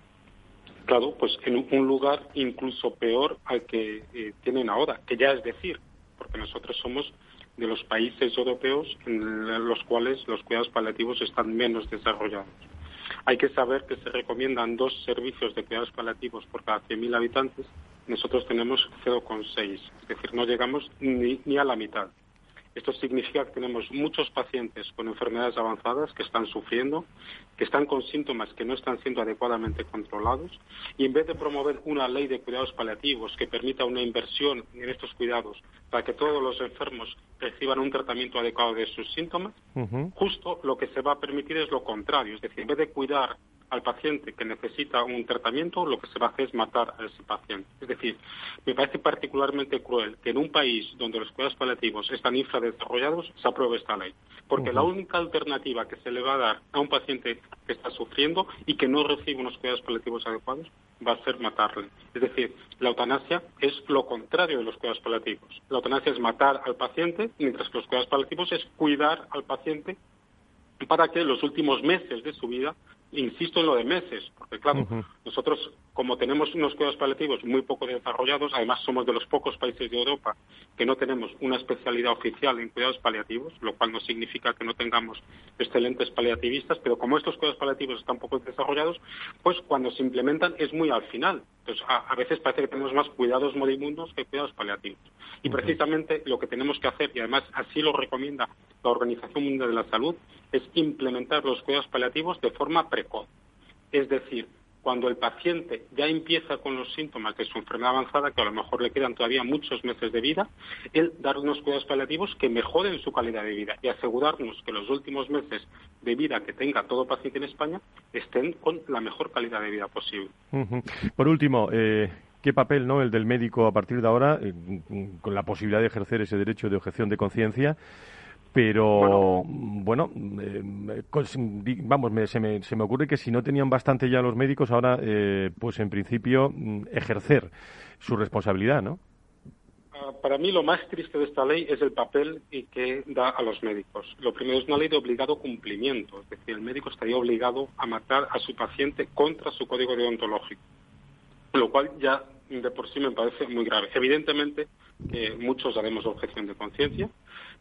Claro, 0.88 1.14
pues 1.18 1.38
en 1.44 1.66
un 1.70 1.86
lugar 1.86 2.28
incluso 2.32 2.94
peor 2.94 3.36
al 3.44 3.62
que 3.64 4.04
eh, 4.14 4.32
tienen 4.42 4.70
ahora, 4.70 4.98
que 5.06 5.18
ya 5.18 5.32
es 5.32 5.42
decir, 5.42 5.78
porque 6.16 6.38
nosotros 6.38 6.78
somos 6.78 7.12
de 7.58 7.66
los 7.66 7.84
países 7.84 8.34
europeos 8.38 8.96
en 9.04 9.68
los 9.68 9.84
cuales 9.84 10.26
los 10.26 10.42
cuidados 10.44 10.70
paliativos 10.70 11.20
están 11.20 11.54
menos 11.54 11.90
desarrollados. 11.90 12.48
Hay 13.26 13.36
que 13.36 13.50
saber 13.50 13.84
que 13.84 13.96
se 13.96 14.08
recomiendan 14.08 14.76
dos 14.76 14.94
servicios 15.04 15.54
de 15.54 15.64
cuidados 15.64 15.90
paliativos 15.90 16.46
por 16.46 16.64
cada 16.64 16.80
100.000 16.88 17.14
habitantes. 17.14 17.66
Nosotros 18.06 18.46
tenemos 18.46 18.80
0,6, 19.04 19.74
es 19.74 20.08
decir, 20.08 20.32
no 20.32 20.46
llegamos 20.46 20.90
ni, 21.00 21.38
ni 21.44 21.58
a 21.58 21.64
la 21.64 21.76
mitad. 21.76 22.08
Esto 22.74 22.92
significa 22.92 23.44
que 23.44 23.52
tenemos 23.52 23.90
muchos 23.90 24.30
pacientes 24.30 24.86
con 24.94 25.08
enfermedades 25.08 25.56
avanzadas 25.56 26.12
que 26.12 26.22
están 26.22 26.46
sufriendo, 26.46 27.04
que 27.56 27.64
están 27.64 27.86
con 27.86 28.02
síntomas 28.04 28.52
que 28.54 28.64
no 28.64 28.74
están 28.74 29.00
siendo 29.00 29.20
adecuadamente 29.20 29.84
controlados 29.84 30.50
y 30.96 31.04
en 31.04 31.12
vez 31.12 31.26
de 31.26 31.34
promover 31.34 31.80
una 31.84 32.06
ley 32.08 32.26
de 32.26 32.40
cuidados 32.40 32.72
paliativos 32.74 33.34
que 33.36 33.48
permita 33.48 33.84
una 33.84 34.00
inversión 34.00 34.64
en 34.74 34.88
estos 34.88 35.12
cuidados 35.14 35.60
para 35.90 36.04
que 36.04 36.12
todos 36.12 36.42
los 36.42 36.60
enfermos 36.60 37.16
reciban 37.40 37.78
un 37.78 37.90
tratamiento 37.90 38.38
adecuado 38.38 38.74
de 38.74 38.86
sus 38.86 39.12
síntomas, 39.12 39.54
justo 40.14 40.60
lo 40.62 40.76
que 40.76 40.88
se 40.88 41.00
va 41.00 41.12
a 41.12 41.20
permitir 41.20 41.56
es 41.56 41.70
lo 41.70 41.82
contrario, 41.82 42.34
es 42.34 42.40
decir, 42.40 42.60
en 42.60 42.68
vez 42.68 42.78
de 42.78 42.90
cuidar 42.90 43.36
al 43.70 43.82
paciente 43.82 44.32
que 44.32 44.44
necesita 44.44 45.02
un 45.04 45.24
tratamiento, 45.26 45.84
lo 45.84 45.98
que 45.98 46.06
se 46.08 46.18
va 46.18 46.26
a 46.26 46.30
hacer 46.30 46.46
es 46.46 46.54
matar 46.54 46.94
a 46.98 47.04
ese 47.04 47.22
paciente. 47.22 47.68
Es 47.80 47.88
decir, 47.88 48.16
me 48.64 48.74
parece 48.74 48.98
particularmente 48.98 49.82
cruel 49.82 50.16
que 50.22 50.30
en 50.30 50.38
un 50.38 50.50
país 50.50 50.86
donde 50.96 51.20
los 51.20 51.30
cuidados 51.32 51.56
paliativos 51.56 52.10
están 52.10 52.36
infradesarrollados 52.36 53.32
se 53.40 53.48
apruebe 53.48 53.76
esta 53.76 53.96
ley. 53.96 54.14
Porque 54.46 54.72
la 54.72 54.82
única 54.82 55.18
alternativa 55.18 55.86
que 55.86 55.96
se 55.96 56.10
le 56.10 56.22
va 56.22 56.34
a 56.34 56.38
dar 56.38 56.60
a 56.72 56.80
un 56.80 56.88
paciente 56.88 57.40
que 57.66 57.72
está 57.72 57.90
sufriendo 57.90 58.46
y 58.64 58.74
que 58.74 58.88
no 58.88 59.04
recibe 59.04 59.40
unos 59.40 59.58
cuidados 59.58 59.82
paliativos 59.82 60.26
adecuados 60.26 60.66
va 61.06 61.12
a 61.12 61.24
ser 61.24 61.38
matarle. 61.38 61.88
Es 62.14 62.22
decir, 62.22 62.54
la 62.80 62.88
eutanasia 62.88 63.42
es 63.60 63.74
lo 63.88 64.06
contrario 64.06 64.58
de 64.58 64.64
los 64.64 64.76
cuidados 64.78 65.02
paliativos. 65.02 65.62
La 65.68 65.76
eutanasia 65.76 66.12
es 66.12 66.18
matar 66.18 66.62
al 66.64 66.76
paciente, 66.76 67.30
mientras 67.38 67.68
que 67.68 67.78
los 67.78 67.86
cuidados 67.86 68.08
paliativos 68.08 68.50
es 68.52 68.64
cuidar 68.76 69.28
al 69.30 69.44
paciente 69.44 69.96
para 70.86 71.08
que 71.08 71.24
los 71.24 71.42
últimos 71.42 71.82
meses 71.82 72.22
de 72.22 72.32
su 72.32 72.46
vida 72.48 72.74
insisto 73.12 73.60
en 73.60 73.66
lo 73.66 73.76
de 73.76 73.84
meses, 73.84 74.30
porque 74.36 74.58
claro, 74.58 74.86
nosotros 75.24 75.72
como 75.98 76.16
tenemos 76.16 76.54
unos 76.54 76.76
cuidados 76.76 76.96
paliativos 76.96 77.42
muy 77.42 77.62
poco 77.62 77.84
desarrollados, 77.84 78.52
además 78.54 78.80
somos 78.84 79.04
de 79.04 79.12
los 79.12 79.26
pocos 79.26 79.56
países 79.56 79.90
de 79.90 79.98
Europa 79.98 80.36
que 80.76 80.86
no 80.86 80.94
tenemos 80.94 81.32
una 81.40 81.56
especialidad 81.56 82.12
oficial 82.12 82.60
en 82.60 82.68
cuidados 82.68 82.98
paliativos, 82.98 83.52
lo 83.60 83.74
cual 83.74 83.90
no 83.90 83.98
significa 83.98 84.54
que 84.54 84.64
no 84.64 84.74
tengamos 84.74 85.20
excelentes 85.58 86.08
paliativistas, 86.10 86.78
pero 86.78 86.98
como 86.98 87.18
estos 87.18 87.36
cuidados 87.36 87.58
paliativos 87.58 87.98
están 87.98 88.18
poco 88.18 88.38
desarrollados, 88.38 89.00
pues 89.42 89.56
cuando 89.66 89.90
se 89.90 90.04
implementan 90.04 90.54
es 90.58 90.72
muy 90.72 90.90
al 90.90 91.02
final. 91.04 91.42
Entonces, 91.60 91.84
a, 91.88 92.14
veces 92.14 92.38
parece 92.40 92.62
que 92.62 92.68
tenemos 92.68 92.94
más 92.94 93.08
cuidados 93.10 93.56
moribundos 93.56 94.14
que 94.14 94.24
cuidados 94.24 94.52
paliativos. 94.52 95.00
Y 95.42 95.50
precisamente 95.50 96.22
lo 96.26 96.38
que 96.38 96.46
tenemos 96.46 96.78
que 96.78 96.88
hacer, 96.88 97.10
y 97.12 97.18
además 97.18 97.42
así 97.52 97.82
lo 97.82 97.92
recomienda 97.92 98.48
la 98.82 98.90
Organización 98.90 99.44
Mundial 99.44 99.70
de 99.70 99.74
la 99.74 99.84
Salud, 99.84 100.14
es 100.52 100.62
implementar 100.74 101.44
los 101.44 101.60
cuidados 101.62 101.88
paliativos 101.88 102.40
de 102.40 102.50
forma 102.52 102.88
Es 103.92 104.08
decir, 104.08 104.46
cuando 104.82 105.08
el 105.08 105.16
paciente 105.16 105.82
ya 105.96 106.06
empieza 106.06 106.56
con 106.58 106.76
los 106.76 106.92
síntomas 106.94 107.36
de 107.36 107.44
su 107.44 107.58
enfermedad 107.58 107.90
avanzada, 107.90 108.30
que 108.30 108.40
a 108.40 108.44
lo 108.44 108.52
mejor 108.52 108.80
le 108.80 108.90
quedan 108.90 109.14
todavía 109.14 109.44
muchos 109.44 109.84
meses 109.84 110.12
de 110.12 110.20
vida, 110.20 110.48
el 110.92 111.12
dar 111.20 111.36
unos 111.36 111.60
cuidados 111.60 111.84
paliativos 111.84 112.34
que 112.36 112.48
mejoren 112.48 112.98
su 113.00 113.12
calidad 113.12 113.42
de 113.44 113.54
vida 113.54 113.76
y 113.82 113.88
asegurarnos 113.88 114.62
que 114.64 114.72
los 114.72 114.88
últimos 114.88 115.28
meses 115.28 115.66
de 116.00 116.14
vida 116.14 116.40
que 116.40 116.52
tenga 116.52 116.84
todo 116.84 117.06
paciente 117.06 117.38
en 117.38 117.44
España 117.44 117.80
estén 118.14 118.52
con 118.54 118.80
la 118.88 119.00
mejor 119.00 119.30
calidad 119.30 119.60
de 119.60 119.70
vida 119.70 119.88
posible. 119.88 120.30
Por 121.16 121.28
último, 121.28 121.68
eh, 121.70 122.10
¿qué 122.42 122.54
papel 122.54 122.86
no 122.86 123.02
el 123.02 123.10
del 123.10 123.26
médico 123.26 123.66
a 123.66 123.72
partir 123.72 124.00
de 124.00 124.08
ahora, 124.08 124.38
eh, 124.40 124.54
con 125.20 125.34
la 125.34 125.42
posibilidad 125.42 125.80
de 125.80 125.88
ejercer 125.88 126.22
ese 126.22 126.38
derecho 126.38 126.70
de 126.70 126.76
objeción 126.76 127.08
de 127.08 127.16
conciencia? 127.16 127.76
Pero 128.52 129.42
bueno, 129.44 130.10
eh, 130.40 130.62
vamos, 131.82 132.12
se, 132.30 132.40
me, 132.40 132.62
se, 132.62 132.76
me, 132.76 132.84
ocurre 132.84 133.06
que 133.06 133.16
si 133.16 133.30
no 133.30 133.42
tenían 133.42 133.70
bastante 133.70 134.08
ya 134.08 134.22
los 134.22 134.36
médicos, 134.36 134.70
ahora, 134.70 134.98
eh, 135.02 135.50
pues 135.58 135.78
en 135.78 135.90
principio, 135.90 136.50
mm, 136.54 136.86
ejercer 136.92 137.50
su 137.98 138.16
responsabilidad, 138.16 138.82
¿no? 138.82 138.98
Ah, 139.92 140.12
para 140.22 140.38
mí 140.38 140.52
lo 140.52 140.62
más 140.62 140.80
triste 140.88 141.18
de 141.18 141.24
esta 141.24 141.44
ley 141.44 141.66
es 141.68 141.82
el 141.82 141.92
papel 141.92 142.42
que 142.50 143.02
da 143.06 143.30
a 143.30 143.42
los 143.42 143.62
médicos. 143.62 144.06
Lo 144.20 144.32
primero 144.32 144.58
es 144.58 144.66
una 144.66 144.78
ley 144.78 144.88
de 144.88 144.96
obligado 144.96 145.38
cumplimiento, 145.38 146.20
es 146.20 146.30
decir, 146.30 146.54
el 146.54 146.60
médico 146.60 146.90
estaría 146.90 147.16
obligado 147.16 147.68
a 147.76 147.86
matar 147.86 148.28
a 148.30 148.38
su 148.38 148.54
paciente 148.54 149.08
contra 149.12 149.50
su 149.50 149.66
código 149.66 149.96
deontológico, 149.96 150.62
lo 151.52 151.70
cual 151.70 151.90
ya 152.00 152.22
de 152.48 152.70
por 152.70 152.88
sí 152.88 153.00
me 153.00 153.10
parece 153.10 153.46
muy 153.46 153.64
grave. 153.64 153.88
Evidentemente, 153.94 154.68
que 155.10 155.34
muchos 155.34 155.76
haremos 155.76 156.06
objeción 156.06 156.46
de 156.46 156.54
conciencia, 156.54 157.08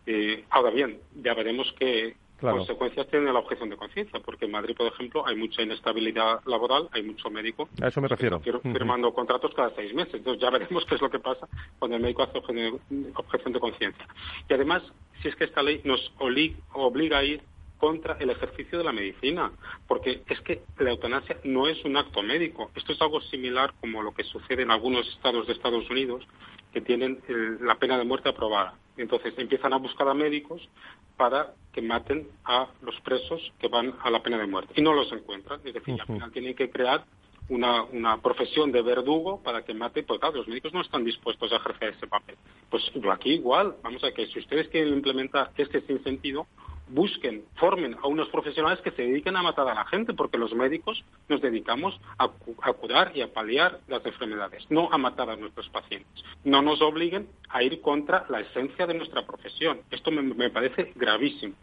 eh, 0.07 0.45
ahora 0.49 0.71
bien, 0.71 0.99
ya 1.21 1.33
veremos 1.33 1.73
qué 1.77 2.15
consecuencias 2.39 3.07
tiene 3.07 3.33
la 3.33 3.39
objeción 3.39 3.69
de 3.69 3.75
conciencia, 3.75 4.19
porque 4.23 4.45
en 4.45 4.51
Madrid, 4.51 4.75
por 4.75 4.87
ejemplo, 4.87 5.27
hay 5.27 5.35
mucha 5.35 5.61
inestabilidad 5.61 6.39
laboral, 6.45 6.87
hay 6.93 7.03
mucho 7.03 7.29
médico. 7.29 7.67
A 7.81 7.89
eso 7.89 7.99
me 7.99 8.07
refiero. 8.07 8.39
Firmando 8.39 9.13
contratos 9.13 9.53
cada 9.53 9.75
seis 9.75 9.93
meses. 9.93 10.15
Entonces 10.15 10.41
ya 10.41 10.49
veremos 10.49 10.85
qué 10.89 10.95
es 10.95 11.01
lo 11.01 11.09
que 11.09 11.19
pasa 11.19 11.47
cuando 11.77 11.97
el 11.97 12.03
médico 12.03 12.23
hace 12.23 12.37
objeción 12.37 13.53
de 13.53 13.59
conciencia. 13.59 14.07
Y 14.49 14.53
además, 14.53 14.81
si 15.21 15.27
es 15.27 15.35
que 15.35 15.43
esta 15.43 15.61
ley 15.61 15.81
nos 15.83 16.13
obliga 16.19 17.17
a 17.17 17.23
ir 17.23 17.41
contra 17.77 18.17
el 18.19 18.29
ejercicio 18.29 18.77
de 18.77 18.83
la 18.83 18.91
medicina, 18.91 19.51
porque 19.87 20.21
es 20.27 20.41
que 20.41 20.63
la 20.79 20.91
eutanasia 20.91 21.37
no 21.43 21.67
es 21.67 21.83
un 21.85 21.97
acto 21.97 22.21
médico. 22.21 22.71
Esto 22.75 22.93
es 22.93 23.01
algo 23.01 23.21
similar 23.21 23.73
como 23.79 24.01
lo 24.01 24.13
que 24.13 24.23
sucede 24.23 24.63
en 24.63 24.71
algunos 24.71 25.07
estados 25.07 25.47
de 25.47 25.53
Estados 25.53 25.89
Unidos 25.89 26.25
que 26.73 26.81
tienen 26.81 27.19
la 27.61 27.75
pena 27.75 27.97
de 27.97 28.03
muerte 28.03 28.29
aprobada. 28.29 28.75
Entonces 28.97 29.33
empiezan 29.37 29.73
a 29.73 29.77
buscar 29.77 30.07
a 30.07 30.13
médicos 30.13 30.67
para 31.15 31.53
que 31.71 31.81
maten 31.81 32.27
a 32.45 32.67
los 32.81 32.99
presos 33.01 33.53
que 33.59 33.67
van 33.67 33.93
a 34.01 34.09
la 34.09 34.21
pena 34.21 34.37
de 34.37 34.47
muerte 34.47 34.73
y 34.75 34.81
no 34.81 34.93
los 34.93 35.11
encuentran. 35.11 35.61
Es 35.63 35.73
decir, 35.73 35.99
al 35.99 36.07
final 36.07 36.31
tienen 36.31 36.55
que 36.55 36.69
crear 36.69 37.05
una, 37.49 37.83
una 37.83 38.21
profesión 38.21 38.71
de 38.71 38.81
verdugo 38.81 39.41
para 39.41 39.63
que 39.63 39.73
mate, 39.73 40.03
porque 40.03 40.19
claro, 40.21 40.37
los 40.37 40.47
médicos 40.47 40.73
no 40.73 40.81
están 40.81 41.03
dispuestos 41.03 41.51
a 41.51 41.57
ejercer 41.57 41.93
ese 41.95 42.07
papel. 42.07 42.35
Pues 42.69 42.83
yo 42.93 43.11
aquí 43.11 43.33
igual, 43.33 43.75
vamos 43.83 44.03
a 44.03 44.11
que 44.11 44.27
si 44.27 44.39
ustedes 44.39 44.67
quieren 44.67 44.93
implementar 44.93 45.51
este 45.57 45.81
sin 45.81 46.03
sentido, 46.03 46.47
busquen, 46.89 47.45
formen 47.55 47.95
a 48.01 48.07
unos 48.07 48.29
profesionales 48.29 48.79
que 48.81 48.91
se 48.91 49.01
dediquen 49.01 49.35
a 49.35 49.43
matar 49.43 49.67
a 49.67 49.73
la 49.73 49.85
gente, 49.85 50.13
porque 50.13 50.37
los 50.37 50.53
médicos 50.53 51.03
nos 51.27 51.41
dedicamos 51.41 51.99
a, 52.17 52.27
curar 52.73 53.11
y 53.15 53.21
a 53.21 53.33
paliar 53.33 53.79
las 53.87 54.05
enfermedades, 54.05 54.65
no 54.69 54.89
a 54.91 54.97
matar 54.97 55.29
a 55.29 55.35
nuestros 55.35 55.69
pacientes. 55.69 56.23
No 56.43 56.61
nos 56.61 56.81
obliguen 56.81 57.27
a 57.49 57.63
ir 57.63 57.81
contra 57.81 58.25
la 58.29 58.41
esencia 58.41 58.87
de 58.87 58.93
nuestra 58.93 59.25
profesión. 59.25 59.81
Esto 59.91 60.11
me 60.11 60.49
parece 60.49 60.93
gravísimo. 60.95 61.55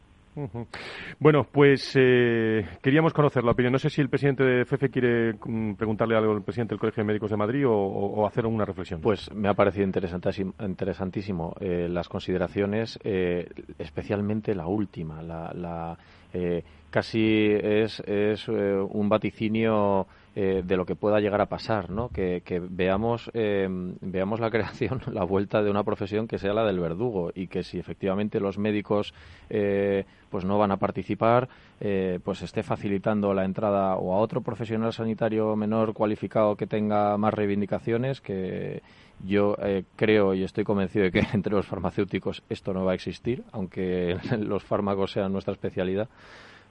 Bueno, 1.18 1.46
pues 1.50 1.92
eh, 1.94 2.66
queríamos 2.82 3.12
conocer 3.12 3.44
la 3.44 3.52
opinión. 3.52 3.72
No 3.72 3.78
sé 3.78 3.90
si 3.90 4.00
el 4.00 4.08
presidente 4.08 4.42
de 4.42 4.64
FEFE 4.64 4.90
quiere 4.90 5.34
mm, 5.34 5.74
preguntarle 5.74 6.16
algo 6.16 6.32
al 6.32 6.42
presidente 6.42 6.74
del 6.74 6.80
Colegio 6.80 7.02
de 7.02 7.06
Médicos 7.06 7.30
de 7.30 7.36
Madrid 7.36 7.64
o, 7.66 8.26
hacer 8.26 8.46
una 8.46 8.64
reflexión. 8.64 9.00
Pues 9.00 9.32
me 9.32 9.48
ha 9.48 9.54
parecido 9.54 9.84
interesantísimo, 9.84 11.54
eh, 11.60 11.88
las 11.88 12.08
consideraciones, 12.08 12.98
eh, 13.04 13.48
especialmente 13.78 14.54
la 14.54 14.66
última. 14.66 15.22
La, 15.22 15.96
casi 16.90 17.48
es, 17.52 18.00
es 18.00 18.48
un 18.48 19.08
vaticinio 19.08 20.06
eh, 20.36 20.62
de 20.66 20.76
lo 20.76 20.84
que 20.84 20.96
pueda 20.96 21.20
llegar 21.20 21.40
a 21.40 21.46
pasar, 21.46 21.90
¿no? 21.90 22.08
Que, 22.08 22.42
veamos, 22.68 23.30
eh, 23.34 23.68
veamos 24.00 24.40
la 24.40 24.50
creación, 24.50 25.00
la 25.12 25.22
vuelta 25.22 25.62
de 25.62 25.70
una 25.70 25.84
profesión 25.84 26.26
que 26.26 26.38
sea 26.38 26.52
la 26.52 26.64
del 26.64 26.80
verdugo 26.80 27.30
y 27.32 27.46
que 27.46 27.62
si 27.62 27.78
efectivamente 27.78 28.40
los 28.40 28.58
médicos 28.58 29.14
eh, 29.48 30.04
pues 30.30 30.44
no 30.44 30.58
van 30.58 30.72
a 30.72 30.76
participar, 30.76 31.48
pues 32.24 32.42
esté 32.42 32.64
facilitando 32.64 33.32
la 33.32 33.44
entrada 33.44 33.94
o 33.94 34.12
a 34.12 34.18
otro 34.18 34.40
profesional 34.40 34.92
sanitario 34.92 35.54
menor 35.54 35.92
cualificado 35.92 36.56
que 36.56 36.66
tenga 36.66 37.16
más 37.16 37.32
reivindicaciones 37.32 38.20
que 38.20 38.82
yo 39.24 39.56
creo 39.94 40.34
y 40.34 40.42
estoy 40.42 40.64
convencido 40.64 41.04
de 41.04 41.12
que 41.12 41.20
entre 41.34 41.52
los 41.52 41.66
farmacéuticos 41.66 42.42
esto 42.48 42.74
no 42.74 42.84
va 42.84 42.92
a 42.92 42.94
existir, 42.96 43.44
aunque 43.52 44.16
los 44.40 44.64
fármacos 44.64 45.12
sean 45.12 45.32
nuestra 45.32 45.52
especialidad 45.52 46.08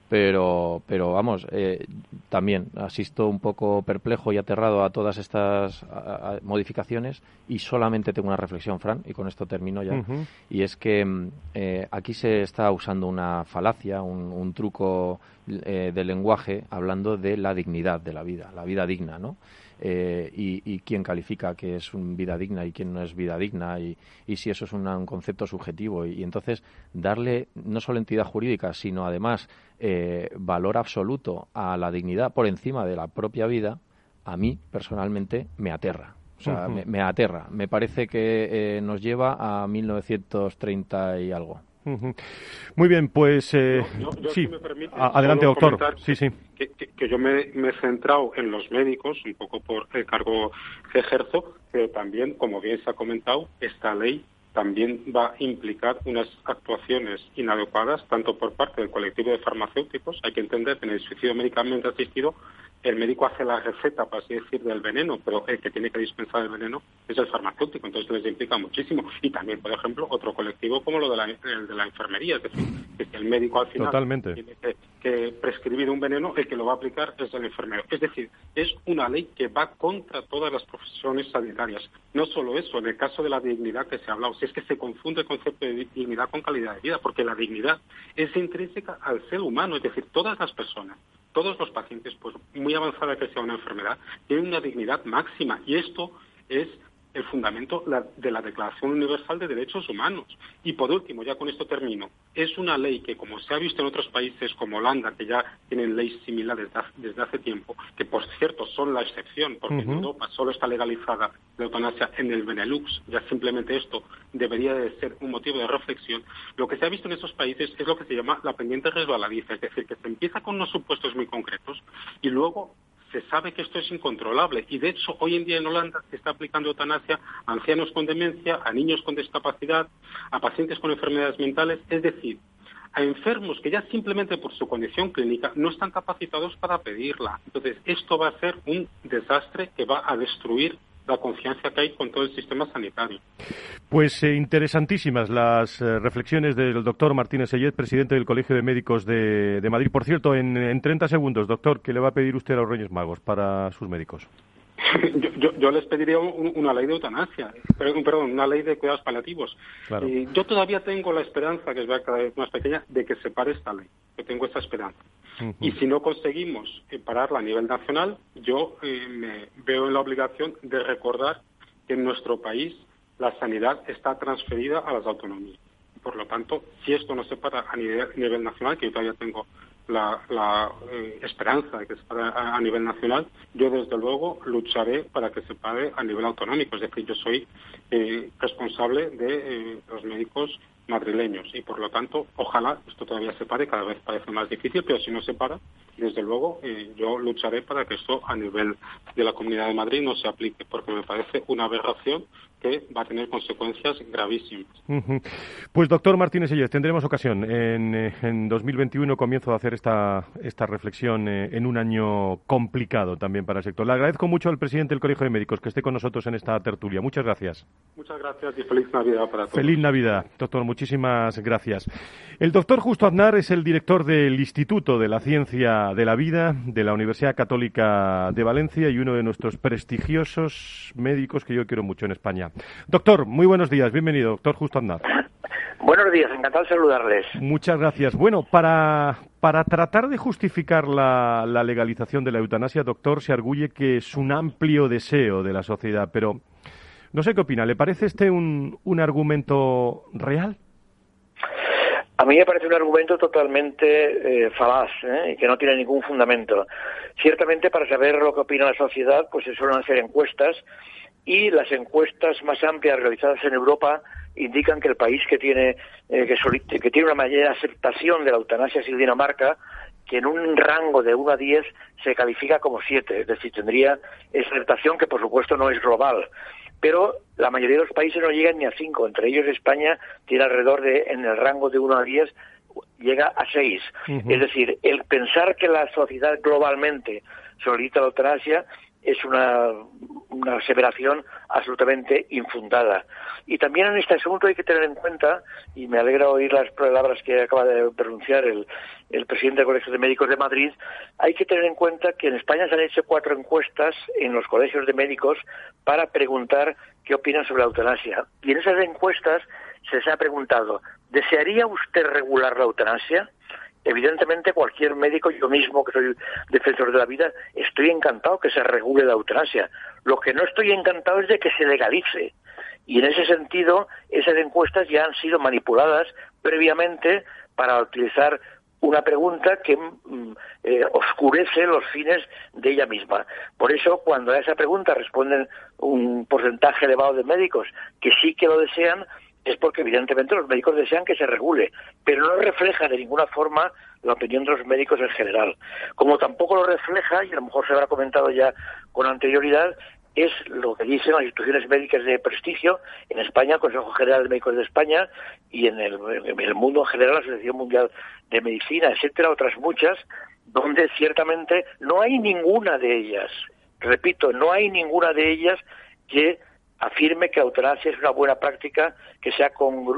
pero, 0.08 0.82
pero 0.86 1.12
vamos, 1.12 1.46
eh, 1.50 1.86
también 2.28 2.68
asisto 2.76 3.26
un 3.26 3.40
poco 3.40 3.82
perplejo 3.82 4.32
y 4.32 4.36
aterrado 4.36 4.84
a 4.84 4.90
todas 4.90 5.18
estas 5.18 5.84
modificaciones 6.42 7.22
y 7.48 7.58
solamente 7.58 8.12
tengo 8.12 8.28
una 8.28 8.36
reflexión, 8.36 8.80
Fran, 8.80 9.02
y 9.06 9.12
con 9.12 9.28
esto 9.28 9.46
termino 9.46 9.82
ya, 9.82 10.04
y 10.50 10.62
es 10.62 10.76
que 10.76 11.04
mm, 11.04 11.28
eh, 11.54 11.88
aquí 11.90 12.14
se 12.14 12.42
está 12.42 12.70
usando 12.70 13.06
una 13.06 13.44
falacia, 13.44 14.02
un, 14.02 14.52
truco 14.54 15.20
eh, 15.48 15.90
de 15.94 16.04
lenguaje 16.04 16.64
hablando 16.70 17.16
de 17.16 17.36
la 17.36 17.54
dignidad 17.54 18.00
de 18.00 18.12
la 18.12 18.22
vida, 18.22 18.52
la 18.54 18.64
vida 18.64 18.86
digna, 18.86 19.18
¿no? 19.18 19.36
Eh, 19.80 20.30
y, 20.34 20.78
quién 20.80 21.02
califica 21.02 21.54
que 21.54 21.76
es 21.76 21.94
una 21.94 22.16
vida 22.16 22.38
digna 22.38 22.64
y 22.64 22.72
quién 22.72 22.92
no 22.92 23.02
es 23.02 23.14
vida 23.14 23.36
digna 23.38 23.78
y, 23.80 23.96
si 24.36 24.50
eso 24.50 24.64
es 24.64 24.72
un 24.72 25.06
concepto 25.06 25.46
subjetivo. 25.46 26.06
Y, 26.06 26.22
entonces 26.22 26.62
darle 26.92 27.48
no 27.54 27.80
solo 27.80 27.98
entidad 27.98 28.24
jurídica, 28.24 28.72
sino 28.72 29.06
además 29.06 29.48
eh, 29.78 30.30
valor 30.36 30.76
absoluto 30.76 31.48
a 31.54 31.76
la 31.76 31.90
dignidad 31.90 32.32
por 32.32 32.46
encima 32.46 32.86
de 32.86 32.96
la 32.96 33.08
propia 33.08 33.46
vida, 33.46 33.80
a 34.24 34.36
mí 34.36 34.58
personalmente 34.70 35.48
me 35.56 35.70
aterra. 35.70 36.14
O 36.38 36.42
sea, 36.42 36.68
me, 36.68 37.00
aterra. 37.00 37.46
Me 37.50 37.68
parece 37.68 38.06
que 38.06 38.76
eh, 38.76 38.80
nos 38.80 39.00
lleva 39.00 39.62
a 39.62 39.66
1930 39.66 41.20
y 41.20 41.32
algo. 41.32 41.60
Muy 41.84 42.88
bien, 42.88 43.08
pues 43.08 43.52
eh, 43.52 43.84
sí. 44.30 44.48
adelante, 44.92 45.44
doctor. 45.44 45.96
Sí, 45.98 46.14
sí. 46.14 46.30
Que, 46.56 47.08
yo 47.08 47.18
me, 47.18 47.40
he 47.40 47.72
centrado 47.80 48.32
en 48.36 48.50
los 48.50 48.70
médicos, 48.70 49.18
un 49.24 49.34
poco 49.34 49.60
por 49.60 49.88
el 49.92 50.06
cargo 50.06 50.52
que 50.92 51.00
ejerzo, 51.00 51.56
pero 51.72 51.90
también, 51.90 52.34
como 52.34 52.60
bien 52.60 52.82
se 52.82 52.90
ha 52.90 52.94
comentado, 52.94 53.48
esta 53.60 53.94
ley 53.94 54.24
también 54.54 55.04
va 55.14 55.26
a 55.26 55.34
implicar 55.40 55.98
unas 56.06 56.28
actuaciones 56.44 57.20
inadecuadas 57.34 58.06
tanto 58.08 58.38
por 58.38 58.52
parte 58.52 58.80
del 58.80 58.90
colectivo 58.90 59.32
de 59.32 59.38
farmacéuticos. 59.38 60.20
Hay 60.22 60.32
que 60.32 60.40
entender 60.40 60.78
que 60.78 60.86
en 60.86 60.92
el 60.92 61.00
suicidio 61.00 61.34
médicamente 61.34 61.88
asistido 61.88 62.34
el 62.84 62.96
médico 62.96 63.26
hace 63.26 63.44
la 63.44 63.60
receta, 63.60 64.04
para 64.04 64.22
así 64.22 64.34
decir, 64.34 64.62
del 64.62 64.80
veneno, 64.80 65.18
pero 65.24 65.44
el 65.48 65.58
que 65.58 65.70
tiene 65.70 65.90
que 65.90 65.98
dispensar 65.98 66.42
el 66.42 66.50
veneno 66.50 66.82
es 67.08 67.16
el 67.18 67.26
farmacéutico, 67.26 67.86
entonces 67.86 68.10
les 68.10 68.26
implica 68.26 68.56
muchísimo. 68.56 69.02
Y 69.22 69.30
también, 69.30 69.60
por 69.60 69.72
ejemplo, 69.72 70.06
otro 70.08 70.32
colectivo 70.34 70.82
como 70.84 70.98
lo 70.98 71.10
de 71.10 71.16
la, 71.16 71.24
el 71.24 71.66
de 71.66 71.74
la 71.74 71.84
enfermería, 71.84 72.36
es 72.36 72.42
decir, 72.44 72.64
que 72.98 73.16
el 73.16 73.24
médico 73.24 73.60
al 73.60 73.68
final 73.68 73.90
tiene 74.34 74.54
que, 74.60 74.76
prescribir 75.40 75.90
un 75.90 76.00
veneno, 76.00 76.34
el 76.36 76.48
que 76.48 76.56
lo 76.56 76.64
va 76.64 76.72
a 76.72 76.76
aplicar 76.76 77.14
es 77.18 77.32
el 77.34 77.44
enfermero. 77.44 77.84
Es 77.90 78.00
decir, 78.00 78.30
es 78.54 78.74
una 78.86 79.08
ley 79.08 79.28
que 79.36 79.48
va 79.48 79.72
contra 79.72 80.22
todas 80.22 80.52
las 80.52 80.64
profesiones 80.64 81.30
sanitarias. 81.30 81.82
No 82.14 82.24
solo 82.26 82.56
eso, 82.58 82.78
en 82.78 82.86
el 82.86 82.96
caso 82.96 83.22
de 83.22 83.28
la 83.28 83.40
dignidad 83.40 83.86
que 83.86 83.98
se 83.98 84.10
ha 84.10 84.14
hablado, 84.14 84.34
si 84.34 84.46
es 84.46 84.52
que 84.52 84.62
se 84.62 84.78
confunde 84.78 85.20
el 85.20 85.26
concepto 85.26 85.66
de 85.66 85.86
dignidad 85.94 86.30
con 86.30 86.42
calidad 86.42 86.76
de 86.76 86.80
vida, 86.80 86.98
porque 86.98 87.22
la 87.22 87.34
dignidad 87.34 87.80
es 88.16 88.34
intrínseca 88.34 88.98
al 89.02 89.22
ser 89.28 89.40
humano, 89.40 89.76
es 89.76 89.82
decir, 89.82 90.06
todas 90.12 90.38
las 90.38 90.52
personas 90.52 90.96
todos 91.34 91.58
los 91.58 91.70
pacientes, 91.70 92.14
pues 92.20 92.36
muy 92.54 92.74
avanzada 92.74 93.16
que 93.16 93.26
sea 93.26 93.42
una 93.42 93.54
enfermedad, 93.54 93.98
tienen 94.28 94.46
una 94.46 94.60
dignidad 94.60 95.04
máxima 95.04 95.60
y 95.66 95.74
esto 95.74 96.12
es 96.48 96.68
el 97.14 97.24
fundamento 97.24 97.84
de 98.16 98.30
la 98.30 98.42
Declaración 98.42 98.90
Universal 98.90 99.38
de 99.38 99.48
Derechos 99.48 99.88
Humanos. 99.88 100.26
Y 100.64 100.72
por 100.72 100.90
último, 100.90 101.22
ya 101.22 101.36
con 101.36 101.48
esto 101.48 101.64
termino, 101.64 102.10
es 102.34 102.58
una 102.58 102.76
ley 102.76 103.00
que, 103.00 103.16
como 103.16 103.38
se 103.38 103.54
ha 103.54 103.58
visto 103.58 103.80
en 103.82 103.88
otros 103.88 104.08
países 104.08 104.52
como 104.54 104.78
Holanda, 104.78 105.14
que 105.16 105.26
ya 105.26 105.44
tienen 105.68 105.94
leyes 105.94 106.20
similares 106.24 106.68
desde 106.96 107.22
hace 107.22 107.38
tiempo, 107.38 107.76
que 107.96 108.04
por 108.04 108.24
cierto 108.38 108.66
son 108.66 108.92
la 108.92 109.02
excepción, 109.02 109.58
porque 109.60 109.80
en 109.80 109.90
Europa 109.90 110.28
solo 110.30 110.50
está 110.50 110.66
legalizada 110.66 111.30
la 111.56 111.64
eutanasia 111.64 112.10
en 112.18 112.32
el 112.32 112.42
Benelux, 112.42 113.02
ya 113.06 113.20
simplemente 113.28 113.76
esto 113.76 114.02
debería 114.32 114.74
de 114.74 114.98
ser 114.98 115.16
un 115.20 115.30
motivo 115.30 115.58
de 115.58 115.68
reflexión. 115.68 116.24
Lo 116.56 116.66
que 116.66 116.76
se 116.76 116.84
ha 116.84 116.88
visto 116.88 117.06
en 117.06 117.14
esos 117.14 117.32
países 117.32 117.70
es 117.78 117.86
lo 117.86 117.96
que 117.96 118.04
se 118.04 118.14
llama 118.14 118.40
la 118.42 118.54
pendiente 118.54 118.90
resbaladiza, 118.90 119.54
es 119.54 119.60
decir, 119.60 119.86
que 119.86 119.94
se 119.94 120.08
empieza 120.08 120.40
con 120.40 120.56
unos 120.56 120.70
supuestos 120.70 121.14
muy 121.14 121.26
concretos 121.26 121.80
y 122.22 122.30
luego 122.30 122.74
se 123.14 123.22
sabe 123.28 123.52
que 123.52 123.62
esto 123.62 123.78
es 123.78 123.88
incontrolable 123.92 124.66
y 124.68 124.78
de 124.78 124.88
hecho 124.88 125.16
hoy 125.20 125.36
en 125.36 125.44
día 125.44 125.58
en 125.58 125.66
Holanda 125.66 126.02
se 126.10 126.16
está 126.16 126.30
aplicando 126.30 126.68
eutanasia 126.68 127.20
a 127.46 127.52
ancianos 127.52 127.92
con 127.92 128.06
demencia, 128.06 128.58
a 128.64 128.72
niños 128.72 129.02
con 129.02 129.14
discapacidad, 129.14 129.86
a 130.32 130.40
pacientes 130.40 130.80
con 130.80 130.90
enfermedades 130.90 131.38
mentales, 131.38 131.78
es 131.88 132.02
decir, 132.02 132.38
a 132.92 133.02
enfermos 133.04 133.60
que 133.60 133.70
ya 133.70 133.82
simplemente 133.82 134.36
por 134.36 134.52
su 134.54 134.66
condición 134.66 135.10
clínica 135.10 135.52
no 135.54 135.70
están 135.70 135.92
capacitados 135.92 136.56
para 136.56 136.78
pedirla. 136.78 137.40
Entonces, 137.46 137.76
esto 137.84 138.18
va 138.18 138.28
a 138.28 138.38
ser 138.40 138.56
un 138.66 138.88
desastre 139.04 139.70
que 139.76 139.84
va 139.84 140.02
a 140.04 140.16
destruir 140.16 140.76
la 141.06 141.18
confianza 141.18 141.70
que 141.70 141.80
hay 141.80 141.94
con 141.94 142.10
todo 142.10 142.24
el 142.24 142.34
sistema 142.34 142.66
sanitario. 142.72 143.20
Pues 143.88 144.22
eh, 144.22 144.34
interesantísimas 144.34 145.28
las 145.28 145.80
eh, 145.80 145.98
reflexiones 145.98 146.56
del 146.56 146.82
doctor 146.82 147.14
Martínez 147.14 147.50
Sellet, 147.50 147.72
presidente 147.72 148.14
del 148.14 148.24
Colegio 148.24 148.56
de 148.56 148.62
Médicos 148.62 149.04
de, 149.04 149.66
Madrid. 149.70 149.90
Por 149.90 150.04
cierto, 150.04 150.34
en, 150.34 150.56
en, 150.56 150.80
30 150.80 151.08
segundos, 151.08 151.46
doctor, 151.46 151.80
¿qué 151.80 151.92
le 151.92 152.00
va 152.00 152.08
a 152.08 152.14
pedir 152.14 152.34
usted 152.34 152.54
a 152.54 152.58
los 152.58 152.68
Reyes 152.68 152.90
Magos 152.90 153.20
para 153.20 153.70
sus 153.72 153.88
médicos? 153.88 154.26
yo, 155.58 155.70
les 155.70 155.84
pediría 155.86 156.18
una 156.18 156.72
ley 156.72 156.86
de 156.86 156.94
eutanasia, 156.94 157.52
perdón, 157.78 158.30
una 158.32 158.46
ley 158.46 158.62
de 158.62 158.76
cuidados 158.76 159.02
paliativos. 159.02 159.56
yo 160.32 160.44
todavía 160.44 160.80
tengo 160.84 161.12
la 161.12 161.22
esperanza, 161.22 161.74
que 161.74 161.82
es 161.82 162.02
cada 162.02 162.18
vez 162.18 162.36
más 162.36 162.50
pequeña, 162.50 162.84
de 162.88 163.04
que 163.04 163.16
se 163.16 163.30
pare 163.30 163.52
esta 163.52 163.72
ley. 163.72 163.86
Yo 164.16 164.24
tengo 164.24 164.46
esa 164.46 164.58
esperanza. 164.58 164.98
Y 165.60 165.72
si 165.72 165.86
no 165.86 166.00
conseguimos 166.00 166.84
eh, 166.90 166.98
pararla 167.00 167.40
a 167.40 167.42
nivel 167.42 167.66
nacional, 167.66 168.18
yo 168.36 168.76
eh, 168.82 169.06
me 169.08 169.48
veo 169.64 169.88
en 169.88 169.94
la 169.94 170.00
obligación 170.00 170.54
de 170.62 170.78
recordar 170.80 171.42
que 171.88 171.94
en 171.94 172.04
nuestro 172.04 172.40
país 172.40 172.74
la 173.18 173.36
sanidad 173.40 173.82
está 173.88 174.16
transferida 174.18 174.78
a 174.78 174.92
las 174.92 175.04
autonomías. 175.06 175.58
Por 176.02 176.14
lo 176.14 176.26
tanto, 176.26 176.62
si 176.84 176.92
esto 176.92 177.14
no 177.14 177.24
se 177.24 177.36
para 177.36 177.64
a 177.68 177.76
nivel 177.76 178.44
nacional, 178.44 178.78
que 178.78 178.86
yo 178.86 178.92
todavía 178.92 179.14
tengo 179.14 179.46
la, 179.88 180.72
eh, 180.90 181.18
esperanza 181.22 181.84
que 181.86 181.96
se 181.96 182.02
pague 182.02 182.22
a, 182.22 182.60
nivel 182.60 182.84
nacional, 182.84 183.26
yo 183.54 183.70
desde 183.70 183.96
luego 183.96 184.38
lucharé 184.46 185.04
para 185.04 185.30
que 185.30 185.42
se 185.42 185.54
pague 185.54 185.92
a 185.96 186.02
nivel 186.02 186.24
autonómico. 186.24 186.76
Es 186.76 186.82
decir, 186.82 187.04
yo 187.06 187.14
soy 187.14 187.46
eh, 187.90 188.30
responsable 188.38 189.10
de 189.10 189.72
eh, 189.72 189.78
los 189.88 190.04
médicos 190.04 190.58
madrileños 190.86 191.46
y 191.54 191.62
por 191.62 191.78
lo 191.78 191.90
tanto, 191.90 192.26
ojalá 192.36 192.78
esto 192.86 193.06
todavía 193.06 193.32
se 193.38 193.46
pare, 193.46 193.66
cada 193.66 193.84
vez 193.84 193.98
parece 194.04 194.30
más 194.30 194.48
difícil, 194.48 194.84
pero 194.84 194.98
si 194.98 195.10
no 195.10 195.22
se 195.22 195.34
para, 195.34 195.58
desde 195.96 196.22
luego, 196.22 196.60
eh, 196.62 196.92
yo 196.96 197.18
lucharé 197.18 197.62
para 197.62 197.84
que 197.86 197.94
esto 197.94 198.20
a 198.26 198.36
nivel 198.36 198.76
de 199.14 199.24
la 199.24 199.32
Comunidad 199.32 199.68
de 199.68 199.74
Madrid 199.74 200.02
no 200.02 200.14
se 200.16 200.28
aplique, 200.28 200.64
porque 200.64 200.92
me 200.92 201.02
parece 201.02 201.44
una 201.46 201.64
aberración 201.64 202.24
que 202.64 202.86
va 202.96 203.02
a 203.02 203.04
tener 203.04 203.28
consecuencias 203.28 203.98
gravísimas. 204.10 204.66
Pues 205.70 205.86
doctor 205.86 206.16
Martínez 206.16 206.48
Sellez, 206.48 206.70
tendremos 206.70 207.04
ocasión 207.04 207.44
en, 207.44 207.94
eh, 207.94 208.14
en 208.22 208.48
2021 208.48 209.16
comienzo 209.18 209.52
a 209.52 209.56
hacer 209.56 209.74
esta, 209.74 210.24
esta 210.42 210.64
reflexión 210.64 211.28
eh, 211.28 211.50
en 211.52 211.66
un 211.66 211.76
año 211.76 212.38
complicado 212.46 213.18
también 213.18 213.44
para 213.44 213.58
el 213.58 213.64
sector. 213.64 213.86
Le 213.86 213.92
agradezco 213.92 214.28
mucho 214.28 214.48
al 214.48 214.56
presidente 214.56 214.94
del 214.94 215.00
Colegio 215.00 215.24
de 215.24 215.30
Médicos 215.30 215.60
que 215.60 215.68
esté 215.68 215.82
con 215.82 215.92
nosotros 215.92 216.26
en 216.26 216.36
esta 216.36 216.58
tertulia. 216.60 217.02
Muchas 217.02 217.24
gracias. 217.24 217.66
Muchas 217.96 218.18
gracias 218.18 218.54
y 218.56 218.62
feliz 218.62 218.86
Navidad 218.92 219.30
para 219.30 219.44
todos. 219.44 219.50
Feliz 219.50 219.78
Navidad, 219.78 220.24
doctor. 220.38 220.64
Muchísimas 220.64 221.38
gracias. 221.40 221.86
El 222.40 222.50
doctor 222.50 222.80
Justo 222.80 223.06
Aznar 223.06 223.34
es 223.34 223.50
el 223.50 223.62
director 223.62 224.04
del 224.04 224.40
Instituto 224.40 224.98
de 224.98 225.08
la 225.08 225.20
Ciencia 225.20 225.92
de 225.94 226.04
la 226.06 226.16
Vida 226.16 226.56
de 226.64 226.82
la 226.82 226.94
Universidad 226.94 227.36
Católica 227.36 228.32
de 228.32 228.42
Valencia 228.42 228.88
y 228.88 228.98
uno 228.98 229.14
de 229.14 229.22
nuestros 229.22 229.58
prestigiosos 229.58 230.92
médicos 230.94 231.44
que 231.44 231.54
yo 231.54 231.66
quiero 231.66 231.82
mucho 231.82 232.06
en 232.06 232.12
España. 232.12 232.53
Doctor, 232.86 233.26
muy 233.26 233.46
buenos 233.46 233.70
días, 233.70 233.92
bienvenido, 233.92 234.30
doctor 234.30 234.54
Justo 234.54 234.78
Andar. 234.78 235.00
Buenos 235.80 236.10
días, 236.12 236.30
encantado 236.34 236.64
de 236.64 236.70
saludarles. 236.70 237.26
Muchas 237.40 237.78
gracias. 237.78 238.14
Bueno, 238.14 238.42
para, 238.42 239.18
para 239.40 239.64
tratar 239.64 240.08
de 240.08 240.16
justificar 240.16 240.88
la, 240.88 241.44
la 241.46 241.62
legalización 241.62 242.24
de 242.24 242.32
la 242.32 242.38
eutanasia, 242.38 242.82
doctor, 242.82 243.20
se 243.20 243.32
arguye 243.32 243.68
que 243.68 243.98
es 243.98 244.14
un 244.16 244.32
amplio 244.32 244.88
deseo 244.88 245.42
de 245.42 245.52
la 245.52 245.62
sociedad, 245.62 246.08
pero 246.12 246.40
no 247.12 247.22
sé 247.22 247.34
qué 247.34 247.42
opina. 247.42 247.66
¿Le 247.66 247.76
parece 247.76 248.06
este 248.06 248.30
un, 248.30 248.78
un 248.84 249.00
argumento 249.00 250.04
real? 250.14 250.56
A 252.16 252.24
mí 252.24 252.38
me 252.38 252.46
parece 252.46 252.66
un 252.66 252.74
argumento 252.74 253.18
totalmente 253.18 254.46
eh, 254.46 254.50
falaz 254.50 254.90
¿eh? 255.02 255.32
y 255.32 255.36
que 255.36 255.46
no 255.46 255.58
tiene 255.58 255.76
ningún 255.76 256.00
fundamento. 256.02 256.66
Ciertamente, 257.20 257.70
para 257.70 257.88
saber 257.88 258.16
lo 258.16 258.32
que 258.32 258.40
opina 258.40 258.64
la 258.64 258.74
sociedad, 258.74 259.28
pues 259.30 259.44
se 259.44 259.54
suelen 259.54 259.78
hacer 259.78 259.98
encuestas 259.98 260.56
y 261.24 261.50
las 261.50 261.70
encuestas 261.72 262.42
más 262.42 262.62
amplias 262.62 262.98
realizadas 262.98 263.42
en 263.44 263.54
Europa 263.54 264.02
indican 264.36 264.80
que 264.80 264.88
el 264.88 264.96
país 264.96 265.22
que 265.28 265.38
tiene 265.38 265.76
eh, 266.08 266.26
que, 266.26 266.78
que, 266.80 266.90
tiene 266.90 267.06
una 267.06 267.14
mayor 267.14 267.48
aceptación 267.48 268.24
de 268.24 268.30
la 268.30 268.36
eutanasia 268.36 268.80
es 268.80 268.86
Dinamarca, 268.86 269.56
que 270.06 270.18
en 270.18 270.26
un 270.26 270.56
rango 270.56 271.02
de 271.02 271.14
1 271.14 271.30
a 271.30 271.36
10 271.36 271.64
se 272.02 272.14
califica 272.14 272.58
como 272.58 272.80
7, 272.82 273.20
es 273.20 273.26
decir, 273.26 273.52
tendría 273.52 273.98
esa 274.32 274.50
aceptación 274.50 274.98
que 274.98 275.06
por 275.06 275.20
supuesto 275.20 275.56
no 275.56 275.70
es 275.70 275.80
global 275.80 276.28
pero 276.84 277.14
la 277.38 277.50
mayoría 277.50 277.78
de 277.78 277.84
los 277.84 277.94
países 277.94 278.22
no 278.22 278.28
llegan 278.28 278.58
ni 278.58 278.66
a 278.66 278.70
5, 278.76 279.06
entre 279.06 279.28
ellos 279.28 279.46
España 279.46 279.98
tiene 280.26 280.44
alrededor 280.44 280.82
de, 280.82 281.04
en 281.06 281.24
el 281.24 281.34
rango 281.38 281.70
de 281.70 281.78
1 281.78 281.96
a 281.96 282.02
10, 282.02 282.28
llega 282.98 283.28
a 283.28 283.46
6. 283.50 283.82
Es 284.28 284.40
decir, 284.40 284.78
el 284.82 285.02
pensar 285.04 285.56
que 285.56 285.66
la 285.66 285.90
sociedad 285.94 286.38
globalmente 286.42 287.22
solicita 287.64 288.00
la 288.00 288.08
eutanasia 288.08 288.66
es 289.04 289.22
una, 289.24 289.70
una 290.30 290.56
aseveración 290.56 291.24
absolutamente 291.48 292.26
infundada. 292.30 293.04
Y 293.46 293.58
también 293.58 293.88
en 293.88 293.98
este 293.98 294.14
asunto 294.14 294.46
hay 294.46 294.54
que 294.54 294.64
tener 294.64 294.82
en 294.84 294.94
cuenta, 294.94 295.42
y 295.74 295.86
me 295.86 295.98
alegra 295.98 296.28
oír 296.30 296.52
las 296.52 296.70
palabras 296.72 297.22
que 297.22 297.42
acaba 297.42 297.64
de 297.64 297.90
pronunciar 297.90 298.44
el, 298.44 298.66
el 299.10 299.26
presidente 299.26 299.58
del 299.58 299.66
Colegio 299.66 299.92
de 299.92 299.98
Médicos 299.98 300.28
de 300.28 300.36
Madrid, 300.36 300.72
hay 301.18 301.34
que 301.34 301.44
tener 301.44 301.64
en 301.64 301.74
cuenta 301.74 302.12
que 302.12 302.28
en 302.28 302.36
España 302.36 302.66
se 302.68 302.74
han 302.74 302.80
hecho 302.80 303.02
cuatro 303.04 303.38
encuestas 303.38 303.94
en 304.18 304.32
los 304.32 304.46
colegios 304.46 304.86
de 304.86 304.92
médicos 304.94 305.38
para 305.84 306.06
preguntar 306.06 306.76
qué 307.04 307.14
opinan 307.14 307.44
sobre 307.44 307.60
la 307.60 307.66
eutanasia. 307.66 308.24
Y 308.42 308.52
en 308.52 308.58
esas 308.58 308.82
encuestas 308.82 309.42
se 309.90 309.96
les 309.96 310.08
ha 310.08 310.16
preguntado, 310.16 310.80
¿desearía 311.10 311.66
usted 311.66 312.06
regular 312.06 312.56
la 312.56 312.64
eutanasia? 312.64 313.28
Evidentemente, 313.84 314.52
cualquier 314.52 314.94
médico, 314.94 315.30
yo 315.30 315.48
mismo 315.48 315.84
que 315.84 315.92
soy 315.92 316.14
defensor 316.50 316.90
de 316.90 316.98
la 316.98 317.06
vida, 317.06 317.30
estoy 317.54 317.90
encantado 317.90 318.38
que 318.38 318.50
se 318.50 318.62
regule 318.62 319.04
la 319.04 319.12
eutanasia. 319.12 319.68
Lo 320.04 320.18
que 320.18 320.32
no 320.32 320.42
estoy 320.44 320.72
encantado 320.72 321.20
es 321.20 321.28
de 321.28 321.38
que 321.38 321.50
se 321.50 321.66
legalice. 321.66 322.34
Y 322.86 322.98
en 322.98 323.06
ese 323.06 323.26
sentido, 323.26 323.88
esas 324.08 324.36
encuestas 324.36 324.88
ya 324.88 325.04
han 325.04 325.14
sido 325.14 325.38
manipuladas 325.38 326.06
previamente 326.42 327.24
para 327.54 327.80
utilizar 327.80 328.40
una 328.80 329.02
pregunta 329.02 329.58
que 329.62 329.76
mm, 329.76 330.32
eh, 330.64 330.84
oscurece 330.92 331.62
los 331.66 331.84
fines 331.86 332.22
de 332.52 332.72
ella 332.72 332.86
misma. 332.86 333.26
Por 333.56 333.72
eso, 333.72 333.98
cuando 334.04 334.32
a 334.32 334.38
esa 334.38 334.54
pregunta 334.54 334.94
responden 334.94 335.48
un 335.78 336.26
porcentaje 336.26 336.84
elevado 336.84 337.14
de 337.14 337.24
médicos 337.24 337.66
que 338.00 338.10
sí 338.20 338.34
que 338.34 338.46
lo 338.46 338.58
desean, 338.58 339.06
es 339.44 339.56
porque 339.58 339.82
evidentemente 339.82 340.34
los 340.34 340.48
médicos 340.48 340.76
desean 340.76 341.04
que 341.04 341.16
se 341.16 341.26
regule, 341.26 341.72
pero 342.04 342.26
no 342.26 342.36
refleja 342.36 342.88
de 342.88 342.98
ninguna 342.98 343.26
forma 343.26 343.70
la 344.02 344.14
opinión 344.14 344.44
de 344.44 344.52
los 344.52 344.66
médicos 344.66 345.00
en 345.00 345.08
general. 345.10 345.56
Como 345.94 346.18
tampoco 346.18 346.56
lo 346.56 346.64
refleja, 346.64 347.24
y 347.24 347.32
a 347.32 347.36
lo 347.36 347.42
mejor 347.42 347.66
se 347.66 347.72
habrá 347.74 347.86
comentado 347.86 348.30
ya 348.30 348.54
con 348.92 349.06
anterioridad, 349.06 349.76
es 350.14 350.30
lo 350.48 350.74
que 350.74 350.84
dicen 350.84 351.12
las 351.12 351.22
instituciones 351.22 351.68
médicas 351.68 352.04
de 352.04 352.18
prestigio, 352.18 352.78
en 353.08 353.18
España 353.18 353.54
el 353.54 353.60
Consejo 353.60 353.90
General 353.92 354.22
de 354.22 354.28
Médicos 354.28 354.56
de 354.56 354.62
España 354.62 355.08
y 355.50 355.66
en 355.66 355.80
el, 355.80 355.98
mundo 356.54 356.80
en 356.80 356.86
general, 356.86 357.14
la 357.14 357.20
Asociación 357.20 357.56
Mundial 357.56 357.90
de 358.30 358.40
Medicina, 358.40 358.90
etcétera, 358.90 359.30
otras 359.30 359.56
muchas, 359.58 359.98
donde 360.46 360.88
ciertamente 360.96 361.64
no 361.80 362.00
hay 362.00 362.18
ninguna 362.18 362.78
de 362.78 362.96
ellas, 362.96 363.30
repito, 363.80 364.32
no 364.32 364.52
hay 364.52 364.70
ninguna 364.70 365.12
de 365.12 365.32
ellas 365.32 365.58
que 366.08 366.38
afirme 366.86 367.30
que 367.30 367.40
la 367.40 367.46
eutanasia 367.46 367.90
es 367.90 367.98
una 367.98 368.10
buena 368.10 368.34
práctica 368.36 368.94
que 369.20 369.32
sea, 369.32 369.50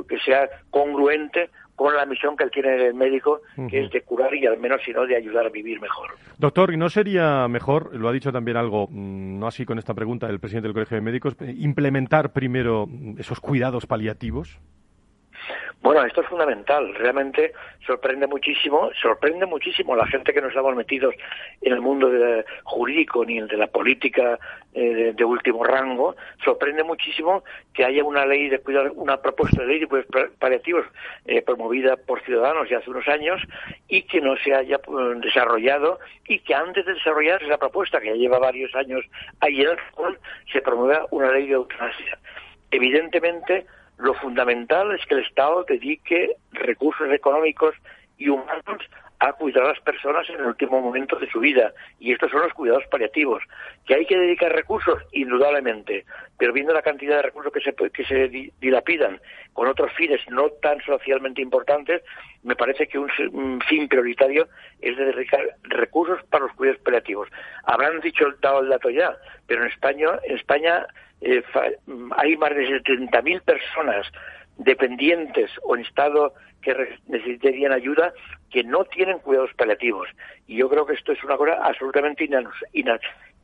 que 0.09 0.19
sea 0.19 0.49
congruente 0.71 1.51
con 1.77 1.95
la 1.95 2.07
misión 2.07 2.37
que 2.37 2.45
él 2.45 2.51
tiene 2.51 2.87
el 2.87 2.95
médico, 2.95 3.43
que 3.69 3.85
es 3.85 3.91
de 3.91 4.01
curar 4.01 4.35
y 4.35 4.47
al 4.47 4.59
menos, 4.59 4.81
si 4.83 4.93
no, 4.93 5.07
de 5.07 5.15
ayudar 5.15 5.47
a 5.47 5.51
vivir 5.51 5.79
mejor. 5.81 6.09
Doctor, 6.39 6.73
¿y 6.73 6.79
no 6.79 6.89
sería 6.89 7.47
mejor, 7.49 7.95
lo 7.95 8.09
ha 8.09 8.13
dicho 8.13 8.33
también 8.33 8.57
algo, 8.57 8.89
mm, 8.91 9.39
no 9.39 9.47
así 9.47 9.67
con 9.67 9.79
esta 9.79 9.93
pregunta 9.93 10.27
el 10.29 10.41
presidente 10.41 10.69
del 10.69 10.75
Colegio 10.75 10.97
de 10.97 11.03
Médicos, 11.03 11.37
implementar 11.41 12.33
primero 12.33 12.89
esos 13.19 13.41
cuidados 13.41 13.87
paliativos? 13.87 14.59
Bueno, 15.83 16.03
esto 16.05 16.21
es 16.21 16.27
fundamental. 16.27 16.95
Realmente 16.95 17.53
sorprende 17.87 18.27
muchísimo, 18.27 18.91
sorprende 19.01 19.47
muchísimo 19.47 19.95
la 19.95 20.07
gente 20.07 20.33
que 20.33 20.41
no 20.41 20.49
estamos 20.49 20.75
metidos 20.75 21.15
en 21.61 21.73
el 21.73 21.81
mundo 21.81 22.11
jurídico 22.65 23.25
ni 23.25 23.39
el 23.39 23.47
de 23.47 23.57
la 23.57 23.69
política 23.69 24.39
eh, 24.75 25.13
de, 25.15 25.25
último 25.25 25.63
rango. 25.63 26.17
Sorprende 26.45 26.83
muchísimo 26.83 27.45
que 27.73 27.85
haya 27.85 28.03
una 28.03 28.27
ley 28.27 28.49
de 28.49 28.59
cuidado, 28.59 28.93
una 28.95 29.19
propuesta 29.19 29.63
de 29.63 29.69
ley 29.69 29.79
de 29.79 29.87
cuidados 29.87 30.33
paliativos 30.39 30.87
eh, 31.25 31.43
promovida 31.43 31.97
por 31.97 32.21
ciudadanos 32.23 32.69
ya 32.69 32.79
hace 32.79 32.91
unos 32.91 33.07
años 33.07 33.41
y 33.89 34.03
que 34.03 34.21
no 34.21 34.37
se 34.39 34.55
haya 34.55 34.79
pues, 34.79 35.21
desarrollado 35.21 36.01
y 36.27 36.41
que 36.41 36.55
antes 36.55 36.85
de 36.85 36.95
desarrollar 36.95 37.43
esa 37.43 37.59
propuesta 37.59 38.01
que 38.01 38.09
ya 38.09 38.15
lleva 38.15 38.39
varios 38.39 38.75
años 38.75 39.05
ahí 39.41 39.61
en 39.61 39.69
el 39.69 39.79
se 40.53 40.61
promueva 40.63 41.07
una 41.11 41.31
ley 41.31 41.47
de 41.47 41.55
eutanasia. 41.55 42.19
Evidentemente 42.71 43.67
lo 43.99 44.15
fundamental 44.15 44.95
es 44.95 45.05
que 45.07 45.15
el 45.15 45.25
Estado 45.25 45.65
dedique 45.65 46.37
recursos 46.53 47.11
económicos 47.13 47.75
y 48.19 48.29
humanos 48.29 48.83
a 49.19 49.33
cuidar 49.33 49.65
a 49.65 49.69
las 49.69 49.81
personas 49.81 50.29
en 50.29 50.37
el 50.37 50.47
último 50.47 50.81
momento 50.81 51.17
de 51.17 51.31
su 51.31 51.41
vida. 51.41 51.73
Y 51.99 52.13
estos 52.13 52.31
son 52.31 52.43
los 52.43 52.53
cuidados 52.53 52.85
paliativos. 52.91 53.43
Que 53.87 53.95
hay 53.95 54.07
que 54.07 54.19
dedicar 54.19 54.53
recursos, 54.53 55.03
indudablemente, 55.13 56.05
pero 56.39 56.53
viendo 56.53 56.75
la 56.75 56.83
cantidad 56.83 57.17
de 57.17 57.23
recursos 57.23 57.53
que 57.53 57.61
se, 57.61 57.75
que 57.91 58.05
se 58.05 58.51
dilapidan 58.61 59.21
con 59.55 59.69
otros 59.69 59.93
fines 59.95 60.21
no 60.29 60.51
tan 60.61 60.81
socialmente 60.83 61.41
importantes, 61.41 62.03
me 62.43 62.57
parece 62.57 62.87
que 62.87 62.99
un, 62.99 63.61
fin 63.67 63.89
prioritario 63.89 64.49
es 64.83 64.97
dedicar 64.97 65.57
recursos 65.63 66.23
para 66.25 66.45
los 66.45 66.55
cuidados 66.55 66.83
paliativos. 66.83 67.29
Habrán 67.65 68.01
dicho 68.01 68.27
dado 68.43 68.61
el 68.61 68.69
dato 68.69 68.91
ya, 68.91 69.17
pero 69.47 69.63
en 69.63 69.71
España, 69.71 70.09
en 70.25 70.37
España 70.37 70.87
eh, 71.21 71.43
hay 72.17 72.37
más 72.37 72.51
de 72.51 72.81
70.000 72.83 73.41
personas 73.43 74.07
dependientes 74.59 75.51
o 75.65 75.77
en 75.77 75.83
estado 75.83 76.35
que 76.63 76.75
necesitarían 77.07 77.73
ayuda 77.73 78.13
que 78.51 78.65
no 78.65 78.85
tienen 78.85 79.19
cuidados 79.19 79.51
paliativos. 79.55 80.09
Y 80.47 80.57
yo 80.57 80.69
creo 80.69 80.87
que 80.87 80.95
esto 80.95 81.13
es 81.13 81.23
una 81.25 81.37
cosa 81.37 81.55
absolutamente 81.63 82.29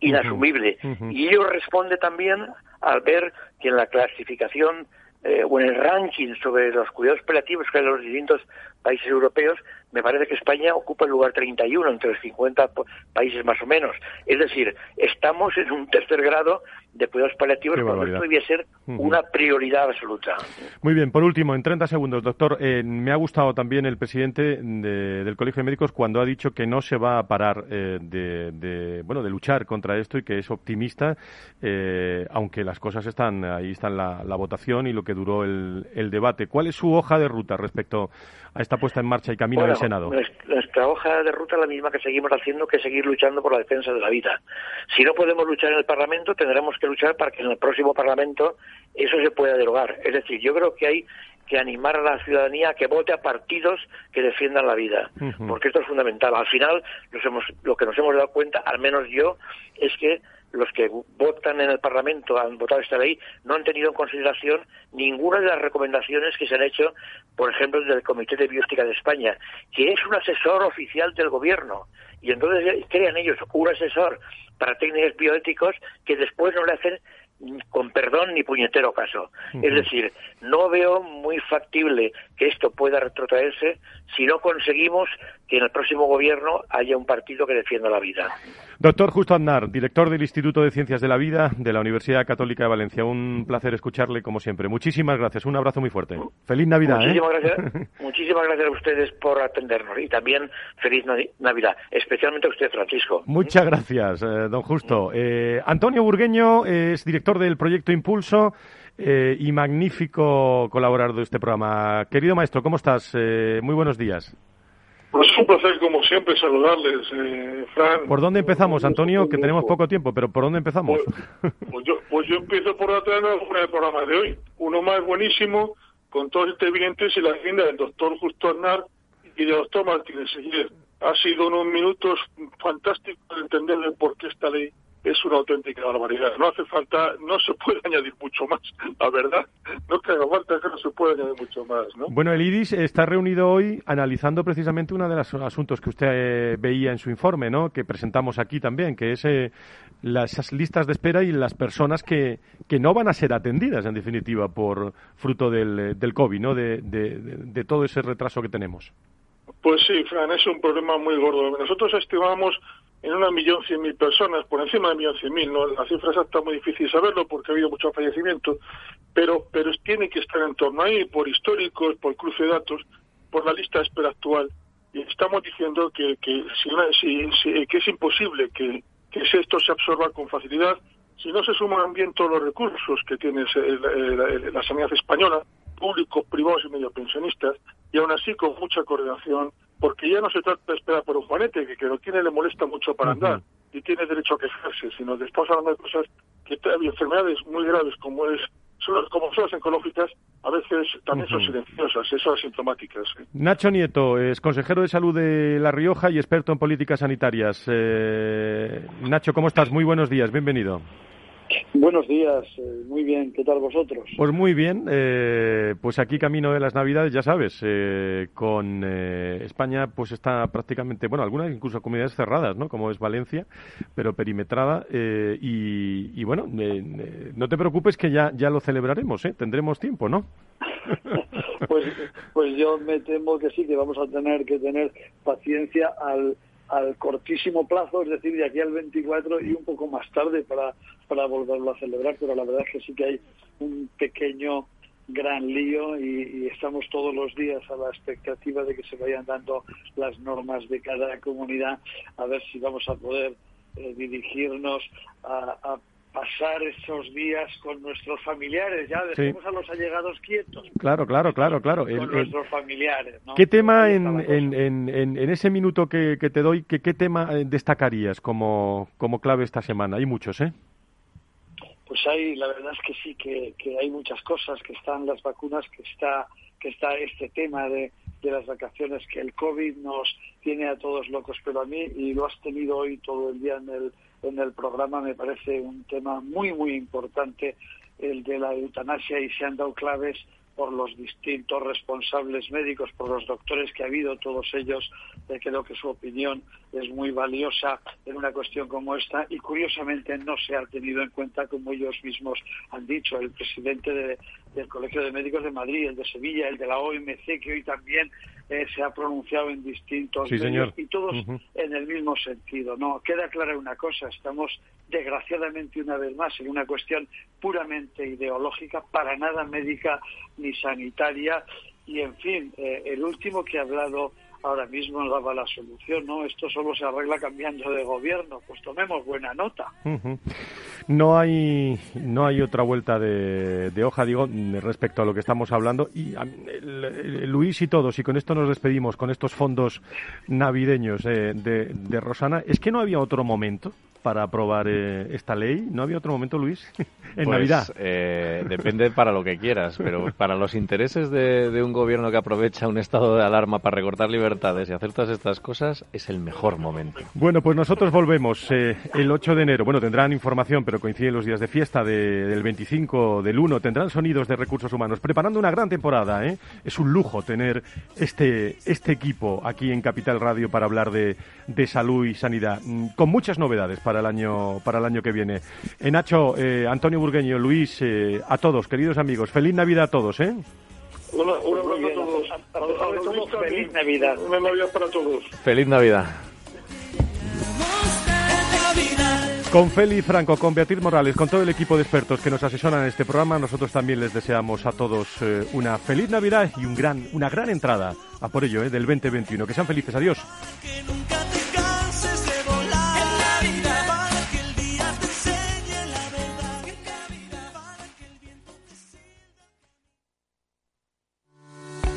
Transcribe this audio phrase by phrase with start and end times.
[0.01, 0.79] inasumible.
[1.11, 2.47] Y ello responde también
[2.81, 4.87] al ver que en la clasificación
[5.25, 8.41] eh, o en el ranking sobre los cuidados paliativos que hay en los distintos
[8.83, 9.59] países europeos,
[9.93, 12.70] me parece que España ocupa el lugar 31 entre los 50
[13.12, 13.95] países más o menos.
[14.26, 16.62] Es decir, estamos en un tercer grado
[16.95, 20.36] de cuidados paliativos cuando esto debía ser una prioridad absoluta.
[20.82, 24.43] Muy bien, por último, en 30 segundos, doctor, eh, me ha gustado también el presidente
[24.62, 29.03] del Colegio de Médicos cuando ha dicho que no se va a parar eh, de,
[29.05, 31.16] bueno, de luchar contra esto y que es optimista,
[31.62, 36.47] eh, aunque las cosas están, ahí están la, votación y lo que duró el, debate.
[36.47, 38.11] ¿Cuál es su hoja de ruta respecto
[38.41, 40.11] a esta puesta en marcha y camino del Senado.
[40.46, 43.59] Nuestra hoja de ruta es la misma que seguimos haciendo, que seguir luchando por la
[43.59, 44.40] defensa de la vida.
[44.96, 47.94] Si no podemos luchar en el Parlamento, tendremos que luchar para que en el próximo
[47.94, 48.57] Parlamento
[48.94, 49.96] eso se pueda derogar.
[50.05, 51.07] Es decir, yo creo que hay
[51.46, 53.80] que animar a la ciudadanía a que vote a partidos
[54.12, 55.11] que defiendan la vida,
[55.48, 56.34] porque esto es fundamental.
[56.34, 56.82] Al final,
[57.62, 59.36] lo que nos hemos dado cuenta, al menos yo,
[59.76, 60.22] es que
[60.53, 64.61] los que votan en el Parlamento, han votado esta ley, no han tenido en consideración
[64.92, 66.94] ninguna de las recomendaciones que se han hecho,
[67.36, 69.36] por ejemplo, desde el Comité de Biótica de España,
[69.74, 71.86] que es un asesor oficial del Gobierno.
[72.20, 74.20] Y entonces crean ellos un asesor
[74.59, 75.74] para técnicos bioéticos
[76.05, 77.00] que después no le hacen
[77.68, 79.30] con perdón ni puñetero caso.
[79.55, 83.78] Es decir, no veo muy factible que esto pueda retrotraerse
[84.16, 85.09] si no conseguimos
[85.49, 88.28] que en el próximo gobierno haya un partido que defienda la vida.
[88.78, 92.64] Doctor Justo Andar, director del Instituto de Ciencias de la Vida de la Universidad Católica
[92.64, 93.05] de Valencia.
[93.05, 94.68] Un placer escucharle como siempre.
[94.68, 95.47] Muchísimas gracias.
[95.47, 96.18] Un abrazo muy fuerte.
[96.47, 97.01] Feliz Navidad.
[97.03, 97.20] ¿eh?
[98.01, 101.05] Muchísimas, gracias, a ustedes por atendernos y también feliz
[101.38, 103.22] Navidad, especialmente a usted, Francisco.
[103.26, 105.11] Muchas gracias, eh, don Justo.
[105.14, 108.55] Eh, Antonio Burgueño es director del proyecto Impulso.
[108.99, 112.07] y magnífico colaborador de este programa.
[112.11, 113.14] Querido maestro, ¿cómo estás?
[113.62, 114.37] muy buenos días.
[115.12, 118.07] Pues es un placer, como siempre, saludarles, eh, Fran.
[118.09, 119.28] ¿Por dónde empezamos, Antonio?
[119.28, 121.01] Que tenemos poco tiempo, pero ¿por dónde empezamos?
[121.05, 124.39] Pues, pues yo, pues yo empiezo por la con el programa de hoy.
[124.57, 125.74] Uno más buenísimo,
[126.09, 128.87] con todos los intervinientes y la agenda del doctor Justo Arnar
[129.37, 130.30] y del doctor Martínez
[131.01, 132.18] Ha sido unos minutos
[132.59, 134.70] fantásticos de entender por qué esta ley
[135.05, 136.36] es una auténtica barbaridad.
[136.38, 138.61] No hace falta, no se puede añadir mucho más,
[139.00, 139.46] la verdad.
[139.88, 142.07] No que haga falta, que no se puede añadir mucho más, ¿no?
[142.09, 146.57] Bueno, el IDIS está reunido hoy analizando precisamente uno de los asuntos que usted eh,
[146.59, 147.70] veía en su informe, ¿no?
[147.70, 149.50] Que presentamos aquí también, que es eh,
[150.03, 152.38] las listas de espera y las personas que,
[152.68, 156.55] que no van a ser atendidas, en definitiva, por fruto del, eh, del COVID, ¿no?
[156.55, 158.92] De, de, de todo ese retraso que tenemos.
[159.61, 161.57] Pues sí, Fran, es un problema muy gordo.
[161.57, 162.59] Nosotros estimamos
[163.03, 165.66] en una millón cien mil personas, por encima de millón cien mil, ¿no?
[165.66, 168.59] La cifra exacta es muy difícil saberlo porque ha habido muchos fallecimientos,
[169.12, 172.80] pero, pero tiene que estar en torno ahí por históricos, por cruce de datos,
[173.30, 174.50] por la lista de espera actual.
[174.92, 180.28] Y estamos diciendo que, que, si, si, es imposible que, que esto se absorba con
[180.28, 180.78] facilidad
[181.22, 183.44] si no se suman bien todos los recursos que tiene
[184.53, 185.42] la sanidad española,
[185.76, 187.57] públicos, privados y medio pensionistas,
[187.92, 189.53] y aún así con mucha coordinación
[189.83, 192.30] porque ya no se trata de esperar por un juanete, que, que lo tiene le
[192.30, 196.07] molesta mucho para andar y tiene derecho a quejarse, sino que estamos hablando de cosas
[196.45, 198.41] que hay enfermedades muy graves como es
[199.11, 200.11] como son las oncológicas,
[200.43, 203.09] a veces también son silenciosas, son asintomáticas.
[203.33, 207.64] Nacho Nieto es consejero de salud de La Rioja y experto en políticas sanitarias.
[207.68, 209.70] Eh, Nacho, ¿cómo estás?
[209.70, 210.80] Muy buenos días, bienvenido.
[211.74, 214.09] Buenos días, eh, muy bien, ¿qué tal vosotros?
[214.16, 219.88] Pues muy bien, eh, pues aquí camino de las Navidades, ya sabes, eh, con España
[219.88, 222.68] pues está prácticamente, bueno, algunas incluso comunidades cerradas, ¿no?
[222.68, 223.46] Como es Valencia,
[223.94, 229.34] pero perimetrada y, y, bueno, no te preocupes que ya, ya lo celebraremos, ¿eh?
[229.36, 230.24] Tendremos tiempo, ¿no?
[231.68, 231.84] pues,
[232.32, 234.92] pues yo me temo que sí, que vamos a tener que tener
[235.24, 236.36] paciencia al
[236.73, 240.75] al cortísimo plazo, es decir, de aquí al 24 y un poco más tarde para,
[241.07, 243.20] para volverlo a celebrar, pero la verdad es que sí que hay
[243.61, 244.66] un pequeño
[245.09, 249.64] gran lío y, estamos todos los días a la expectativa de que se vayan dando
[249.97, 251.79] las normas de cada comunidad
[252.16, 253.35] a ver si vamos a poder
[253.77, 254.83] eh, dirigirnos
[255.25, 255.79] a, a
[256.12, 260.68] pasar esos días con nuestros familiares, ya dejemos a los allegados quietos.
[260.78, 261.84] Claro, claro, claro, claro.
[261.84, 263.20] Con nuestros familiares.
[263.34, 267.44] ¿Qué tema en, en, en, ese minuto que, que te doy, que, qué tema eh,
[267.46, 269.96] destacarías como, como clave esta semana?
[269.96, 270.52] Hay muchos, ¿eh?
[271.86, 275.22] Pues hay, la verdad es que sí, que, que hay muchas cosas, que están las
[275.22, 276.26] vacunas, que está,
[276.60, 277.92] que está este tema de,
[278.23, 282.14] de las vacaciones, que el COVID nos tiene a todos locos, pero a mí, y
[282.14, 283.93] lo has tenido hoy todo el día en el
[284.23, 287.57] en el programa me parece un tema muy, muy importante
[287.99, 290.16] el de la eutanasia y se han dado claves
[290.57, 294.91] por los distintos responsables médicos, por los doctores que ha habido, todos ellos,
[295.27, 296.43] de creo que su opinión
[296.73, 301.11] es muy valiosa en una cuestión como esta y curiosamente no se ha tenido en
[301.11, 302.39] cuenta, como ellos mismos
[302.70, 304.18] han dicho, el presidente
[304.55, 307.62] del Colegio de Médicos de Madrid, el de Sevilla, el de la OMC, que hoy
[307.62, 308.11] también
[308.48, 311.14] eh, se ha pronunciado en distintos medios y todos
[311.55, 312.76] en el mismo sentido.
[312.76, 317.09] No, queda clara una cosa, estamos desgraciadamente una vez más en una cuestión
[317.40, 320.00] puramente ideológica, para nada médica
[320.36, 321.44] ni sanitaria
[321.86, 324.12] y en fin, eh, el último que ha hablado
[324.43, 326.24] ahora mismo daba la solución, ¿no?
[326.24, 329.66] Esto solo se arregla cambiando de gobierno, pues tomemos buena nota.
[330.88, 334.28] No hay no hay otra vuelta de, hoja, digo,
[334.61, 335.88] respecto a lo que estamos hablando.
[335.95, 336.14] Y
[337.26, 339.80] Luis y todos, y con esto nos despedimos, con estos fondos
[340.28, 343.72] navideños eh, de Rosana, ¿es que no había otro momento?
[344.03, 345.66] Para aprobar eh, esta ley?
[345.70, 346.66] ¿No había otro momento, Luis?
[347.16, 347.68] en pues, Navidad.
[347.76, 352.68] Eh, depende para lo que quieras, pero para los intereses de, un gobierno que aprovecha
[352.68, 356.59] un estado de alarma para recortar libertades y hacer todas estas cosas, es el mejor
[356.59, 357.00] momento.
[357.14, 359.64] Bueno, pues nosotros volvemos eh, el 8 de enero.
[359.64, 363.61] Bueno, tendrán información, pero coinciden los días de fiesta del 25, del 1.
[363.61, 366.26] Tendrán sonidos de recursos humanos, preparando una gran temporada.
[366.26, 366.38] ¿eh?
[366.64, 367.62] Es un lujo tener
[367.96, 372.88] este, este equipo aquí en Capital Radio para hablar de, de salud y sanidad, mm,
[372.96, 375.40] con muchas novedades para el año, para el año que viene.
[375.78, 380.20] Eh, Nacho, eh, Antonio Burgueño, Luis, eh, a todos, queridos amigos, feliz Navidad a todos,
[380.20, 380.34] ¿eh?
[381.12, 383.30] un abrazo a todos.
[383.30, 384.18] feliz Navidad.
[384.18, 385.24] Una Navidad para todos.
[385.45, 386.07] Feliz Navidad.
[389.53, 392.80] Con Feli Franco, con Beatriz Morales, con todo el equipo de expertos que nos asesoran
[392.80, 396.74] en este programa, nosotros también les deseamos a todos eh, una feliz Navidad y un
[396.74, 399.47] gran, una gran entrada a por ello del 2021.
[399.47, 399.95] Que sean felices.
[399.95, 400.16] Adiós.